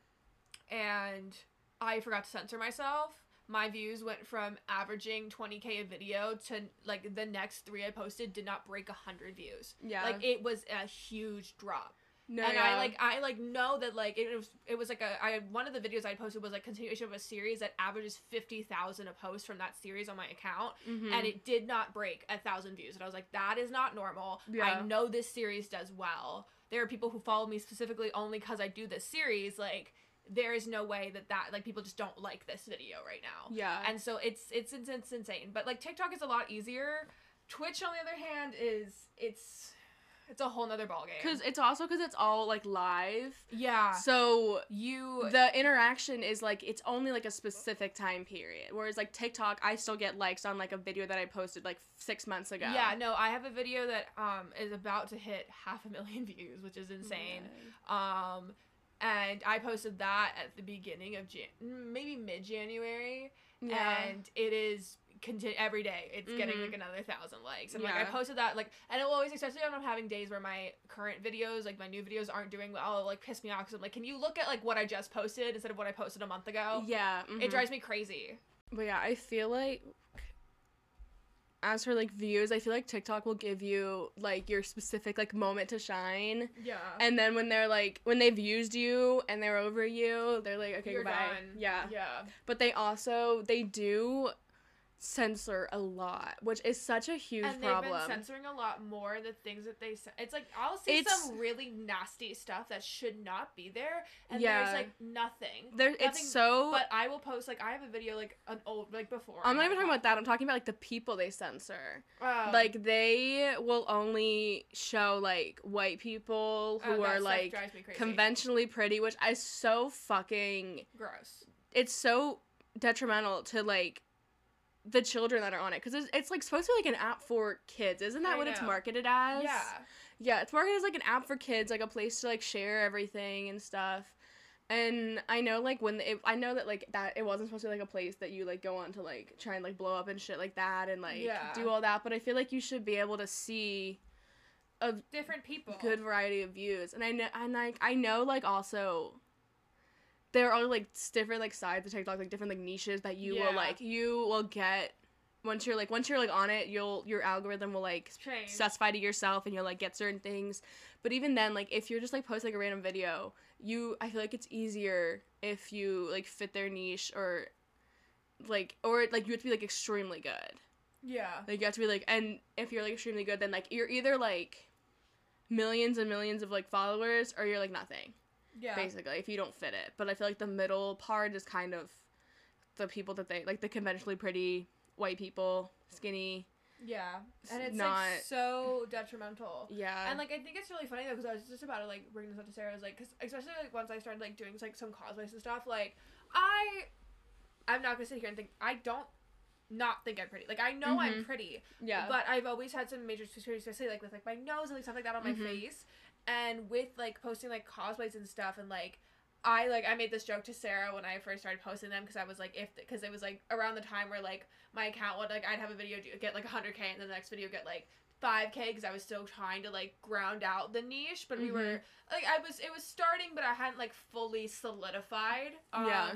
and 0.69 1.37
I 1.79 1.99
forgot 1.99 2.23
to 2.23 2.29
censor 2.29 2.57
myself. 2.57 3.11
My 3.47 3.69
views 3.69 4.03
went 4.03 4.25
from 4.25 4.57
averaging 4.69 5.29
20k 5.29 5.81
a 5.81 5.83
video 5.83 6.35
to 6.47 6.61
like 6.85 7.13
the 7.15 7.25
next 7.25 7.59
three 7.65 7.85
I 7.85 7.91
posted 7.91 8.31
did 8.33 8.45
not 8.45 8.65
break 8.65 8.87
100 8.87 9.35
views. 9.35 9.75
Yeah. 9.81 10.03
Like 10.03 10.23
it 10.23 10.41
was 10.41 10.63
a 10.69 10.85
huge 10.87 11.57
drop 11.57 11.95
no, 12.27 12.43
and 12.43 12.53
yeah. 12.53 12.63
I 12.63 12.75
like 12.77 12.95
I 12.99 13.19
like 13.19 13.39
know 13.39 13.77
that 13.79 13.95
like 13.95 14.17
it 14.17 14.35
was 14.35 14.49
it 14.65 14.77
was 14.77 14.89
like 14.89 15.01
a 15.01 15.23
I 15.23 15.39
one 15.51 15.67
of 15.67 15.73
the 15.73 15.79
videos 15.81 16.05
I 16.05 16.15
posted 16.15 16.41
was 16.41 16.51
like 16.51 16.63
continuation 16.63 17.05
of 17.07 17.13
a 17.13 17.19
series 17.19 17.59
that 17.59 17.73
averages 17.79 18.17
fifty 18.29 18.63
thousand 18.63 19.07
a 19.07 19.11
post 19.13 19.45
from 19.45 19.57
that 19.57 19.75
series 19.81 20.07
on 20.09 20.15
my 20.17 20.27
account, 20.27 20.73
Mhm. 20.87 21.11
and 21.11 21.25
it 21.27 21.43
did 21.45 21.67
not 21.67 21.93
break 21.93 22.25
a 22.29 22.37
thousand 22.37 22.75
views. 22.75 22.95
And 22.95 23.03
I 23.03 23.05
was 23.05 23.13
like, 23.13 23.31
that 23.33 23.57
is 23.57 23.69
not 23.71 23.95
normal. 23.95 24.41
Yeah. 24.51 24.65
I 24.65 24.81
know 24.81 25.07
this 25.07 25.29
series 25.29 25.67
does 25.67 25.91
well. 25.91 26.47
There 26.69 26.81
are 26.81 26.87
people 26.87 27.09
who 27.09 27.19
follow 27.19 27.47
me 27.47 27.59
specifically 27.59 28.11
only 28.13 28.39
because 28.39 28.61
I 28.61 28.67
do 28.69 28.87
this 28.87 29.05
series. 29.05 29.59
Like 29.59 29.93
there 30.29 30.53
is 30.53 30.67
no 30.67 30.83
way 30.85 31.11
that 31.13 31.27
that 31.29 31.47
like 31.51 31.65
people 31.65 31.81
just 31.83 31.97
don't 31.97 32.17
like 32.21 32.45
this 32.47 32.63
video 32.69 32.97
right 33.05 33.21
now. 33.23 33.53
yeah. 33.53 33.83
And 33.87 33.99
so 33.99 34.17
it's 34.17 34.43
it's 34.51 34.71
it's, 34.71 34.87
it's 34.87 35.11
insane. 35.11 35.49
But 35.53 35.65
like 35.65 35.81
TikTok 35.81 36.13
is 36.15 36.21
a 36.21 36.27
lot 36.27 36.49
easier. 36.49 37.07
Twitch, 37.49 37.83
on 37.83 37.89
the 37.91 37.99
other 37.99 38.17
hand, 38.17 38.53
is 38.57 38.93
it's 39.17 39.73
it's 40.31 40.41
a 40.41 40.49
whole 40.49 40.65
nother 40.65 40.87
ballgame. 40.87 41.21
Because 41.21 41.41
it's 41.41 41.59
also 41.59 41.85
because 41.85 41.99
it's 42.01 42.15
all 42.17 42.47
like 42.47 42.65
live. 42.65 43.35
yeah, 43.51 43.91
So 43.91 44.61
you 44.69 45.27
the 45.29 45.57
interaction 45.59 46.23
is 46.23 46.41
like 46.41 46.63
it's 46.63 46.81
only 46.85 47.11
like 47.11 47.25
a 47.25 47.31
specific 47.31 47.93
time 47.93 48.25
period. 48.25 48.69
Whereas 48.71 48.97
like 48.97 49.11
TikTok, 49.11 49.59
I 49.61 49.75
still 49.75 49.97
get 49.97 50.17
likes 50.17 50.45
on 50.45 50.57
like 50.57 50.71
a 50.71 50.77
video 50.77 51.05
that 51.05 51.17
I 51.17 51.25
posted 51.25 51.65
like 51.65 51.77
six 51.97 52.25
months 52.25 52.51
ago. 52.51 52.65
yeah 52.73 52.95
no 52.97 53.13
I 53.13 53.29
have 53.29 53.45
a 53.45 53.49
video 53.51 53.85
that 53.87 54.07
um 54.17 54.47
is 54.59 54.71
about 54.71 55.09
to 55.09 55.17
hit 55.17 55.47
half 55.65 55.85
a 55.85 55.89
million 55.89 56.25
views, 56.33 56.61
which 56.63 56.77
is 56.77 56.89
insane. 56.89 57.41
Um, 57.89 58.53
and 59.01 59.41
I 59.45 59.59
posted 59.59 59.99
that 59.99 60.33
at 60.41 60.55
the 60.55 60.61
beginning 60.61 61.15
of 61.17 61.27
Jan- 61.27 61.91
maybe 61.91 62.15
mid 62.15 62.43
January, 62.45 63.31
Yeah. 63.61 63.97
and 64.07 64.29
it 64.35 64.53
is 64.53 64.97
conti- 65.21 65.55
every 65.57 65.83
day. 65.83 66.09
It's 66.13 66.31
getting 66.35 66.55
Mhm. 66.57 66.61
like 66.65 66.73
another 66.73 67.01
thousand 67.03 67.43
likes, 67.43 67.73
and 67.75 67.83
like 67.83 67.95
I 67.95 68.05
posted 68.05 68.37
that 68.37 68.55
like, 68.55 68.69
and 68.89 68.99
it 69.01 69.03
will 69.05 69.11
always, 69.13 69.31
especially 69.33 69.61
when 69.61 69.73
I'm 69.73 69.83
having 69.83 70.07
days 70.07 70.29
where 70.29 70.39
my 70.39 70.73
current 70.87 71.23
videos, 71.23 71.65
like 71.65 71.77
my 71.79 71.87
new 71.87 72.03
videos, 72.03 72.29
aren't 72.33 72.49
doing 72.49 72.71
well. 72.71 72.95
It'll, 72.97 73.05
like 73.07 73.21
piss 73.21 73.43
me 73.43 73.51
off 73.51 73.59
because 73.59 73.73
I'm 73.73 73.81
like, 73.81 73.93
can 73.93 74.03
you 74.03 74.17
look 74.17 74.37
at 74.39 74.47
like 74.47 74.63
what 74.63 74.77
I 74.77 74.85
just 74.85 75.11
posted 75.11 75.53
instead 75.53 75.71
of 75.71 75.77
what 75.77 75.87
I 75.87 75.91
posted 75.91 76.21
a 76.21 76.27
month 76.27 76.47
ago? 76.47 76.83
yeah. 76.85 77.21
It 77.23 77.29
mhm. 77.29 77.49
drives 77.49 77.69
me 77.71 77.79
crazy. 77.79 78.37
But 78.71 78.83
yeah, 78.85 78.99
I 78.99 79.15
feel 79.15 79.49
like 79.49 79.81
as 81.63 81.83
for 81.83 81.93
like 81.93 82.11
views, 82.11 82.51
I 82.51 82.57
feel 82.57 82.73
like 82.73 82.87
TikTok 82.87 83.25
will 83.27 83.35
give 83.35 83.61
you 83.61 84.11
like 84.17 84.49
your 84.49 84.63
specific 84.63 85.19
like 85.19 85.31
moment 85.33 85.69
to 85.69 85.77
shine. 85.77 86.49
Yeah. 86.63 86.77
And 86.99 87.19
then 87.19 87.35
when 87.35 87.49
they're 87.49 87.67
like 87.67 88.01
when 88.03 88.17
they've 88.17 88.39
used 88.39 88.73
you 88.73 89.21
and 89.29 89.43
they're 89.43 89.57
over 89.57 89.85
you, 89.85 90.41
they're 90.43 90.57
like, 90.57 90.75
okay, 90.79 90.91
You're 90.91 91.03
goodbye. 91.03 91.27
done. 91.35 91.51
Yeah. 91.55 91.83
Yeah. 91.91 92.23
But 92.47 92.57
they 92.57 92.73
also 92.73 93.43
they 93.43 93.61
do 93.61 94.29
censor 95.03 95.67
a 95.71 95.79
lot, 95.79 96.35
which 96.43 96.61
is 96.63 96.79
such 96.79 97.09
a 97.09 97.15
huge 97.15 97.43
and 97.43 97.55
they've 97.55 97.71
problem. 97.71 97.91
been 98.07 98.07
censoring 98.07 98.45
a 98.45 98.53
lot 98.53 98.85
more 98.85 99.17
the 99.23 99.33
things 99.33 99.65
that 99.65 99.79
they 99.79 99.95
say. 99.95 100.11
It's 100.19 100.31
like 100.31 100.45
I'll 100.55 100.77
see 100.77 100.99
It's- 100.99 101.23
some 101.23 101.39
really 101.39 101.71
nasty 101.71 102.35
stuff 102.35 102.69
that 102.69 102.83
should 102.83 103.23
not 103.23 103.55
be 103.55 103.69
there, 103.69 104.05
and 104.29 104.39
Yeah. 104.39 104.63
there's 104.63 104.75
like 104.75 104.89
nothing. 105.01 105.71
there 105.73 105.89
nothing, 105.89 106.07
it's 106.07 106.31
so 106.31 106.69
But 106.71 106.87
I 106.91 107.07
will 107.07 107.17
post 107.17 107.47
like 107.47 107.61
I 107.63 107.71
have 107.71 107.81
a 107.81 107.87
video 107.87 108.15
like 108.15 108.37
an 108.47 108.61
old 108.67 108.93
like 108.93 109.09
before. 109.09 109.41
I'm 109.43 109.55
not 109.55 109.65
even 109.65 109.75
talking 109.77 109.89
about 109.89 110.03
that. 110.03 110.17
I'm 110.19 110.23
talking 110.23 110.45
about 110.45 110.53
like 110.53 110.65
the 110.65 110.73
people 110.73 111.15
they 111.15 111.31
censor. 111.31 112.03
Um, 112.21 112.51
like 112.53 112.83
they 112.83 113.55
will 113.57 113.85
only 113.87 114.67
show 114.71 115.19
like 115.19 115.59
white 115.63 115.97
people 115.99 116.79
oh, 116.83 116.87
who 116.87 116.97
that 117.01 117.15
are 117.15 117.19
like 117.19 117.49
drives 117.49 117.73
me 117.73 117.81
crazy. 117.81 117.97
conventionally 117.97 118.67
pretty, 118.67 118.99
which 118.99 119.15
is 119.27 119.41
so 119.41 119.89
fucking 119.89 120.85
gross. 120.95 121.45
it's 121.71 121.91
so 121.91 122.39
detrimental 122.77 123.41
to 123.43 123.63
like 123.63 124.03
the 124.85 125.01
children 125.01 125.41
that 125.41 125.53
are 125.53 125.59
on 125.59 125.73
it 125.73 125.83
because 125.83 125.93
it's, 125.93 126.09
it's 126.13 126.31
like 126.31 126.41
supposed 126.43 126.65
to 126.65 126.73
be 126.77 126.87
like 126.89 126.95
an 126.95 126.99
app 127.01 127.21
for 127.21 127.59
kids 127.67 128.01
isn't 128.01 128.23
that 128.23 128.35
I 128.35 128.37
what 128.37 128.47
it's 128.47 128.61
marketed 128.61 129.05
as 129.07 129.43
Yeah. 129.43 129.61
yeah 130.19 130.41
it's 130.41 130.51
marketed 130.53 130.77
as 130.77 130.83
like 130.83 130.95
an 130.95 131.03
app 131.05 131.27
for 131.27 131.35
kids 131.37 131.69
like 131.69 131.81
a 131.81 131.87
place 131.87 132.19
to 132.21 132.27
like 132.27 132.41
share 132.41 132.81
everything 132.81 133.49
and 133.49 133.61
stuff 133.61 134.05
and 134.69 135.21
i 135.29 135.39
know 135.41 135.61
like 135.61 135.81
when 135.81 135.99
it, 135.99 136.19
i 136.23 136.33
know 136.35 136.55
that 136.55 136.65
like 136.65 136.85
that 136.93 137.13
it 137.15 137.23
wasn't 137.25 137.47
supposed 137.49 137.61
to 137.63 137.67
be 137.69 137.73
like 137.73 137.83
a 137.83 137.85
place 137.91 138.15
that 138.15 138.31
you 138.31 138.43
like 138.45 138.63
go 138.63 138.75
on 138.77 138.91
to 138.93 139.01
like 139.03 139.35
try 139.37 139.55
and 139.55 139.63
like 139.63 139.77
blow 139.77 139.93
up 139.95 140.07
and 140.07 140.19
shit 140.19 140.39
like 140.39 140.55
that 140.55 140.89
and 140.89 141.01
like 141.01 141.21
Yeah. 141.21 141.51
do 141.53 141.69
all 141.69 141.81
that 141.81 142.03
but 142.03 142.11
i 142.13 142.17
feel 142.19 142.35
like 142.35 142.51
you 142.51 142.59
should 142.61 142.83
be 142.83 142.95
able 142.95 143.17
to 143.19 143.27
see 143.27 143.99
a 144.81 144.93
Different 145.11 145.43
people. 145.43 145.75
good 145.79 145.99
variety 145.99 146.41
of 146.41 146.51
views 146.51 146.93
and 146.93 147.03
i 147.03 147.11
know 147.11 147.27
and 147.35 147.53
like 147.53 147.77
i 147.81 147.93
know 147.93 148.23
like 148.23 148.45
also 148.45 149.13
there 150.33 150.53
are 150.53 150.65
like 150.65 150.87
different 151.13 151.41
like 151.41 151.53
sides 151.53 151.85
of 151.85 151.91
tiktok 151.91 152.17
like 152.19 152.29
different 152.29 152.49
like 152.49 152.59
niches 152.59 153.01
that 153.01 153.17
you 153.17 153.35
Yeah. 153.35 153.47
will 153.49 153.55
like 153.55 153.81
you 153.81 154.25
will 154.27 154.43
get 154.43 154.93
once 155.43 155.65
you're 155.65 155.75
like 155.75 155.89
once 155.89 156.07
you're 156.07 156.19
like 156.19 156.31
on 156.33 156.49
it 156.49 156.67
you'll 156.67 157.03
your 157.07 157.21
algorithm 157.23 157.73
will 157.73 157.81
like 157.81 158.11
Change. 158.19 158.47
specify 158.47 158.91
to 158.91 158.97
yourself 158.97 159.45
and 159.45 159.55
you'll 159.55 159.63
like 159.63 159.79
get 159.79 159.97
certain 159.97 160.19
things 160.19 160.61
but 161.03 161.11
even 161.11 161.35
then 161.35 161.53
like 161.53 161.67
if 161.71 161.89
you're 161.89 161.99
just 161.99 162.13
like 162.13 162.25
post 162.27 162.43
like 162.43 162.53
a 162.53 162.57
random 162.57 162.81
video 162.81 163.33
you 163.59 163.95
i 164.01 164.09
feel 164.09 164.21
like 164.21 164.33
it's 164.33 164.47
easier 164.51 165.23
if 165.41 165.71
you 165.73 166.07
like 166.11 166.25
fit 166.25 166.53
their 166.53 166.69
niche 166.69 167.11
or 167.15 167.45
like 168.47 168.75
or 168.83 169.05
like 169.11 169.25
you 169.27 169.33
have 169.33 169.41
to 169.41 169.45
be 169.47 169.51
like 169.51 169.63
extremely 169.63 170.19
good 170.19 170.53
Yeah. 171.03 171.27
like 171.47 171.59
you 171.59 171.65
have 171.65 171.73
to 171.75 171.79
be 171.79 171.87
like, 171.87 172.03
and 172.07 172.39
if 172.57 172.71
you're 172.71 172.83
like 172.83 172.93
extremely 172.93 173.23
good, 173.23 173.39
then 173.39 173.51
like 173.51 173.65
you're 173.71 173.89
either 173.89 174.17
like 174.17 174.69
millions 175.49 175.97
and 175.97 176.07
millions 176.09 176.43
of 176.43 176.51
like 176.51 176.69
followers, 176.69 177.33
or 177.37 177.45
you're 177.45 177.59
like 177.59 177.71
nothing, 177.71 178.13
Yeah. 178.59 178.75
basically. 178.75 179.13
If 179.17 179.27
you 179.29 179.37
don't 179.37 179.55
fit 179.55 179.73
it, 179.73 179.93
but 179.97 180.09
I 180.09 180.13
feel 180.13 180.27
like 180.27 180.37
the 180.37 180.47
middle 180.47 180.95
part 180.95 181.33
is 181.35 181.43
kind 181.43 181.73
of 181.73 181.91
the 182.77 182.87
people 182.87 183.13
that 183.15 183.27
they 183.29 183.43
like 183.45 183.61
the 183.61 183.69
conventionally 183.69 184.15
pretty 184.15 184.69
white 184.95 185.17
people, 185.17 185.71
skinny. 185.89 186.47
Yeah. 186.83 187.17
And 187.51 187.61
it's 187.61 187.75
not- 187.75 187.89
like 188.09 188.21
so 188.23 188.85
detrimental. 188.89 189.67
Yeah, 189.69 190.09
And 190.09 190.17
like 190.17 190.31
I 190.31 190.39
think 190.39 190.55
it's 190.57 190.69
really 190.69 190.87
funny 190.87 191.03
though 191.03 191.11
because 191.11 191.25
I 191.25 191.33
was 191.33 191.43
just 191.43 191.63
about 191.63 191.79
to 191.79 191.87
like 191.87 192.11
bring 192.13 192.29
this 192.29 192.39
up 192.39 192.47
to 192.47 192.51
Sarah. 192.53 192.71
I 192.71 192.73
was 192.73 192.81
like, 192.81 192.97
because 192.97 193.13
especially 193.21 193.51
like 193.61 193.73
once 193.73 193.91
I 193.91 193.99
started 193.99 194.19
like 194.19 194.35
doing 194.35 194.53
like 194.61 194.75
some 194.75 194.89
cosplays 194.89 195.31
and 195.31 195.39
stuff, 195.39 195.67
like 195.67 195.95
I, 196.33 196.85
I'm 197.67 197.81
not 197.81 197.97
gonna 197.97 198.05
sit 198.07 198.17
here 198.19 198.27
and 198.29 198.35
think 198.37 198.49
I 198.59 198.75
don't 198.75 199.05
not 199.71 200.03
think 200.03 200.19
I'm 200.21 200.29
pretty. 200.29 200.45
Like 200.47 200.59
I 200.59 200.73
know 200.73 200.99
I'm 200.99 201.15
Mhm. 201.15 201.25
pretty, 201.25 201.63
yeah, 201.79 202.07
but 202.07 202.27
I've 202.27 202.45
always 202.45 202.73
had 202.73 202.89
some 202.89 203.05
major 203.07 203.23
issues, 203.23 203.47
especially 203.47 203.87
like 203.87 204.01
with 204.01 204.11
like 204.11 204.25
my 204.25 204.35
nose 204.35 204.65
and 204.67 204.73
like 204.75 204.83
stuff 204.83 204.95
like 204.95 205.05
that 205.05 205.15
on 205.15 205.23
my 205.23 205.33
Mhm. 205.33 205.43
face. 205.43 205.85
And 206.27 206.69
with 206.69 206.89
like 206.97 207.21
posting 207.21 207.49
like 207.49 207.67
cosplays 207.67 208.15
and 208.15 208.27
stuff, 208.27 208.57
and 208.57 208.69
like 208.69 208.99
I 209.43 209.67
like 209.67 209.85
I 209.87 209.95
made 209.95 210.11
this 210.11 210.23
joke 210.23 210.43
to 210.45 210.53
Sarah 210.53 210.93
when 210.93 211.03
I 211.05 211.17
first 211.19 211.41
started 211.41 211.61
posting 211.63 211.89
them 211.89 212.03
because 212.03 212.17
I 212.17 212.25
was 212.25 212.37
like 212.37 212.55
if 212.55 212.75
because 212.75 213.01
it 213.01 213.11
was 213.11 213.21
like 213.23 213.41
around 213.49 213.73
the 213.75 213.81
time 213.81 214.09
where 214.09 214.21
like 214.21 214.45
my 214.73 214.85
account 214.85 215.17
would 215.17 215.29
like 215.31 215.45
I'd 215.47 215.59
have 215.59 215.71
a 215.71 215.75
video 215.75 215.97
do, 215.99 216.09
get 216.19 216.35
like 216.35 216.45
100k 216.45 216.79
and 216.91 217.01
then 217.01 217.07
the 217.07 217.13
next 217.13 217.29
video 217.29 217.49
get 217.49 217.65
like 217.65 217.87
5k 218.21 218.67
because 218.67 218.83
I 218.83 218.91
was 218.91 219.01
still 219.01 219.25
trying 219.25 219.63
to 219.63 219.71
like 219.71 219.99
ground 220.03 220.43
out 220.43 220.73
the 220.73 220.81
niche, 220.83 221.25
but 221.27 221.39
we 221.39 221.47
Mhm. 221.49 221.53
were 221.53 221.81
like 222.11 222.25
I 222.29 222.37
was 222.39 222.59
it 222.59 222.71
was 222.71 222.83
starting, 222.83 223.29
but 223.33 223.43
I 223.43 223.53
hadn't 223.53 223.79
like 223.79 223.93
fully 223.93 224.47
solidified. 224.47 225.53
Um, 225.73 225.87
Yeah. 225.87 226.11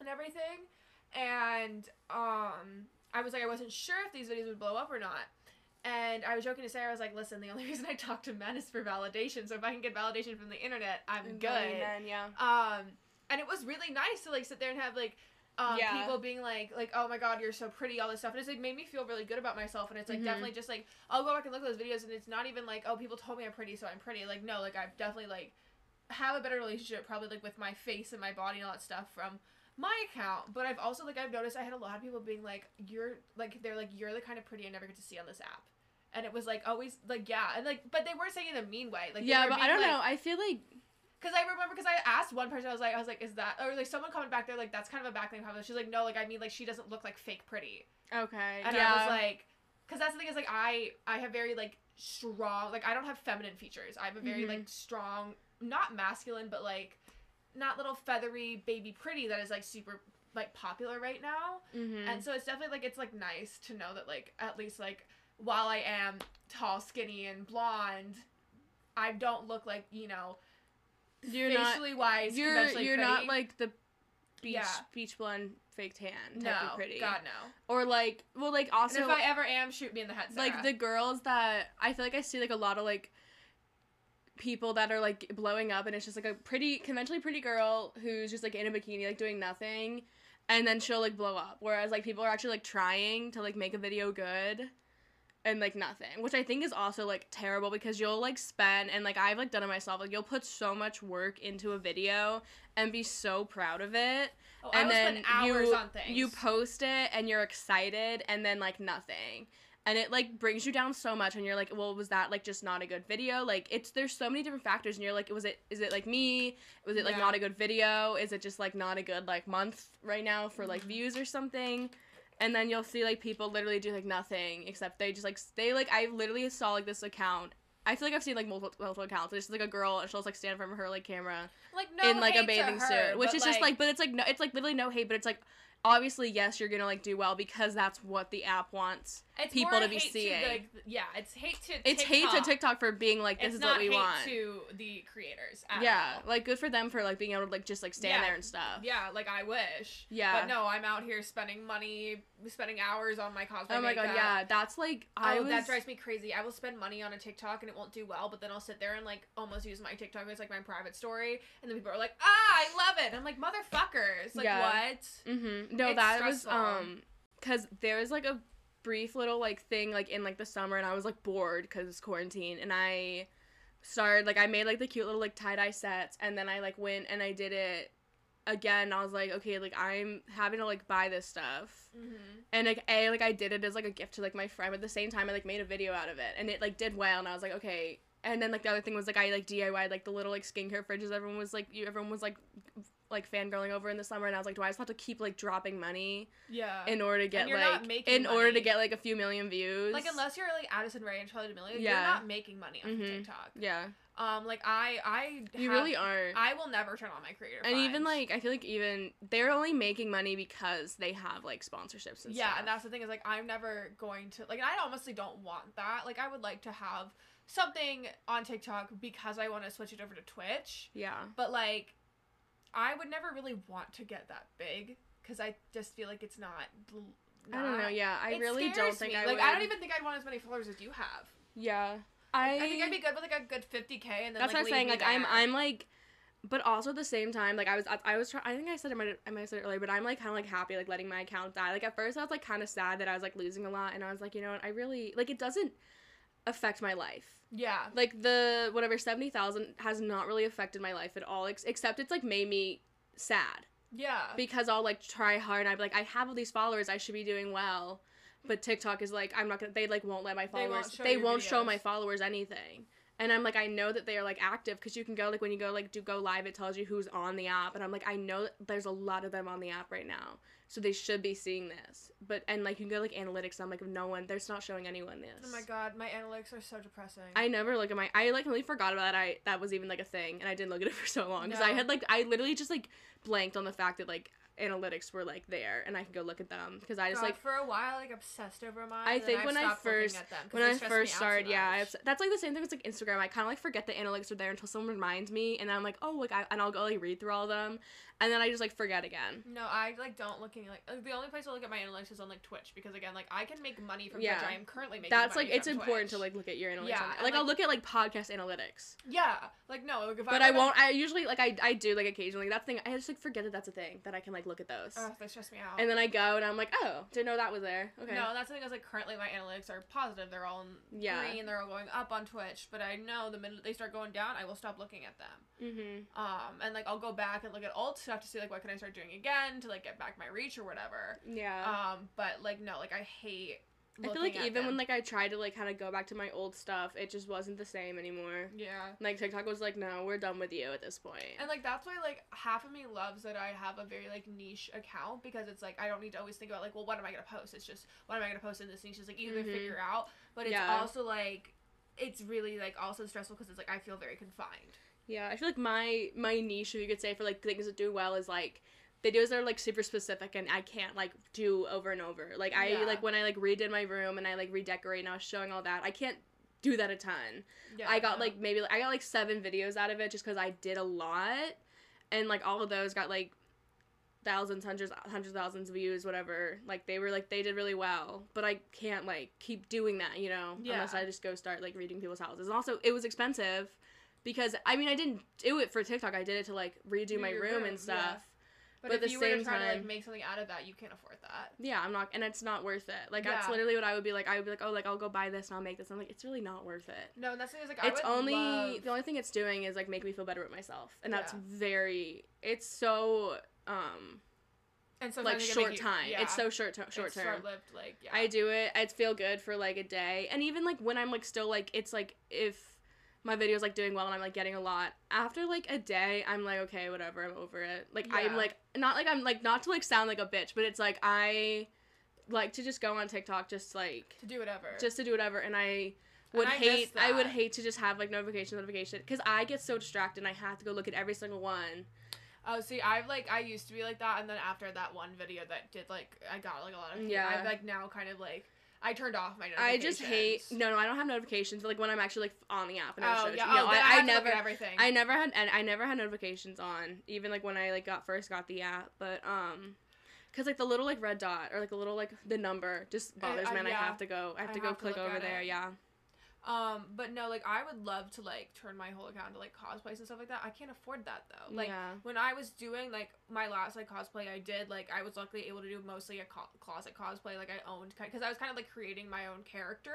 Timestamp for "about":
19.38-19.56, 278.92-279.12, 346.52-346.62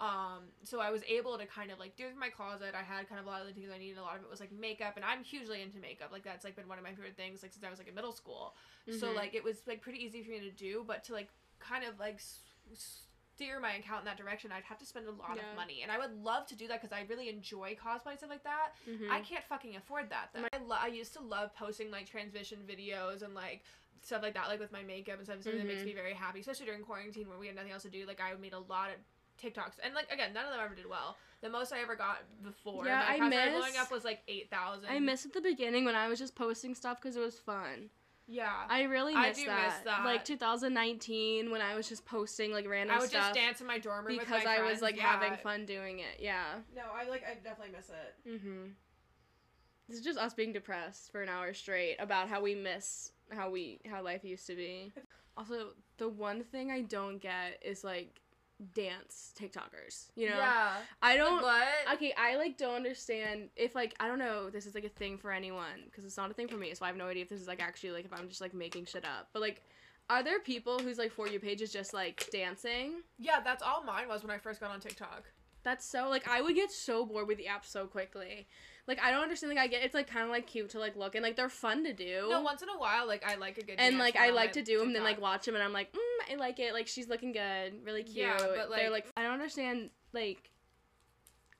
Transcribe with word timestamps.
Um, 0.00 0.44
so 0.64 0.80
I 0.80 0.90
was 0.90 1.02
able 1.06 1.36
to 1.38 1.44
kind 1.46 1.70
of 1.70 1.78
like 1.78 1.96
do 1.96 2.06
it 2.06 2.12
in 2.12 2.18
my 2.18 2.30
closet. 2.30 2.74
I 2.74 2.82
had 2.82 3.06
kind 3.06 3.20
of 3.20 3.26
a 3.26 3.28
lot 3.30 3.42
of 3.42 3.46
the 3.46 3.52
things 3.52 3.68
I 3.72 3.76
needed. 3.78 3.98
A 3.98 4.02
lot 4.02 4.16
of 4.16 4.22
it 4.22 4.30
was 4.30 4.40
like 4.40 4.52
makeup, 4.52 4.96
and 4.96 5.04
I'm 5.04 5.22
hugely 5.22 5.60
into 5.60 5.78
makeup. 5.78 6.08
Like 6.10 6.24
that's 6.24 6.44
like 6.44 6.56
been 6.56 6.66
one 6.66 6.78
of 6.78 6.84
my 6.84 6.90
favorite 6.96 7.16
things 7.18 7.42
like 7.42 7.52
since 7.52 7.62
I 7.62 7.68
was 7.68 7.78
like 7.78 7.88
in 7.88 7.94
middle 7.94 8.12
school. 8.12 8.54
So 8.90 9.08
Mhm. 9.08 9.16
like 9.16 9.34
it 9.34 9.44
was 9.44 9.58
like 9.66 9.82
pretty 9.82 10.02
easy 10.02 10.22
for 10.22 10.30
me 10.30 10.40
to 10.40 10.50
do, 10.50 10.82
but 10.86 11.04
to 11.04 11.12
like 11.12 11.28
kind 11.60 11.84
of 11.84 12.00
like 12.00 12.16
s- 12.16 12.40
steer 13.34 13.58
my 13.60 13.74
account 13.74 14.00
in 14.00 14.04
that 14.06 14.16
direction, 14.16 14.52
I'd 14.52 14.62
have 14.64 14.78
to 14.78 14.86
spend 14.86 15.06
a 15.06 15.10
lot 15.10 15.36
Yeah. 15.36 15.50
of 15.50 15.56
money, 15.56 15.82
and 15.82 15.90
I 15.90 15.98
would 15.98 16.12
love 16.22 16.46
to 16.46 16.56
do 16.56 16.68
that 16.68 16.80
because 16.80 16.92
I 16.96 17.02
really 17.08 17.28
enjoy 17.28 17.74
cosplay 17.74 18.10
and 18.10 18.18
stuff 18.18 18.30
like 18.30 18.44
that. 18.44 18.74
Mhm. 18.86 19.10
I 19.10 19.20
can't 19.20 19.44
fucking 19.44 19.76
afford 19.76 20.08
that. 20.10 20.30
Though. 20.32 20.46
I, 20.52 20.56
lo- 20.58 20.76
I 20.80 20.86
used 20.88 21.12
to 21.14 21.20
love 21.20 21.54
posting 21.54 21.90
like 21.90 22.08
transition 22.08 22.64
videos 22.68 23.22
and 23.22 23.34
like 23.34 23.64
stuff 24.02 24.22
like 24.22 24.34
that, 24.34 24.48
like 24.48 24.60
with 24.60 24.70
my 24.72 24.82
makeup 24.82 25.16
and 25.18 25.26
stuff. 25.26 25.42
Something 25.42 25.58
that 25.60 25.66
makes 25.66 25.82
Mhm. 25.82 25.86
me 25.86 25.94
very 25.94 26.12
happy, 26.14 26.40
especially 26.40 26.66
during 26.66 26.82
quarantine 26.82 27.28
when 27.28 27.38
we 27.38 27.46
had 27.46 27.56
nothing 27.56 27.72
else 27.72 27.82
to 27.82 27.90
do. 27.90 28.06
Like 28.06 28.20
I 28.20 28.34
made 28.34 28.52
a 28.52 28.58
lot 28.58 28.90
of 28.90 28.96
TikToks, 29.40 29.78
and 29.82 29.94
like 29.94 30.10
again, 30.12 30.32
none 30.32 30.44
of 30.44 30.52
them 30.52 30.60
ever 30.60 30.74
did 30.76 30.86
well. 30.86 31.16
The 31.40 31.48
most 31.50 31.72
I 31.72 31.80
ever 31.80 31.96
got 31.96 32.18
before 32.42 32.86
Yeah, 32.86 33.00
my 33.00 33.14
I 33.14 33.16
started 33.16 33.50
blowing 33.58 33.76
up 33.76 33.90
was 33.90 34.04
like 34.04 34.22
eight 34.28 34.48
thousand. 34.48 34.88
I 34.90 35.00
miss 35.00 35.26
at 35.26 35.32
the 35.32 35.40
beginning 35.40 35.84
when 35.84 35.96
I 35.96 36.08
was 36.08 36.18
just 36.20 36.34
posting 36.36 36.74
stuff 36.74 36.98
because 37.00 37.16
it 37.16 37.20
was 37.20 37.38
fun. 37.38 37.90
Yeah. 38.26 38.50
I 38.68 38.82
really 38.84 39.14
I 39.14 39.28
miss, 39.28 39.38
do 39.38 39.46
that. 39.46 39.66
miss 39.66 39.84
that. 39.84 40.04
Like 40.04 40.24
2019 40.24 41.50
when 41.50 41.60
I 41.60 41.74
was 41.74 41.88
just 41.88 42.04
posting 42.04 42.52
like 42.52 42.68
random 42.68 42.96
I 42.96 43.00
would 43.00 43.08
stuff 43.08 43.34
just 43.34 43.34
dance 43.34 43.60
in 43.60 43.66
my 43.66 43.78
dorm 43.78 44.06
room 44.06 44.18
because 44.18 44.36
with 44.36 44.44
my 44.44 44.58
I 44.58 44.62
was 44.70 44.80
like 44.80 44.96
yeah. 44.96 45.02
having 45.02 45.36
fun 45.38 45.66
doing 45.66 45.98
it. 45.98 46.18
Yeah. 46.20 46.44
No, 46.74 46.82
I 46.94 47.08
like 47.08 47.22
I 47.24 47.34
definitely 47.34 47.74
miss 47.76 47.90
it. 47.90 48.28
Mhm. 48.28 48.72
This 49.88 49.98
is 49.98 50.04
just 50.04 50.18
us 50.18 50.32
being 50.32 50.52
depressed 50.52 51.12
for 51.12 51.22
an 51.22 51.28
hour 51.28 51.52
straight 51.52 51.96
about 51.98 52.28
how 52.28 52.40
we 52.40 52.54
miss 52.54 53.12
how 53.30 53.50
we 53.50 53.80
how 53.90 54.02
life 54.02 54.24
used 54.24 54.46
to 54.46 54.54
be. 54.56 54.92
Also, 55.36 55.70
the 55.98 56.08
one 56.08 56.44
thing 56.44 56.70
I 56.70 56.82
don't 56.82 57.18
get 57.18 57.60
is 57.60 57.84
like 57.84 58.20
dance 58.72 59.32
TikTokers. 59.38 60.06
You 60.16 60.30
know, 60.30 60.36
Yeah. 60.36 60.72
I 61.02 61.16
don't. 61.16 61.42
what? 61.42 61.66
Okay, 61.94 62.12
I 62.16 62.36
like 62.36 62.56
don't 62.56 62.74
understand 62.74 63.50
if 63.56 63.74
like 63.74 63.94
I 64.00 64.08
don't 64.08 64.18
know 64.18 64.50
this 64.50 64.66
is 64.66 64.74
like 64.74 64.84
a 64.84 64.88
thing 64.88 65.18
for 65.18 65.30
anyone 65.32 65.84
because 65.86 66.04
it's 66.04 66.16
not 66.16 66.30
a 66.30 66.34
thing 66.34 66.48
for 66.48 66.56
me, 66.56 66.72
so 66.74 66.84
I 66.84 66.88
have 66.88 66.96
no 66.96 67.06
idea 67.08 67.22
if 67.22 67.28
this 67.28 67.40
is 67.40 67.48
like 67.48 67.62
actually 67.62 67.90
like 67.92 68.04
if 68.04 68.12
I'm 68.12 68.28
just 68.28 68.40
like 68.40 68.54
making 68.54 68.86
shit 68.86 69.04
up. 69.04 69.28
But 69.32 69.42
like, 69.42 69.62
are 70.10 70.22
there 70.22 70.40
people 70.40 70.78
whose 70.78 70.98
like 70.98 71.12
for 71.12 71.28
you 71.28 71.40
page 71.40 71.62
is 71.62 71.72
just 71.72 71.92
like 71.94 72.28
dancing? 72.30 73.02
Yeah, 73.18 73.40
that's 73.42 73.62
all 73.62 73.82
mine 73.84 74.08
was 74.08 74.22
when 74.22 74.30
I 74.30 74.38
first 74.38 74.60
got 74.60 74.70
on 74.70 74.80
TikTok. 74.80 75.24
That's 75.62 75.84
so 75.84 76.08
like 76.08 76.28
I 76.28 76.40
would 76.42 76.54
get 76.54 76.70
so 76.70 77.06
bored 77.06 77.26
with 77.28 77.38
the 77.38 77.46
app 77.48 77.64
so 77.64 77.86
quickly. 77.86 78.46
Like 78.86 79.00
I 79.02 79.10
don't 79.10 79.22
understand. 79.22 79.54
Like 79.54 79.62
I 79.64 79.66
get 79.66 79.82
it's 79.82 79.94
like 79.94 80.06
kind 80.08 80.24
of 80.24 80.30
like 80.30 80.46
cute 80.46 80.70
to 80.70 80.78
like 80.78 80.94
look 80.96 81.14
and 81.14 81.22
like 81.22 81.36
they're 81.36 81.48
fun 81.48 81.84
to 81.84 81.92
do. 81.92 82.26
No, 82.28 82.42
once 82.42 82.62
in 82.62 82.68
a 82.68 82.78
while, 82.78 83.06
like 83.06 83.24
I 83.26 83.36
like 83.36 83.56
a 83.58 83.64
good. 83.64 83.76
and 83.78 83.98
like 83.98 84.16
I 84.16 84.30
like 84.30 84.52
to 84.52 84.62
do 84.62 84.78
them, 84.78 84.92
then 84.92 85.02
like 85.02 85.20
watch 85.20 85.46
them, 85.46 85.54
and 85.54 85.64
I'm 85.64 85.72
like, 85.72 85.92
mm, 85.92 86.32
I 86.32 86.36
like 86.36 86.58
it. 86.58 86.74
Like 86.74 86.86
she's 86.86 87.08
looking 87.08 87.32
good, 87.32 87.84
really 87.84 88.02
cute. 88.02 88.16
Yeah, 88.26 88.36
but, 88.38 88.68
they're 88.70 88.90
like- 88.90 89.04
like 89.04 89.06
I 89.16 89.22
don't 89.22 89.32
understand 89.32 89.90
like 90.12 90.50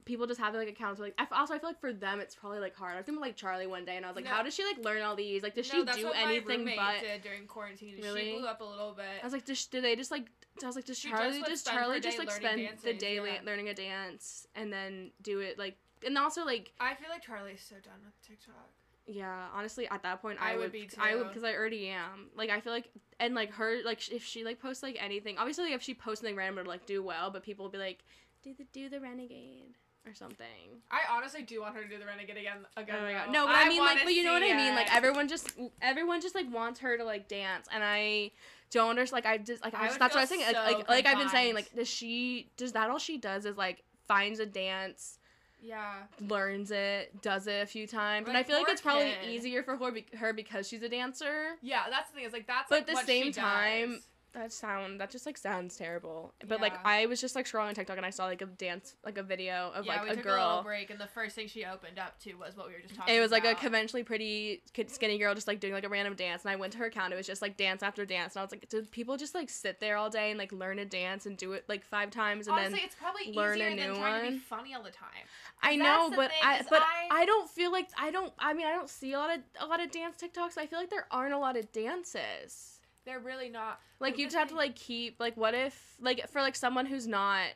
people 0.04 0.26
just 0.26 0.38
have 0.38 0.54
like 0.54 0.68
accounts 0.68 1.00
like 1.00 1.14
I 1.18 1.22
f- 1.22 1.32
also 1.32 1.54
I 1.54 1.58
feel 1.58 1.70
like 1.70 1.80
for 1.80 1.92
them 1.92 2.20
it's 2.20 2.34
probably 2.34 2.58
like 2.58 2.76
hard. 2.76 2.92
I 2.92 2.96
was 2.96 3.06
thinking 3.06 3.22
like 3.22 3.36
Charlie 3.36 3.66
one 3.66 3.84
day, 3.84 3.96
and 3.96 4.04
I 4.04 4.08
was 4.08 4.16
like, 4.16 4.26
No. 4.26 4.30
how 4.32 4.42
does 4.42 4.54
she 4.54 4.64
like 4.64 4.84
learn 4.84 5.02
all 5.02 5.16
these? 5.16 5.42
Like 5.42 5.54
does 5.54 5.72
no, 5.72 5.84
she 5.86 6.02
do 6.02 6.10
anything 6.10 6.70
but? 6.76 7.00
did 7.00 7.22
during 7.22 7.46
quarantine. 7.46 7.96
Really? 8.02 8.32
She 8.32 8.38
blew 8.38 8.46
up 8.46 8.60
a 8.60 8.64
little 8.64 8.92
bit. 8.92 9.06
I 9.22 9.24
was 9.24 9.32
like, 9.32 9.44
does, 9.44 9.64
do 9.66 9.80
they 9.80 9.96
just 9.96 10.10
like? 10.10 10.26
I 10.62 10.66
was 10.66 10.76
like, 10.76 10.84
does 10.84 10.98
She 10.98 11.08
Charlie 11.08 11.40
just 11.40 11.64
does 11.64 11.74
Charlie 11.74 12.00
just 12.00 12.18
like 12.18 12.30
spend 12.30 12.68
the 12.82 12.92
day 12.92 13.16
yeah. 13.16 13.38
learning 13.44 13.68
a 13.68 13.74
dance 13.74 14.46
and 14.54 14.72
then 14.72 15.10
do 15.22 15.40
it 15.40 15.58
like? 15.58 15.76
And 16.04 16.16
also 16.18 16.44
like 16.44 16.72
I 16.80 16.94
feel 16.94 17.08
like 17.10 17.22
Charlie's 17.22 17.64
so 17.66 17.76
done 17.76 18.00
with 18.04 18.14
TikTok. 18.26 18.70
Yeah, 19.06 19.48
honestly, 19.54 19.86
at 19.88 20.02
that 20.02 20.22
point, 20.22 20.38
I 20.40 20.52
I, 20.52 20.56
would 20.56 20.62
would, 20.62 20.72
be 20.72 20.88
I 20.98 21.14
would, 21.14 21.28
because 21.28 21.44
I 21.44 21.54
already 21.54 21.88
am. 21.88 22.30
Like, 22.34 22.48
I 22.48 22.60
feel 22.60 22.72
like, 22.72 22.88
and 23.20 23.34
like 23.34 23.52
her, 23.52 23.82
like, 23.84 24.10
if 24.10 24.24
she 24.24 24.44
like 24.44 24.62
posts 24.62 24.82
like 24.82 24.96
anything, 24.98 25.36
obviously, 25.36 25.64
like, 25.64 25.74
if 25.74 25.82
she 25.82 25.92
posts 25.92 26.22
something 26.22 26.34
random, 26.36 26.60
it'll 26.60 26.70
like 26.70 26.86
do 26.86 27.02
well. 27.02 27.30
But 27.30 27.42
people 27.42 27.66
will 27.66 27.70
be 27.70 27.76
like, 27.76 28.02
do 28.42 28.54
the 28.56 28.64
do 28.72 28.88
the 28.88 29.00
renegade 29.00 29.74
or 30.06 30.14
something. 30.14 30.80
I 30.90 31.00
honestly 31.14 31.42
do 31.42 31.60
want 31.60 31.74
her 31.76 31.82
to 31.82 31.88
do 31.88 31.98
the 31.98 32.06
renegade 32.06 32.38
again. 32.38 32.58
Again, 32.78 32.96
Oh 32.98 33.02
my 33.02 33.12
god, 33.12 33.28
though. 33.28 33.32
no, 33.32 33.46
but 33.46 33.56
I, 33.56 33.68
mean, 33.68 33.80
like, 33.80 34.04
but 34.04 34.14
you 34.14 34.24
know 34.24 34.32
what 34.32 34.42
I 34.42 34.54
mean. 34.54 34.74
Like, 34.74 34.94
everyone 34.94 35.28
just, 35.28 35.52
everyone 35.82 36.22
just 36.22 36.34
like 36.34 36.50
wants 36.50 36.80
her 36.80 36.96
to 36.96 37.04
like 37.04 37.28
dance, 37.28 37.66
and 37.72 37.84
I 37.84 38.30
don't 38.70 38.88
understand. 38.88 39.24
Like, 39.24 39.26
I 39.26 39.36
just, 39.36 39.62
like, 39.62 39.74
I 39.74 39.82
I 39.82 39.86
just, 39.88 39.98
that's 39.98 40.14
what 40.14 40.20
I 40.20 40.22
was 40.22 40.30
saying. 40.30 40.42
Like, 40.46 40.56
so 40.56 40.78
like, 40.78 40.88
like 40.88 41.06
I've 41.06 41.18
been 41.18 41.28
saying, 41.28 41.54
like, 41.54 41.74
does 41.74 41.88
she, 41.88 42.50
does 42.56 42.72
that 42.72 42.88
all 42.88 42.98
she 42.98 43.18
does 43.18 43.44
is 43.44 43.58
like 43.58 43.82
finds 44.08 44.40
a 44.40 44.46
dance 44.46 45.18
Yeah. 45.64 46.02
learns 46.20 46.70
it, 46.70 47.22
does 47.22 47.46
it 47.46 47.62
a 47.62 47.66
few 47.66 47.86
times, 47.86 48.28
and 48.28 48.36
I 48.36 48.42
feel 48.42 48.56
like 48.56 48.68
it's 48.68 48.82
probably 48.82 49.14
kid. 49.22 49.30
easier 49.30 49.62
for 49.62 49.76
her, 49.76 49.92
her 50.18 50.32
because 50.32 50.68
she's 50.68 50.82
a 50.82 50.88
dancer. 50.88 51.56
Yeah, 51.62 51.84
that's 51.90 52.10
the 52.10 52.16
thing. 52.16 52.24
Is 52.26 52.32
like 52.32 52.46
that's. 52.46 52.68
But 52.68 52.86
like, 52.86 52.90
at 52.90 53.06
the 53.06 53.06
same 53.06 53.32
time, 53.32 53.92
does. 53.94 54.06
That 54.34 54.52
sound 54.52 55.00
that 55.00 55.10
just 55.10 55.26
like 55.26 55.38
sounds 55.38 55.76
terrible. 55.76 56.34
But 56.48 56.60
like 56.60 56.74
I 56.84 57.06
was 57.06 57.20
just 57.20 57.36
like 57.36 57.46
scrolling 57.46 57.68
on 57.68 57.74
TikTok 57.74 57.96
and 57.96 58.04
I 58.04 58.10
saw 58.10 58.24
like 58.24 58.42
a 58.42 58.46
dance 58.46 58.96
like 59.04 59.16
a 59.16 59.22
video 59.22 59.70
of 59.72 59.86
yeah, 59.86 59.92
like 59.92 60.02
we 60.02 60.08
a 60.10 60.16
took 60.16 60.24
a 60.26 60.28
little 60.30 60.62
break, 60.64 60.90
and 60.90 60.98
the 61.00 61.06
first 61.06 61.36
thing 61.36 61.46
she 61.46 61.64
opened 61.64 62.00
up 62.00 62.18
to 62.24 62.34
was 62.34 62.56
what 62.56 62.66
we 62.66 62.72
were 62.74 62.80
just 62.80 62.96
talking. 62.96 63.14
It 63.14 63.20
was 63.20 63.30
like 63.30 63.44
a 63.44 63.54
conventionally 63.54 64.02
pretty 64.02 64.60
skinny 64.88 65.18
girl 65.18 65.36
just 65.36 65.46
like 65.46 65.60
doing 65.60 65.72
like 65.72 65.84
a 65.84 65.88
random 65.88 66.16
dance, 66.16 66.42
and 66.42 66.50
I 66.50 66.56
went 66.56 66.72
to 66.72 66.80
her 66.80 66.86
account. 66.86 67.12
It 67.12 67.16
was 67.16 67.28
just 67.28 67.42
like 67.42 67.56
dance 67.56 67.82
after 67.84 68.04
dance, 68.04 68.34
and 68.34 68.40
I 68.40 68.42
was 68.44 68.50
like, 68.50 68.68
did 68.68 68.90
people 68.90 69.16
just 69.16 69.36
like 69.36 69.48
sit 69.50 69.78
there 69.78 69.96
all 69.96 70.10
day 70.10 70.30
and 70.30 70.38
like 70.38 70.50
learn 70.50 70.80
a 70.80 70.84
dance 70.84 71.26
and 71.26 71.36
do 71.36 71.52
it 71.52 71.64
like 71.68 71.84
five 71.84 72.10
times 72.10 72.48
and 72.48 72.56
Honestly, 72.56 72.78
then? 72.80 72.86
it's 72.86 72.96
probably 72.96 73.32
learn 73.32 73.60
a 73.60 73.66
easier 73.66 73.76
than 73.76 73.76
new 73.90 73.94
trying 74.00 74.14
to 74.24 74.28
be 74.30 74.34
one. 74.34 74.40
funny 74.40 74.74
all 74.74 74.82
the 74.82 74.90
time. 74.90 75.10
I 75.62 75.76
know, 75.76 76.10
but 76.10 76.30
thing, 76.32 76.40
I 76.42 76.62
but 76.68 76.82
I- 76.82 77.08
I 77.22 77.24
don't 77.24 77.48
feel 77.48 77.70
like 77.70 77.88
I 77.96 78.10
don't. 78.10 78.32
I 78.40 78.52
mean, 78.52 78.66
I 78.66 78.72
don't 78.72 78.90
see 78.90 79.12
a 79.12 79.18
lot 79.18 79.30
of 79.32 79.40
a 79.60 79.66
lot 79.66 79.80
of 79.80 79.92
dance 79.92 80.16
TikToks. 80.20 80.58
I 80.58 80.66
feel 80.66 80.80
like 80.80 80.90
there 80.90 81.06
aren't 81.12 81.34
a 81.34 81.38
lot 81.38 81.56
of 81.56 81.70
dances. 81.70 82.73
They're 83.04 83.20
really 83.20 83.48
not. 83.48 83.80
Like 84.00 84.18
you 84.18 84.26
the 84.26 84.30
just 84.32 84.36
have 84.38 84.48
to 84.48 84.56
like 84.56 84.74
keep 84.74 85.20
like 85.20 85.36
what 85.36 85.54
if 85.54 85.96
like 86.00 86.28
for 86.28 86.40
like 86.40 86.56
someone 86.56 86.86
who's 86.86 87.06
not 87.06 87.48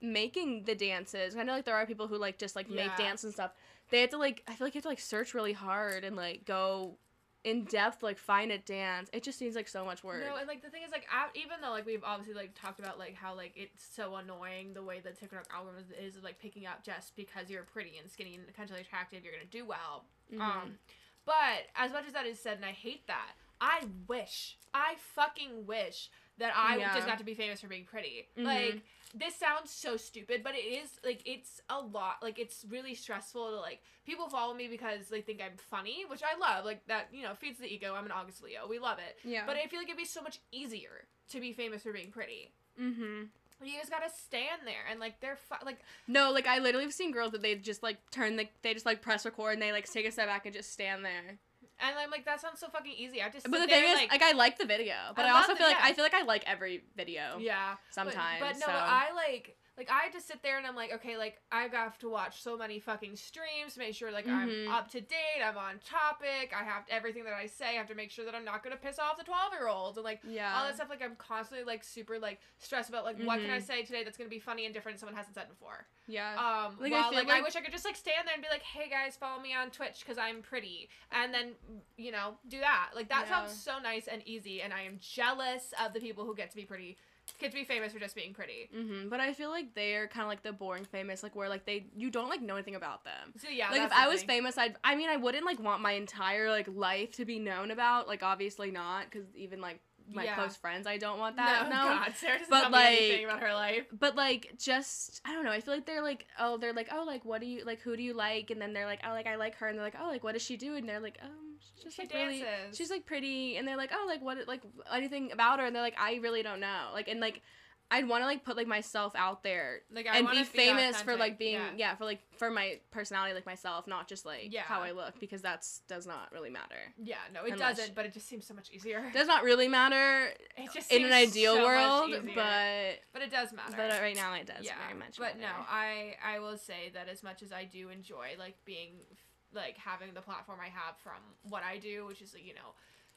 making 0.00 0.64
the 0.64 0.74
dances. 0.74 1.36
I 1.36 1.42
know 1.42 1.52
like 1.52 1.64
there 1.64 1.76
are 1.76 1.86
people 1.86 2.08
who 2.08 2.16
like 2.18 2.38
just 2.38 2.56
like 2.56 2.68
make 2.68 2.86
Yeah. 2.86 2.96
dance 2.96 3.24
and 3.24 3.32
stuff. 3.32 3.52
They 3.90 4.00
have 4.02 4.10
to 4.10 4.18
like 4.18 4.42
I 4.48 4.54
feel 4.54 4.66
like 4.66 4.74
you 4.74 4.78
have 4.78 4.84
to 4.84 4.88
like 4.88 5.00
search 5.00 5.34
really 5.34 5.52
hard 5.52 6.04
and 6.04 6.16
like 6.16 6.44
go 6.44 6.98
in 7.44 7.64
depth 7.64 8.02
like 8.02 8.18
find 8.18 8.50
a 8.50 8.58
dance. 8.58 9.10
It 9.12 9.22
just 9.22 9.38
seems 9.38 9.54
like 9.54 9.68
so 9.68 9.84
much 9.84 10.02
work. 10.02 10.22
No, 10.26 10.36
and 10.36 10.48
like 10.48 10.62
the 10.62 10.70
thing 10.70 10.82
is, 10.84 10.90
like 10.90 11.06
even 11.34 11.60
though 11.60 11.70
like 11.70 11.84
we've 11.86 12.02
obviously 12.04 12.34
like 12.34 12.54
talked 12.54 12.78
about 12.80 12.98
like 12.98 13.14
how 13.14 13.34
like 13.34 13.52
it's 13.56 13.84
so 13.94 14.16
annoying 14.16 14.72
the 14.72 14.82
way 14.82 15.00
the 15.00 15.10
TikTok 15.10 15.46
algorithm 15.54 15.84
is 16.00 16.14
like 16.22 16.38
picking 16.38 16.66
up 16.66 16.82
just 16.82 17.14
because 17.16 17.50
you're 17.50 17.62
pretty 17.64 17.98
and 17.98 18.10
skinny 18.10 18.34
and 18.34 18.46
potentially 18.46 18.80
attractive, 18.80 19.22
you're 19.24 19.32
gonna 19.34 19.44
do 19.44 19.66
well. 19.66 20.04
Mhm. 20.32 20.40
Um, 20.40 20.78
but 21.26 21.68
as 21.76 21.92
much 21.92 22.04
as 22.06 22.12
that 22.14 22.26
is 22.26 22.38
said, 22.38 22.56
and 22.56 22.64
I 22.64 22.72
hate 22.72 23.06
that, 23.06 23.32
I 23.66 23.86
wish, 24.06 24.58
I 24.74 24.96
fucking 25.14 25.66
wish 25.66 26.10
that 26.38 26.52
I 26.56 26.76
Yeah. 26.76 26.94
just 26.94 27.06
got 27.06 27.18
to 27.18 27.24
be 27.24 27.34
famous 27.34 27.60
for 27.60 27.68
being 27.68 27.84
pretty. 27.84 28.28
Mhm. 28.36 28.44
Like 28.44 28.82
this 29.14 29.36
sounds 29.36 29.70
so 29.70 29.96
stupid, 29.96 30.42
but 30.42 30.54
it 30.56 30.64
is 30.64 30.98
like 31.04 31.22
it's 31.24 31.60
a 31.70 31.80
lot. 31.80 32.22
Like 32.22 32.38
it's 32.38 32.64
really 32.68 32.94
stressful 32.94 33.50
to 33.50 33.56
like 33.60 33.80
people 34.04 34.28
follow 34.28 34.52
me 34.54 34.66
because 34.68 35.08
they 35.08 35.20
think 35.22 35.40
I'm 35.40 35.56
funny, 35.56 36.04
which 36.08 36.22
I 36.22 36.36
love. 36.36 36.64
Like 36.64 36.84
that, 36.88 37.08
you 37.12 37.22
know, 37.22 37.34
feeds 37.34 37.58
the 37.60 37.72
ego. 37.72 37.94
I'm 37.94 38.04
an 38.06 38.12
August 38.12 38.42
Leo. 38.42 38.66
We 38.68 38.78
love 38.80 38.98
it. 38.98 39.16
yeah. 39.26 39.46
But 39.46 39.56
I 39.56 39.66
feel 39.68 39.78
like 39.78 39.88
it'd 39.88 39.96
be 39.96 40.04
so 40.04 40.20
much 40.22 40.40
easier 40.52 41.06
to 41.30 41.40
be 41.40 41.52
famous 41.52 41.82
for 41.84 41.92
being 41.92 42.10
pretty. 42.10 42.52
Mm-hmm. 42.80 43.22
You 43.64 43.78
just 43.78 43.90
gotta 43.90 44.10
stand 44.10 44.62
there 44.66 44.84
and 44.90 44.98
like 44.98 45.20
they're 45.20 45.36
fu- 45.36 45.64
like 45.64 45.78
No, 46.08 46.32
like 46.32 46.46
I 46.48 46.58
literally 46.58 46.84
have 46.84 46.92
seen 46.92 47.12
girls 47.12 47.30
that 47.32 47.40
they 47.42 47.54
just 47.54 47.82
like 47.84 47.98
turn 48.10 48.34
the 48.36 48.48
they 48.62 48.74
just 48.74 48.84
like 48.84 49.00
press 49.00 49.24
record 49.24 49.52
and 49.54 49.62
they 49.62 49.70
like 49.72 49.90
take 49.90 50.04
a 50.06 50.10
step 50.10 50.26
back 50.26 50.44
and 50.44 50.54
just 50.54 50.72
stand 50.72 51.04
there. 51.04 51.38
And 51.84 51.98
I'm 51.98 52.10
like, 52.10 52.24
that 52.24 52.40
sounds 52.40 52.60
so 52.60 52.68
fucking 52.68 52.92
easy. 52.96 53.20
I 53.20 53.24
have 53.24 53.32
to 53.34 53.40
sit 53.40 53.50
But 53.50 53.60
the 53.60 53.66
there, 53.66 53.82
thing 53.82 53.92
is, 53.92 53.98
like, 53.98 54.12
like, 54.12 54.22
I 54.22 54.32
like 54.32 54.58
the 54.58 54.64
video, 54.66 54.94
but 55.14 55.24
I 55.24 55.28
I, 55.28 55.32
also 55.32 55.52
the- 55.52 55.58
feel 55.58 55.66
like 55.66 55.76
yeah. 55.78 55.84
I 55.88 55.92
feel 55.92 56.04
like 56.04 56.14
I 56.14 56.22
like 56.22 56.44
every 56.46 56.82
video. 56.96 57.36
yeah. 57.38 57.74
But- 57.88 57.94
Sometimes. 57.94 58.40
But, 58.40 58.54
no, 58.54 58.60
so. 58.60 58.66
but 58.66 58.74
I 58.74 59.12
like 59.14 59.56
like 59.76 59.90
I 59.90 60.02
had 60.04 60.12
to 60.12 60.20
sit 60.20 60.40
there 60.42 60.56
and 60.56 60.66
I'm 60.66 60.76
like, 60.76 60.92
okay, 60.92 61.16
like 61.16 61.40
I 61.50 61.62
have 61.72 61.98
to 61.98 62.08
watch 62.08 62.42
so 62.42 62.56
many 62.56 62.78
fucking 62.78 63.16
streams, 63.16 63.76
make 63.76 63.94
sure 63.94 64.12
like 64.12 64.26
Mhm. 64.26 64.68
I'm 64.68 64.72
up 64.72 64.88
to 64.92 65.00
date, 65.00 65.42
I'm 65.44 65.58
on 65.58 65.80
topic, 65.84 66.52
I 66.56 66.62
have 66.62 66.84
everything 66.88 67.24
that 67.24 67.34
I 67.34 67.46
say, 67.46 67.70
I 67.70 67.72
have 67.72 67.88
to 67.88 67.94
make 67.96 68.10
sure 68.12 68.24
that 68.24 68.34
I'm 68.36 68.44
not 68.44 68.62
gonna 68.62 68.76
piss 68.76 68.98
off 69.00 69.16
the 69.16 69.24
twelve 69.24 69.52
year 69.52 69.66
olds 69.66 69.98
and 69.98 70.04
like 70.04 70.20
yeah. 70.22 70.56
all 70.56 70.64
that 70.64 70.76
stuff. 70.76 70.90
Like 70.90 71.02
I'm 71.02 71.16
constantly 71.16 71.64
like 71.64 71.82
super 71.82 72.18
like 72.20 72.40
stressed 72.58 72.88
about 72.88 73.04
like 73.04 73.18
what 73.18 73.40
can 73.40 73.50
I 73.50 73.58
Mhm. 73.58 73.62
say 73.66 73.82
today 73.82 74.04
that's 74.04 74.16
gonna 74.16 74.30
be 74.30 74.38
funny 74.38 74.64
and 74.64 74.72
different 74.72 75.00
someone 75.00 75.16
hasn't 75.16 75.34
said 75.34 75.48
before. 75.48 75.86
Yeah. 76.06 76.34
Um, 76.36 76.76
Like, 76.78 76.92
I 76.92 77.00
while, 77.00 77.10
feel 77.10 77.18
like, 77.20 77.30
I 77.30 77.40
wish 77.40 77.56
I 77.56 77.60
could 77.62 77.72
just 77.72 77.84
like 77.86 77.96
stand 77.96 78.28
there 78.28 78.34
and 78.34 78.42
be 78.42 78.48
like, 78.50 78.62
"Hey 78.62 78.88
guys, 78.90 79.16
follow 79.16 79.40
me 79.40 79.54
on 79.54 79.70
Twitch 79.70 80.00
because 80.00 80.18
I'm 80.18 80.42
pretty," 80.42 80.88
and 81.10 81.32
then 81.34 81.56
you 81.96 82.12
know 82.12 82.36
do 82.46 82.60
that. 82.60 82.90
Like 82.94 83.08
that 83.08 83.26
Yeah. 83.26 83.46
sounds 83.46 83.60
so 83.60 83.78
nice 83.78 84.06
and 84.06 84.22
easy, 84.26 84.62
and 84.62 84.72
I 84.72 84.82
am 84.82 84.98
jealous 85.00 85.72
of 85.80 85.94
the 85.94 86.00
people 86.00 86.24
who 86.26 86.34
get 86.36 86.50
to 86.50 86.56
be 86.56 86.64
pretty, 86.64 86.98
to 87.38 87.50
be 87.50 87.64
famous 87.64 87.92
for 87.92 87.98
just 87.98 88.14
being 88.14 88.32
pretty. 88.32 88.70
Mm-hmm. 88.74 89.08
But 89.08 89.20
I 89.20 89.32
feel 89.32 89.50
like 89.50 89.74
they're 89.74 90.08
kind 90.08 90.22
of 90.22 90.28
like 90.28 90.42
the 90.42 90.52
boring 90.52 90.84
famous, 90.84 91.22
like 91.22 91.34
where 91.36 91.48
like 91.48 91.64
they 91.66 91.86
you 91.96 92.10
don't 92.10 92.28
like 92.28 92.42
know 92.42 92.54
anything 92.54 92.74
about 92.74 93.04
them. 93.04 93.32
So 93.40 93.48
yeah, 93.48 93.70
like 93.70 93.82
if 93.82 93.92
I 93.92 94.08
was 94.08 94.22
famous, 94.22 94.56
I'd 94.58 94.76
I 94.84 94.94
mean 94.94 95.08
I 95.10 95.16
wouldn't 95.16 95.44
like 95.44 95.60
want 95.60 95.82
my 95.82 95.92
entire 95.92 96.50
like 96.50 96.68
life 96.68 97.12
to 97.16 97.24
be 97.24 97.38
known 97.38 97.70
about. 97.70 98.08
Like 98.08 98.22
obviously 98.22 98.70
not, 98.70 99.10
because 99.10 99.26
even 99.36 99.60
like 99.60 99.80
my 100.12 100.24
Yeah. 100.24 100.34
close 100.34 100.54
friends, 100.54 100.86
I 100.86 100.98
don't 100.98 101.18
want 101.18 101.36
that 101.36 101.68
no, 101.70 101.76
known. 101.76 101.96
God, 101.96 102.12
Sarah 102.16 102.38
doesn't 102.38 102.50
But, 102.50 102.60
tell 102.62 102.70
me 102.70 102.86
anything 102.86 103.24
about 103.24 103.40
her 103.40 103.54
life. 103.54 103.86
But 103.98 104.16
like 104.16 104.52
just 104.58 105.20
I 105.24 105.32
don't 105.32 105.44
know. 105.44 105.50
I 105.50 105.60
feel 105.60 105.74
like 105.74 105.86
they're 105.86 106.02
like 106.02 106.26
oh 106.38 106.58
they're 106.58 106.72
like 106.72 106.88
oh 106.92 107.04
like 107.06 107.24
what 107.24 107.40
do 107.40 107.46
you 107.46 107.64
like 107.64 107.80
who 107.80 107.96
do 107.96 108.02
you 108.02 108.12
like 108.14 108.50
and 108.50 108.60
then 108.60 108.72
they're 108.72 108.86
like 108.86 109.00
oh 109.06 109.10
like 109.10 109.26
I 109.26 109.36
like 109.36 109.56
her 109.56 109.68
and 109.68 109.78
they're 109.78 109.84
like 109.84 109.96
oh 110.00 110.08
like 110.08 110.22
what 110.22 110.32
does 110.32 110.42
she 110.42 110.56
do 110.56 110.76
and 110.76 110.88
they're 110.88 111.00
like 111.00 111.18
um 111.22 111.43
she's 111.82 111.92
She 111.94 112.02
like 112.02 112.12
really 112.14 112.40
dances. 112.40 112.76
she's 112.78 112.90
like 112.90 113.06
pretty 113.06 113.56
and 113.56 113.66
they're 113.66 113.76
like 113.76 113.90
oh 113.92 114.04
like 114.06 114.22
what 114.22 114.38
like 114.46 114.62
anything 114.92 115.32
about 115.32 115.60
her 115.60 115.66
and 115.66 115.74
they're 115.74 115.82
like 115.82 115.96
I 115.98 116.16
really 116.16 116.42
don't 116.42 116.60
know 116.60 116.90
like 116.92 117.08
and 117.08 117.20
like 117.20 117.42
I'd 117.90 118.08
want 118.08 118.22
to 118.22 118.26
like 118.26 118.44
put 118.44 118.56
like 118.56 118.66
myself 118.66 119.12
out 119.14 119.42
there 119.42 119.80
Like 119.92 120.06
I 120.06 120.16
and 120.16 120.24
wanna 120.24 120.38
be 120.40 120.44
famous 120.44 121.02
for 121.02 121.16
like 121.16 121.38
being 121.38 121.54
yeah. 121.56 121.70
yeah. 121.76 121.94
for 121.96 122.04
like 122.06 122.20
for 122.38 122.50
my 122.50 122.80
personality 122.90 123.34
like 123.34 123.44
myself 123.44 123.86
not 123.86 124.08
just 124.08 124.24
like 124.24 124.46
Yeah. 124.48 124.62
how 124.62 124.80
I 124.80 124.92
look 124.92 125.20
because 125.20 125.42
that's 125.42 125.80
does 125.86 126.06
not 126.06 126.32
really 126.32 126.48
matter. 126.48 126.78
Yeah, 126.96 127.16
no, 127.32 127.44
it 127.44 127.58
doesn't, 127.58 127.94
but 127.94 128.06
it 128.06 128.14
just 128.14 128.26
seems 128.26 128.46
so 128.46 128.54
much 128.54 128.70
easier. 128.72 129.04
Does 129.12 129.26
not 129.28 129.44
really 129.44 129.68
matter 129.68 130.28
It 130.56 130.72
just 130.72 130.90
in 130.90 131.04
an 131.04 131.12
ideal 131.12 131.56
so 131.56 131.62
world, 131.64 132.10
but 132.34 133.00
but 133.12 133.20
it 133.22 133.30
does 133.30 133.52
matter. 133.52 133.74
but 133.76 133.90
uh, 133.92 133.98
right 134.00 134.16
now 134.16 134.32
it 134.32 134.46
does 134.46 134.64
yeah. 134.64 134.72
very 134.86 134.98
much. 134.98 135.18
But 135.18 135.38
no. 135.38 135.46
I 135.68 136.16
I 136.24 136.38
will 136.38 136.56
say 136.56 136.90
that 136.94 137.08
as 137.08 137.22
much 137.22 137.42
as 137.42 137.52
I 137.52 137.64
do 137.64 137.90
enjoy 137.90 138.28
like 138.38 138.56
being 138.64 138.92
like 139.54 139.76
having 139.76 140.14
the 140.14 140.20
platform 140.20 140.58
I 140.60 140.68
have 140.68 140.96
from 141.02 141.20
what 141.48 141.62
I 141.62 141.78
do, 141.78 142.06
which 142.06 142.20
is 142.22 142.34
like 142.34 142.44
you 142.46 142.54
know 142.54 142.74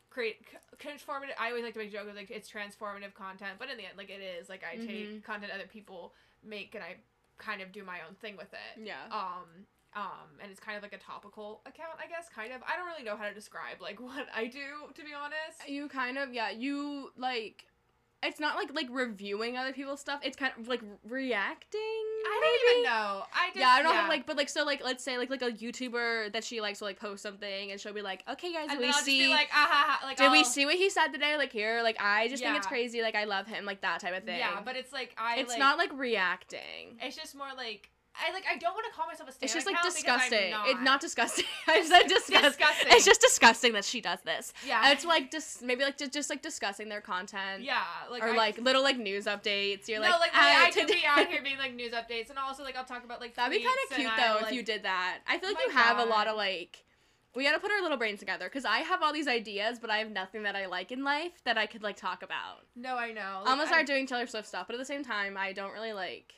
create 0.09 0.45
transformative. 0.77 1.35
I 1.39 1.49
always 1.49 1.63
like 1.63 1.73
to 1.73 1.79
make 1.79 1.91
jokes 1.91 2.09
like 2.15 2.31
it's 2.31 2.49
transformative 2.49 3.13
content, 3.13 3.53
but 3.59 3.69
in 3.69 3.77
the 3.77 3.83
end, 3.85 3.97
like 3.97 4.09
it 4.09 4.21
is 4.21 4.49
like 4.49 4.63
I 4.63 4.77
Mhm. 4.77 4.85
take 4.87 5.23
content 5.25 5.51
other 5.53 5.67
people 5.67 6.13
make 6.43 6.73
and 6.75 6.83
I 6.83 6.97
kind 7.37 7.61
of 7.61 7.71
do 7.71 7.83
my 7.83 7.99
own 8.07 8.15
thing 8.15 8.37
with 8.37 8.53
it. 8.53 8.81
yeah. 8.83 9.05
Um. 9.11 9.67
Um, 9.93 10.37
and 10.41 10.51
it's 10.51 10.59
kind 10.59 10.77
of 10.77 10.83
like 10.83 10.93
a 10.93 10.97
topical 10.99 11.61
account, 11.65 11.97
I 11.97 12.07
guess. 12.07 12.29
Kind 12.29 12.53
of. 12.53 12.61
I 12.67 12.75
don't 12.75 12.85
really 12.85 13.03
know 13.03 13.15
how 13.17 13.27
to 13.27 13.33
describe 13.33 13.81
like 13.81 13.99
what 14.09 14.27
I 14.35 14.45
do, 14.45 14.91
to 14.93 15.03
be 15.03 15.13
honest. 15.13 15.67
You 15.67 15.87
kind 15.87 16.17
of 16.19 16.33
yeah, 16.33 16.51
you 16.51 17.11
like 17.17 17.65
it's 18.23 18.39
not 18.39 18.55
like 18.55 18.73
like 18.73 18.87
reviewing 18.89 19.57
other 19.57 19.73
people's 19.73 19.99
stuff. 19.99 20.21
It's 20.23 20.35
kind 20.35 20.51
of 20.59 20.67
like 20.67 20.81
reacting. 21.07 21.79
I 21.81 22.39
don't 22.41 22.71
even 22.71 22.83
know. 22.83 23.23
I 23.33 23.47
just 23.47 23.57
yeah, 23.59 23.69
I 23.69 23.81
don't 23.83 23.93
yeah. 23.93 24.01
have 24.01 24.09
like, 24.09 24.25
but 24.25 24.37
like, 24.37 24.49
so 24.49 24.63
like, 24.65 24.83
let's 24.83 25.03
say 25.03 25.17
like 25.17 25.29
like 25.29 25.43
a 25.43 25.51
YouTuber 25.51 26.33
that 26.33 26.43
she 26.43 26.59
likes 26.59 26.81
will 26.81 26.87
like 26.87 26.99
post 26.99 27.21
something, 27.21 27.71
and 27.71 27.79
she'll 27.79 27.93
be 27.93 28.01
like, 28.01 28.23
"Okay, 28.29 28.51
guys, 28.51 28.69
and 28.69 28.71
did 28.71 28.79
we 28.79 28.85
I'll 28.87 28.93
just 28.93 29.05
see? 29.05 29.25
be 29.25 29.29
like, 29.29 29.49
ah 29.51 29.67
ha, 29.69 29.97
ha, 29.99 30.05
like 30.05 30.17
did 30.17 30.31
we 30.31 30.39
I'll- 30.39 30.45
see 30.45 30.65
what 30.65 30.75
he 30.75 30.89
said 30.89 31.09
today? 31.09 31.37
Like 31.37 31.51
here, 31.51 31.81
like 31.83 31.97
I 31.99 32.27
just 32.27 32.41
think 32.43 32.57
it's 32.57 32.67
crazy. 32.67 33.01
Like 33.01 33.15
I 33.15 33.25
love 33.25 33.45
him, 33.47 33.65
like 33.65 33.81
that 33.81 33.99
type 33.99 34.17
of 34.17 34.23
thing. 34.23 34.39
Yeah, 34.39 34.61
but 34.65 34.75
it's 34.75 34.91
like 34.91 35.15
I. 35.17 35.37
it's 35.37 35.49
like, 35.51 35.59
not 35.59 35.77
like 35.77 35.91
reacting. 35.93 36.97
It's 37.01 37.15
just 37.15 37.35
more 37.35 37.47
like 37.55 37.91
I 38.25 38.31
like 38.33 38.45
I 38.49 38.57
don't 38.57 38.73
want 38.73 38.85
to 38.85 38.91
call 38.93 39.07
myself 39.07 39.29
a 39.29 39.31
stan 39.31 39.45
It's 39.45 39.53
just 39.53 39.65
like 39.67 39.75
account 39.75 39.95
because 39.95 40.09
I'm 40.09 40.19
disgusting. 40.19 40.51
not. 40.51 40.67
It's 40.69 40.81
not 40.81 41.01
disgusting. 41.01 41.45
I 41.67 41.81
said 41.83 42.03
disgusting. 42.07 42.41
disgusting. 42.41 42.87
It's 42.91 43.05
just 43.05 43.21
disgusting 43.21 43.73
that 43.73 43.85
she 43.85 44.01
does 44.01 44.19
this. 44.21 44.53
yeah. 44.65 44.91
It's 44.91 45.05
like 45.05 45.31
just 45.31 45.61
maybe 45.61 45.83
like 45.83 45.97
just, 45.97 46.13
just 46.13 46.29
like 46.29 46.41
discussing 46.41 46.89
their 46.89 47.01
content. 47.01 47.63
yeah, 47.63 47.81
like 48.09 48.23
or 48.23 48.29
I, 48.29 48.35
like 48.35 48.57
little 48.57 48.81
like 48.83 48.97
news 48.97 49.25
updates. 49.25 49.87
You're 49.87 49.99
no, 50.01 50.09
like, 50.09 50.19
like 50.19 50.31
"Ah, 50.33 50.65
I 50.65 50.71
could 50.71 50.87
today-" 50.87 51.01
be 51.01 51.05
out 51.05 51.27
here 51.31 51.41
being 51.43 51.57
like 51.57 51.73
news 51.75 51.93
updates, 51.93 52.29
and 52.29 52.39
also 52.39 52.63
like 52.63 52.75
I'll 52.75 52.85
talk 52.85 53.03
about 53.03 53.21
like 53.21 53.35
That'd 53.35 53.57
be 53.57 53.63
kind 53.63 53.77
of 53.89 53.95
cute 53.95 54.11
though 54.17 54.35
if 54.37 54.41
like- 54.43 54.53
you 54.53 54.63
did 54.63 54.83
that. 54.83 55.19
I 55.27 55.37
feel 55.37 55.49
like 55.49 55.59
you 55.65 55.71
have 55.71 55.97
a 55.99 56.05
lot 56.05 56.27
of 56.27 56.35
like. 56.35 56.83
We 57.35 57.43
gotta 57.43 57.59
put 57.59 57.69
our 57.71 57.83
little 57.83 57.97
brains 57.97 58.17
together 58.19 58.45
because 58.45 58.65
I 58.65 58.79
have 58.79 59.03
all 59.03 59.13
these 59.13 59.27
ideas, 59.27 59.77
but 59.77 59.91
I 59.91 59.97
have 59.99 60.09
nothing 60.09 60.41
that 60.43 60.55
I 60.55 60.65
like 60.65 60.91
in 60.91 61.03
life 61.03 61.33
that 61.43 61.55
I 61.55 61.67
could 61.67 61.83
like 61.83 61.95
talk 61.95 62.23
about. 62.23 62.65
No, 62.75 62.95
I 62.97 63.11
know. 63.11 63.41
I'm 63.45 63.57
gonna 63.57 63.67
start 63.67 63.81
I- 63.81 63.85
doing 63.85 64.07
Taylor 64.07 64.25
Swift 64.25 64.47
stuff, 64.47 64.65
but 64.65 64.73
at 64.73 64.79
the 64.79 64.85
same 64.85 65.03
time, 65.03 65.37
I 65.37 65.53
don't 65.53 65.71
really 65.71 65.93
like. 65.93 66.33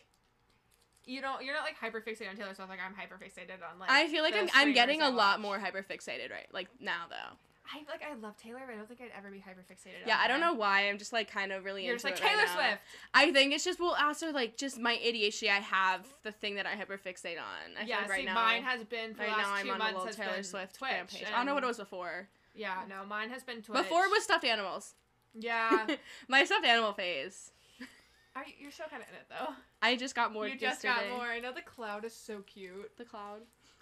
You 1.09 1.21
don't. 1.21 1.43
You're 1.43 1.55
not 1.55 1.63
like 1.63 1.75
hyper 1.75 2.01
fixated 2.01 2.29
on 2.29 2.35
Taylor 2.35 2.53
Swift. 2.53 2.69
Like 2.69 2.79
I'm 2.85 2.93
hyper 2.93 3.15
fixated 3.15 3.65
on 3.67 3.79
like. 3.79 3.89
I 3.89 4.07
feel 4.07 4.23
like 4.23 4.35
I'm 4.35 4.47
I'm 4.53 4.73
getting 4.73 5.01
a 5.01 5.09
lot 5.09 5.41
more 5.41 5.57
hyper 5.57 5.83
fixated 5.83 6.31
right 6.31 6.47
like 6.53 6.67
now 6.79 7.05
though. 7.09 7.35
I 7.71 7.79
like 7.91 8.01
I 8.03 8.15
love 8.15 8.35
Taylor, 8.37 8.61
but 8.65 8.73
I 8.73 8.77
don't 8.77 8.87
think 8.87 9.01
I'd 9.01 9.17
ever 9.17 9.29
be 9.29 9.39
hyper 9.39 9.61
fixated. 9.61 10.07
Yeah, 10.07 10.19
I 10.19 10.27
don't 10.27 10.39
know 10.39 10.53
why. 10.53 10.87
I'm 10.87 10.97
just 10.97 11.13
like 11.13 11.29
kind 11.31 11.51
of 11.51 11.65
really 11.65 11.85
You're 11.85 11.95
just 11.95 12.05
into 12.05 12.15
like 12.15 12.23
it 12.23 12.27
Taylor 12.29 12.43
right. 12.43 12.69
Swift. 12.69 12.81
I 13.13 13.31
think 13.31 13.53
it's 13.53 13.63
just 13.63 13.79
well 13.79 13.95
also 13.99 14.31
like 14.31 14.57
just 14.57 14.79
my 14.79 14.95
ADHD. 14.95 15.49
I 15.49 15.59
have 15.59 16.05
the 16.23 16.31
thing 16.31 16.55
that 16.55 16.65
I 16.65 16.75
hyperfixate 16.75 17.37
on. 17.37 17.77
I 17.79 17.85
yeah, 17.85 17.97
like 17.99 18.09
right 18.09 18.19
see, 18.19 18.25
now. 18.25 18.35
mine 18.35 18.63
has 18.63 18.83
been 18.83 19.13
for 19.13 19.23
right 19.23 19.31
the 19.31 19.37
last 19.37 19.47
now 19.47 19.53
I'm 19.53 19.65
two 19.65 19.71
on 19.71 19.75
a 19.75 19.79
months 19.79 20.17
little 20.17 20.25
Taylor 20.25 20.43
Swift 20.43 20.75
Twitch. 20.75 20.91
fan 20.91 21.05
page. 21.07 21.25
I 21.31 21.37
don't 21.37 21.45
know 21.45 21.55
what 21.55 21.63
it 21.63 21.67
was 21.67 21.77
before. 21.77 22.27
Yeah, 22.55 22.83
no, 22.87 23.05
mine 23.07 23.29
has 23.29 23.43
been 23.43 23.61
Twitch. 23.61 23.77
Before 23.77 24.05
it 24.05 24.11
was 24.11 24.23
stuffed 24.23 24.45
animals. 24.45 24.93
Yeah. 25.33 25.87
my 26.27 26.43
stuffed 26.43 26.65
animal 26.65 26.93
phase. 26.93 27.51
Are 28.35 28.45
you, 28.45 28.53
you're 28.59 28.71
still 28.71 28.85
kind 28.89 29.01
of 29.01 29.09
in 29.09 29.15
it 29.15 29.25
though. 29.29 29.53
I 29.81 29.95
just 29.95 30.15
got 30.15 30.31
more 30.31 30.47
you 30.47 30.53
just 30.53 30.83
yesterday. 30.83 31.09
got 31.09 31.17
more. 31.17 31.25
I 31.27 31.39
know 31.39 31.51
the 31.51 31.61
cloud 31.61 32.05
is 32.05 32.13
so 32.15 32.41
cute. 32.41 32.95
The 32.97 33.05
cloud. 33.05 33.41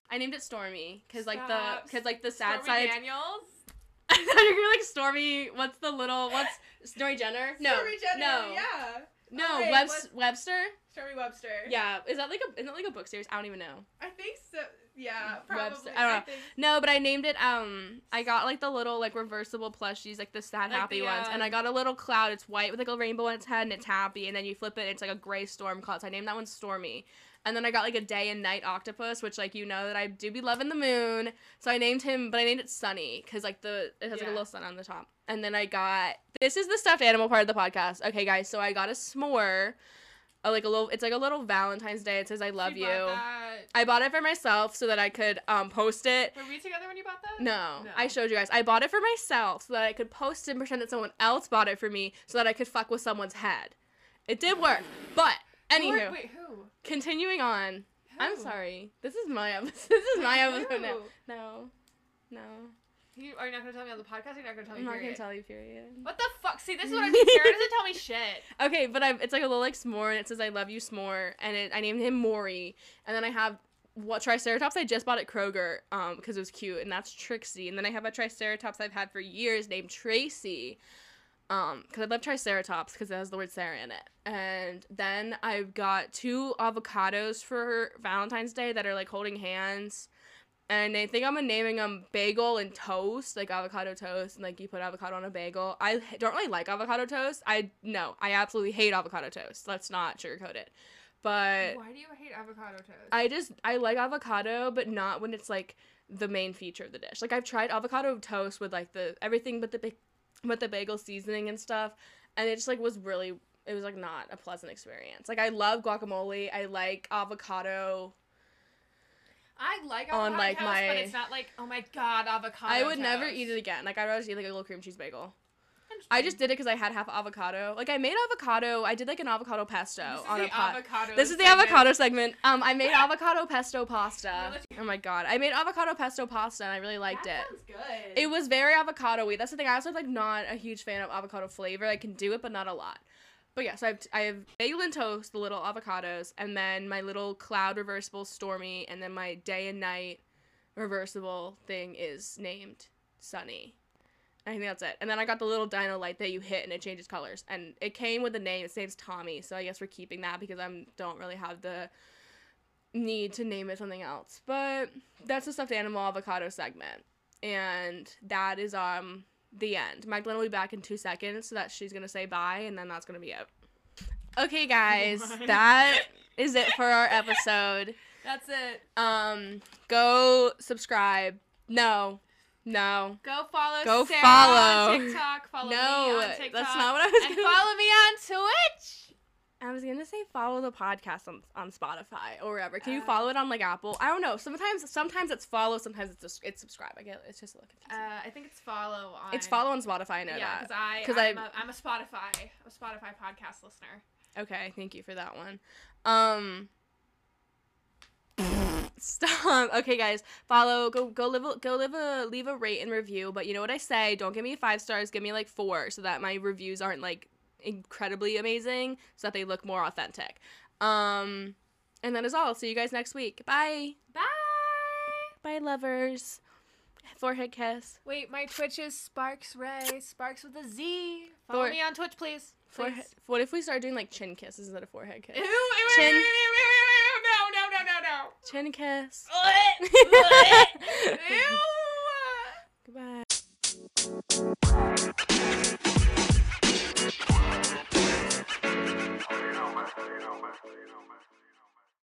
I 0.09 0.17
named 0.17 0.33
it 0.33 0.41
Stormy 0.41 1.03
because 1.07 1.27
like 1.27 1.45
the 1.47 1.59
because 1.83 2.05
like 2.05 2.21
the 2.21 2.31
sad 2.31 2.63
side. 2.63 2.63
Stormy 2.63 2.87
side. 2.87 2.93
Daniels. 2.95 3.43
I 4.09 4.15
thought 4.15 4.41
you 4.41 4.55
were 4.55 4.71
like 4.71 4.83
Stormy. 4.83 5.47
What's 5.47 5.77
the 5.79 5.91
little 5.91 6.29
what's 6.29 6.57
Stormy 6.85 7.17
Jenner? 7.17 7.57
No, 7.59 7.73
Stormy 7.75 7.97
Jenner, 8.01 8.19
no, 8.19 8.51
Yeah. 8.53 8.97
no. 9.31 9.45
Oh, 9.49 9.59
wait, 9.61 9.71
Webs- 9.71 10.09
Webster. 10.13 10.61
Stormi 10.95 11.17
Webster. 11.17 11.49
Yeah, 11.69 11.97
is 12.07 12.17
that 12.17 12.29
like 12.29 12.39
a 12.47 12.53
isn't 12.53 12.65
that 12.67 12.73
like 12.75 12.87
a 12.87 12.91
book 12.91 13.07
series? 13.07 13.27
I 13.29 13.35
don't 13.35 13.45
even 13.45 13.59
know. 13.59 13.83
I 14.01 14.09
think 14.09 14.37
so. 14.49 14.59
Yeah, 14.97 15.35
Webster- 15.49 15.91
probably. 15.91 15.91
I 15.91 16.03
don't 16.03 16.13
know. 16.13 16.25
think. 16.25 16.39
No, 16.57 16.79
but 16.79 16.89
I 16.89 16.97
named 16.97 17.25
it. 17.25 17.35
Um, 17.41 18.01
I 18.11 18.23
got 18.23 18.45
like 18.45 18.59
the 18.59 18.69
little 18.69 18.99
like 18.99 19.13
reversible 19.15 19.71
plushies, 19.71 20.17
like 20.17 20.33
the 20.33 20.41
sad 20.41 20.71
Like 20.71 20.79
happy 20.79 20.99
the, 20.99 21.05
ones, 21.05 21.27
and 21.31 21.43
I 21.43 21.49
got 21.49 21.65
a 21.65 21.71
little 21.71 21.93
cloud. 21.93 22.31
It's 22.31 22.49
white 22.49 22.71
with 22.71 22.79
like 22.79 22.87
a 22.87 22.97
rainbow 22.97 23.27
on 23.27 23.35
its 23.35 23.45
head, 23.45 23.63
and 23.63 23.71
it's 23.71 23.85
happy. 23.85 24.27
And 24.27 24.35
then 24.35 24.43
you 24.45 24.55
flip 24.55 24.77
it, 24.77 24.87
it's 24.87 25.01
like 25.01 25.11
a 25.11 25.15
gray 25.15 25.45
storm 25.45 25.81
cloud. 25.81 26.01
So 26.01 26.07
I 26.07 26.09
named 26.09 26.27
that 26.27 26.35
one 26.35 26.45
Stormy. 26.45 27.05
And 27.45 27.55
then 27.55 27.63
I 27.63 27.71
got 27.71 27.83
like 27.83 27.95
a 27.95 28.01
day 28.01 28.29
and 28.29 28.41
night 28.41 28.65
octopus, 28.65 29.21
which 29.21 29.37
like 29.37 29.55
you 29.55 29.65
know 29.65 29.87
that 29.87 29.95
I 29.95 30.07
do 30.07 30.31
be 30.31 30.41
loving 30.41 30.67
the 30.67 30.75
moon. 30.75 31.29
So 31.59 31.71
I 31.71 31.77
named 31.77 32.01
him, 32.01 32.29
but 32.29 32.39
I 32.39 32.43
named 32.43 32.59
it 32.59 32.69
Sunny 32.69 33.21
because 33.23 33.43
like 33.43 33.61
the 33.61 33.91
it 34.01 34.09
has 34.09 34.19
like 34.19 34.27
a 34.27 34.31
little 34.31 34.45
sun 34.45 34.63
on 34.63 34.75
the 34.75 34.83
top. 34.83 35.07
And 35.29 35.43
then 35.43 35.55
I 35.55 35.65
got 35.65 36.15
this 36.41 36.57
is 36.57 36.67
the 36.67 36.77
stuffed 36.77 37.01
animal 37.01 37.29
part 37.29 37.41
of 37.41 37.47
the 37.47 37.53
podcast. 37.53 38.05
Okay, 38.05 38.25
guys, 38.25 38.49
so 38.49 38.59
I 38.59 38.73
got 38.73 38.89
a 38.89 38.93
s'more. 38.93 39.75
Uh, 40.47 40.51
like 40.51 40.65
a 40.65 40.69
little, 40.69 40.89
it's 40.89 41.03
like 41.03 41.13
a 41.13 41.17
little 41.17 41.43
Valentine's 41.43 42.03
Day. 42.03 42.19
It 42.19 42.27
says 42.27 42.41
"I 42.41 42.49
love 42.51 42.73
She 42.73 42.79
you." 42.81 43.09
I 43.75 43.83
bought 43.85 44.01
it 44.01 44.11
for 44.11 44.21
myself 44.21 44.75
so 44.75 44.87
that 44.87 44.97
I 44.99 45.09
could 45.09 45.39
um 45.47 45.69
post 45.69 46.05
it 46.05 46.33
Were 46.35 46.43
we 46.47 46.57
together 46.59 46.87
when 46.87 46.95
you 46.97 47.03
bought 47.03 47.21
that? 47.23 47.43
no, 47.43 47.83
No. 47.83 47.91
I 47.97 48.07
showed 48.07 48.29
you 48.29 48.35
guys. 48.37 48.47
I 48.51 48.61
bought 48.61 48.81
it 48.83 48.89
for 48.89 48.99
myself 49.01 49.63
so 49.63 49.73
that 49.73 49.83
I 49.83 49.93
could 49.93 50.09
post 50.09 50.47
it 50.47 50.51
and 50.51 50.59
pretend 50.59 50.81
that 50.81 50.89
someone 50.89 51.11
else 51.19 51.47
bought 51.47 51.67
it 51.67 51.77
for 51.79 51.89
me 51.89 52.13
so 52.27 52.37
that 52.37 52.47
I 52.47 52.53
could 52.53 52.67
fuck 52.67 52.89
with 52.89 53.01
someone's 53.01 53.33
head. 53.33 53.75
It 54.27 54.39
did 54.39 54.59
work. 54.59 54.81
But 55.15 55.33
Who 55.71 55.77
anywho, 55.79 56.11
Wait, 56.11 56.31
who? 56.35 56.65
continuing 56.83 57.41
on. 57.41 57.83
I'm 58.19 58.37
sorry. 58.37 58.91
This 59.01 59.15
is 59.15 59.27
my 59.29 59.51
episode. 59.51 59.73
This 59.89 60.05
is 60.17 60.23
my 60.23 60.39
episode 60.39 60.81
now. 60.81 60.93
Who? 60.93 61.01
No. 61.27 61.69
No. 62.31 62.41
You, 63.17 63.33
are 63.39 63.47
you 63.47 63.51
not 63.51 63.61
gonna 63.61 63.73
tell 63.73 63.83
me 63.83 63.91
on 63.91 63.97
the 63.97 64.03
podcast? 64.03 64.35
You're 64.35 64.45
not 64.45 64.55
gonna 64.55 64.67
tell 64.67 64.75
me? 64.75 64.81
I'm 64.81 64.85
not 64.85 65.01
gonna 65.01 65.15
tell 65.15 65.33
you 65.33 65.41
period. 65.41 65.85
What 66.03 66.17
the 66.17 66.23
fuck? 66.41 66.59
See, 66.59 66.75
this 66.75 66.85
is 66.85 66.91
what 66.91 67.03
I 67.03 67.09
mean. 67.09 67.25
Sarah 67.25 67.51
doesn't 67.51 67.69
tell 67.75 67.83
me 67.83 67.93
shit. 67.93 68.43
Okay, 68.61 68.85
but 68.85 69.01
I've, 69.01 69.21
it's 69.21 69.33
like 69.33 69.41
a 69.43 69.47
little 69.47 69.59
like 69.59 69.73
s'more 69.73 70.09
and 70.11 70.19
it 70.19 70.27
says 70.27 70.39
I 70.39 70.49
love 70.49 70.69
you 70.69 70.79
s'more 70.79 71.33
and 71.39 71.55
it, 71.55 71.71
I 71.73 71.81
named 71.81 72.01
him 72.01 72.13
Maury 72.15 72.75
and 73.05 73.15
then 73.15 73.23
I 73.23 73.29
have 73.29 73.57
what 73.95 74.21
Triceratops 74.21 74.77
I 74.77 74.83
just 74.83 75.05
bought 75.05 75.17
at 75.17 75.27
Kroger 75.27 75.77
um 75.91 76.17
because 76.17 76.37
it 76.37 76.39
was 76.39 76.51
cute 76.51 76.81
and 76.81 76.91
that's 76.91 77.11
Trixie 77.13 77.67
and 77.69 77.77
then 77.77 77.85
I 77.85 77.89
have 77.89 78.05
a 78.05 78.11
Triceratops 78.11 78.79
I've 78.79 78.91
had 78.91 79.11
for 79.11 79.19
years 79.19 79.67
named 79.69 79.89
Tracy 79.89 80.77
um 81.49 81.83
because 81.87 82.03
I 82.03 82.05
love 82.05 82.21
Triceratops 82.21 82.93
because 82.93 83.09
it 83.09 83.15
has 83.15 83.29
the 83.31 83.37
word 83.37 83.51
Sarah 83.51 83.77
in 83.83 83.91
it 83.91 84.09
and 84.25 84.85
then 84.89 85.37
I've 85.41 85.73
got 85.73 86.13
two 86.13 86.53
avocados 86.59 87.43
for 87.43 87.91
Valentine's 88.01 88.53
Day 88.53 88.73
that 88.73 88.85
are 88.85 88.93
like 88.93 89.09
holding 89.09 89.37
hands 89.37 90.09
and 90.69 90.97
I 90.97 91.07
think 91.07 91.25
I'm 91.25 91.35
naming 91.47 91.77
them 91.77 92.05
bagel 92.11 92.57
and 92.57 92.73
toast, 92.73 93.37
like 93.37 93.49
avocado 93.49 93.93
toast, 93.93 94.35
and 94.35 94.43
like 94.43 94.59
you 94.59 94.67
put 94.67 94.81
avocado 94.81 95.15
on 95.15 95.23
a 95.23 95.29
bagel. 95.29 95.77
I 95.79 96.01
don't 96.19 96.33
really 96.35 96.49
like 96.49 96.67
avocado 96.67 97.05
toast. 97.05 97.41
I 97.47 97.71
no, 97.83 98.15
I 98.19 98.33
absolutely 98.33 98.71
hate 98.71 98.93
avocado 98.93 99.29
toast. 99.29 99.67
Let's 99.67 99.89
not 99.89 100.17
sugarcoat 100.17 100.55
it. 100.55 100.69
but 101.23 101.77
Why 101.77 101.91
do 101.93 101.99
you 101.99 102.07
hate 102.19 102.33
avocado 102.37 102.77
toast? 102.77 103.09
I 103.11 103.27
just 103.29 103.53
I 103.63 103.77
like 103.77 103.97
avocado, 103.97 104.69
but 104.71 104.89
not 104.89 105.21
when 105.21 105.33
it's 105.33 105.49
like 105.49 105.77
the 106.09 106.27
main 106.27 106.53
feature 106.53 106.83
of 106.83 106.91
the 106.91 106.99
dish. 106.99 107.21
Like 107.21 107.31
I've 107.31 107.45
tried 107.45 107.69
avocado 107.69 108.17
toast 108.19 108.59
with 108.59 108.73
like 108.73 108.91
the 108.91 109.15
everything 109.21 109.61
but 109.61 109.71
the 109.71 109.93
but 110.43 110.59
the 110.59 110.67
bagel 110.67 110.97
seasoning 110.97 111.47
and 111.47 111.57
stuff, 111.57 111.93
and 112.35 112.49
it 112.49 112.55
just 112.55 112.67
like 112.67 112.79
was 112.79 112.99
really 112.99 113.33
it 113.65 113.73
was 113.73 113.83
like 113.83 113.97
not 113.97 114.25
a 114.31 114.37
pleasant 114.37 114.71
experience. 114.71 115.29
Like 115.29 115.39
I 115.39 115.47
love 115.49 115.81
guacamole. 115.81 116.49
I 116.53 116.65
like 116.65 117.07
avocado. 117.09 118.13
I 119.59 119.85
like 119.87 120.11
on, 120.13 120.33
avocado 120.33 120.37
like, 120.37 120.57
toast, 120.57 120.65
my- 120.65 120.87
but 120.87 120.97
it's 120.97 121.13
not 121.13 121.31
like 121.31 121.47
oh 121.57 121.65
my 121.65 121.83
god 121.93 122.27
avocado. 122.27 122.73
I 122.73 122.83
would 122.83 122.99
never 122.99 123.25
eat 123.25 123.49
it 123.49 123.57
again. 123.57 123.85
Like 123.85 123.97
I'd 123.97 124.05
rather 124.05 124.21
eat 124.29 124.35
like 124.35 124.45
a 124.45 124.49
little 124.49 124.63
cream 124.63 124.81
cheese 124.81 124.97
bagel. 124.97 125.33
I 126.11 126.21
just 126.21 126.37
did 126.37 126.45
it 126.45 126.49
because 126.49 126.67
I 126.67 126.75
had 126.75 126.91
half 126.91 127.09
avocado. 127.09 127.73
Like 127.75 127.89
I 127.89 127.97
made 127.97 128.13
avocado. 128.29 128.83
I 128.83 128.93
did 128.93 129.07
like 129.07 129.19
an 129.19 129.27
avocado 129.27 129.65
pesto 129.65 130.03
This 130.11 130.19
is 130.21 130.27
on 130.27 130.39
the 130.39 130.45
a 130.45 130.49
pot. 130.49 130.75
avocado. 130.75 131.15
This 131.15 131.31
is 131.31 131.37
the 131.37 131.43
segment. 131.45 131.61
avocado 131.69 131.93
segment. 131.93 132.35
Um, 132.43 132.61
I 132.61 132.73
made 132.75 132.91
avocado 132.91 133.45
pesto 133.47 133.83
pasta. 133.85 134.59
Oh 134.79 134.83
my 134.83 134.97
god, 134.97 135.25
I 135.27 135.37
made 135.39 135.53
avocado 135.53 135.95
pesto 135.95 136.27
pasta 136.27 136.65
and 136.65 136.73
I 136.73 136.77
really 136.77 136.97
liked 136.99 137.23
that 137.23 137.39
it. 137.39 137.47
Sounds 137.47 137.61
good. 137.65 138.21
It 138.21 138.29
was 138.29 138.47
very 138.47 138.73
avocado-y. 138.75 139.37
That's 139.37 139.51
the 139.51 139.57
thing. 139.57 139.67
I 139.67 139.73
also 139.75 139.91
like 139.91 140.07
not 140.07 140.45
a 140.51 140.55
huge 140.55 140.83
fan 140.83 141.01
of 141.01 141.09
avocado 141.09 141.47
flavor. 141.47 141.85
I 141.85 141.97
can 141.97 142.13
do 142.13 142.33
it, 142.33 142.41
but 142.43 142.51
not 142.51 142.67
a 142.67 142.73
lot. 142.73 142.99
But 143.57 143.65
yes, 143.65 143.81
I 143.81 143.87
have 143.87 143.99
I 144.13 144.19
have 144.21 144.57
bagel 144.59 144.81
and 144.81 144.93
toast, 144.93 145.31
the 145.31 145.39
little 145.39 145.57
avocados, 145.57 146.31
and 146.37 146.55
then 146.55 146.87
my 146.87 147.01
little 147.01 147.33
cloud 147.33 147.77
reversible 147.77 148.23
stormy, 148.23 148.87
and 148.87 149.01
then 149.01 149.11
my 149.11 149.33
day 149.33 149.67
and 149.67 149.79
night 149.79 150.19
reversible 150.75 151.57
thing 151.65 151.95
is 151.95 152.37
named 152.39 152.85
Sunny. 153.19 153.73
I 154.45 154.51
think 154.51 154.61
that's 154.61 154.83
it. 154.83 154.97
And 155.01 155.09
then 155.09 155.17
I 155.17 155.25
got 155.25 155.39
the 155.39 155.45
little 155.45 155.65
dino 155.65 155.97
light 155.97 156.19
that 156.19 156.29
you 156.29 156.39
hit 156.39 156.65
and 156.65 156.71
it 156.71 156.81
changes 156.81 157.07
colors. 157.07 157.43
And 157.47 157.73
it 157.81 157.95
came 157.95 158.21
with 158.21 158.35
a 158.35 158.39
name. 158.39 158.63
Its 158.63 158.77
name's 158.77 158.93
Tommy. 158.93 159.41
So 159.41 159.55
I 159.55 159.63
guess 159.63 159.81
we're 159.81 159.87
keeping 159.87 160.21
that 160.21 160.39
because 160.39 160.59
I 160.59 160.85
don't 160.95 161.17
really 161.17 161.35
have 161.35 161.63
the 161.63 161.89
need 162.93 163.33
to 163.33 163.43
name 163.43 163.71
it 163.71 163.79
something 163.79 164.03
else. 164.03 164.39
But 164.45 164.91
that's 165.25 165.47
the 165.47 165.53
stuffed 165.53 165.71
animal 165.71 166.01
avocado 166.01 166.49
segment. 166.49 167.03
And 167.41 168.07
that 168.21 168.59
is 168.59 168.75
um 168.75 169.23
the 169.57 169.75
end. 169.75 170.05
Magdalene 170.07 170.37
will 170.37 170.45
be 170.45 170.49
back 170.49 170.73
in 170.73 170.81
two 170.81 170.97
seconds 170.97 171.47
so 171.47 171.55
that 171.55 171.71
she's 171.71 171.93
gonna 171.93 172.07
say 172.07 172.25
bye 172.25 172.59
and 172.59 172.77
then 172.77 172.87
that's 172.87 173.05
gonna 173.05 173.19
be 173.19 173.31
it. 173.31 173.47
Okay 174.37 174.67
guys, 174.67 175.19
What? 175.21 175.39
that 175.47 176.03
is 176.37 176.55
it 176.55 176.67
for 176.75 176.85
our 176.85 177.05
episode. 177.05 177.95
That's 178.23 178.47
it. 178.49 178.81
Um 178.97 179.61
go 179.87 180.51
subscribe. 180.59 181.37
No. 181.67 182.19
No. 182.65 183.17
Go 183.23 183.45
follow. 183.51 183.83
Go 183.85 184.05
Sarah 184.05 184.21
follow. 184.21 184.93
On 184.93 184.99
TikTok. 184.99 185.49
Follow 185.49 185.69
No, 185.69 185.75
me 185.75 186.23
on 186.25 186.29
TikTok. 186.37 186.51
that's 186.53 186.75
not 186.75 186.93
what 186.93 187.01
I 187.01 187.05
was 187.07 187.23
And 187.25 187.35
gonna 187.35 187.47
follow 187.47 187.75
me 187.77 187.83
on 187.85 188.13
Twitch. 188.27 189.06
I 189.59 189.71
was 189.71 189.83
gonna 189.83 190.05
say 190.05 190.17
follow 190.31 190.61
the 190.61 190.71
podcast 190.71 191.27
on, 191.27 191.41
on 191.55 191.71
Spotify 191.71 192.41
or 192.43 192.51
wherever. 192.51 192.79
Can 192.79 192.93
you 192.93 193.01
Uh, 193.01 193.05
follow 193.05 193.29
it 193.29 193.35
on 193.37 193.49
like 193.49 193.61
Apple? 193.61 193.97
I 193.99 194.07
don't 194.07 194.21
know. 194.21 194.37
Sometimes 194.37 194.89
sometimes 194.89 195.31
it's 195.31 195.45
follow, 195.45 195.79
sometimes 195.79 196.11
it's 196.11 196.21
just, 196.21 196.43
it's 196.43 196.61
subscribe. 196.61 196.91
I 196.97 197.01
get 197.01 197.23
it's 197.27 197.39
just 197.39 197.55
a. 197.55 197.59
Uh, 197.93 198.19
I 198.23 198.29
think 198.29 198.45
it's 198.45 198.59
follow 198.59 199.13
on. 199.15 199.33
it's 199.33 199.47
follow 199.47 199.71
on 199.71 199.81
Spotify. 199.81 200.11
I 200.11 200.23
know 200.25 200.37
Yeah, 200.37 200.59
that. 200.67 200.67
because 200.67 200.71
I 200.77 201.03
'Cause 201.05 201.17
I'm, 201.17 201.39
I'm 201.59 201.69
a 201.69 201.73
Spotify 201.73 202.49
a 202.65 202.69
Spotify 202.69 203.09
podcast 203.19 203.63
listener. 203.63 204.03
Okay, 204.37 204.71
thank 204.75 204.93
you 204.93 205.01
for 205.01 205.15
that 205.15 205.35
one. 205.35 205.59
Um 206.05 206.69
Stop. 208.99 209.73
Okay, 209.75 209.97
guys, 209.97 210.23
follow. 210.47 210.89
Go, 210.89 211.07
go, 211.09 211.27
live, 211.27 211.45
a, 211.45 211.57
go, 211.59 211.75
live 211.75 211.93
a, 211.93 212.25
leave 212.29 212.47
a 212.47 212.55
rate 212.57 212.81
and 212.81 212.91
review. 212.91 213.31
But 213.31 213.45
you 213.45 213.53
know 213.53 213.61
what 213.61 213.69
I 213.71 213.77
say? 213.77 214.15
Don't 214.15 214.33
give 214.33 214.43
me 214.43 214.55
five 214.55 214.81
stars. 214.81 215.11
Give 215.11 215.21
me 215.21 215.33
like 215.33 215.47
four, 215.47 215.89
so 215.91 216.01
that 216.01 216.21
my 216.21 216.35
reviews 216.35 216.81
aren't 216.81 217.01
like 217.01 217.27
incredibly 217.61 218.37
amazing, 218.37 218.97
so 219.15 219.27
that 219.27 219.33
they 219.33 219.43
look 219.45 219.65
more 219.65 219.83
authentic. 219.85 220.39
Um, 220.81 221.55
and 222.03 222.15
that 222.15 222.25
is 222.25 222.33
all. 222.33 222.53
See 222.55 222.69
you 222.69 222.75
guys 222.75 222.91
next 222.91 223.13
week. 223.15 223.41
Bye. 223.45 223.95
Bye. 224.13 224.21
Bye, 225.43 225.59
lovers. 225.59 226.39
Forehead 227.15 227.51
kiss. 227.51 227.99
Wait, 228.05 228.29
my 228.29 228.45
Twitch 228.45 228.77
is 228.77 228.95
Sparkz 228.99 229.55
Ray. 229.55 229.99
Sparks 230.01 230.43
with 230.43 230.55
a 230.55 230.67
Z. 230.67 231.29
Follow 231.47 231.65
For- 231.65 231.71
me 231.71 231.81
on 231.81 231.93
Twitch, 231.95 232.15
please. 232.17 232.53
Forehead. 232.67 232.95
Please. 232.95 233.15
What 233.25 233.41
if 233.41 233.51
we 233.51 233.61
start 233.63 233.81
doing 233.81 233.95
like 233.95 234.11
chin 234.11 234.35
kisses 234.35 234.67
instead 234.67 234.83
of 234.83 234.89
forehead 234.89 235.23
kiss? 235.23 235.35
Ew, 235.37 235.43
ew, 235.43 235.89
Chin. 235.95 236.13
No, 237.23 237.49
no, 237.53 237.69
no, 237.71 237.79
no, 237.85 237.99
no. 238.03 238.29
Chin 238.51 238.71
kiss. 238.71 239.25
Ew. 241.31 241.57
Goodbye. 242.85 243.23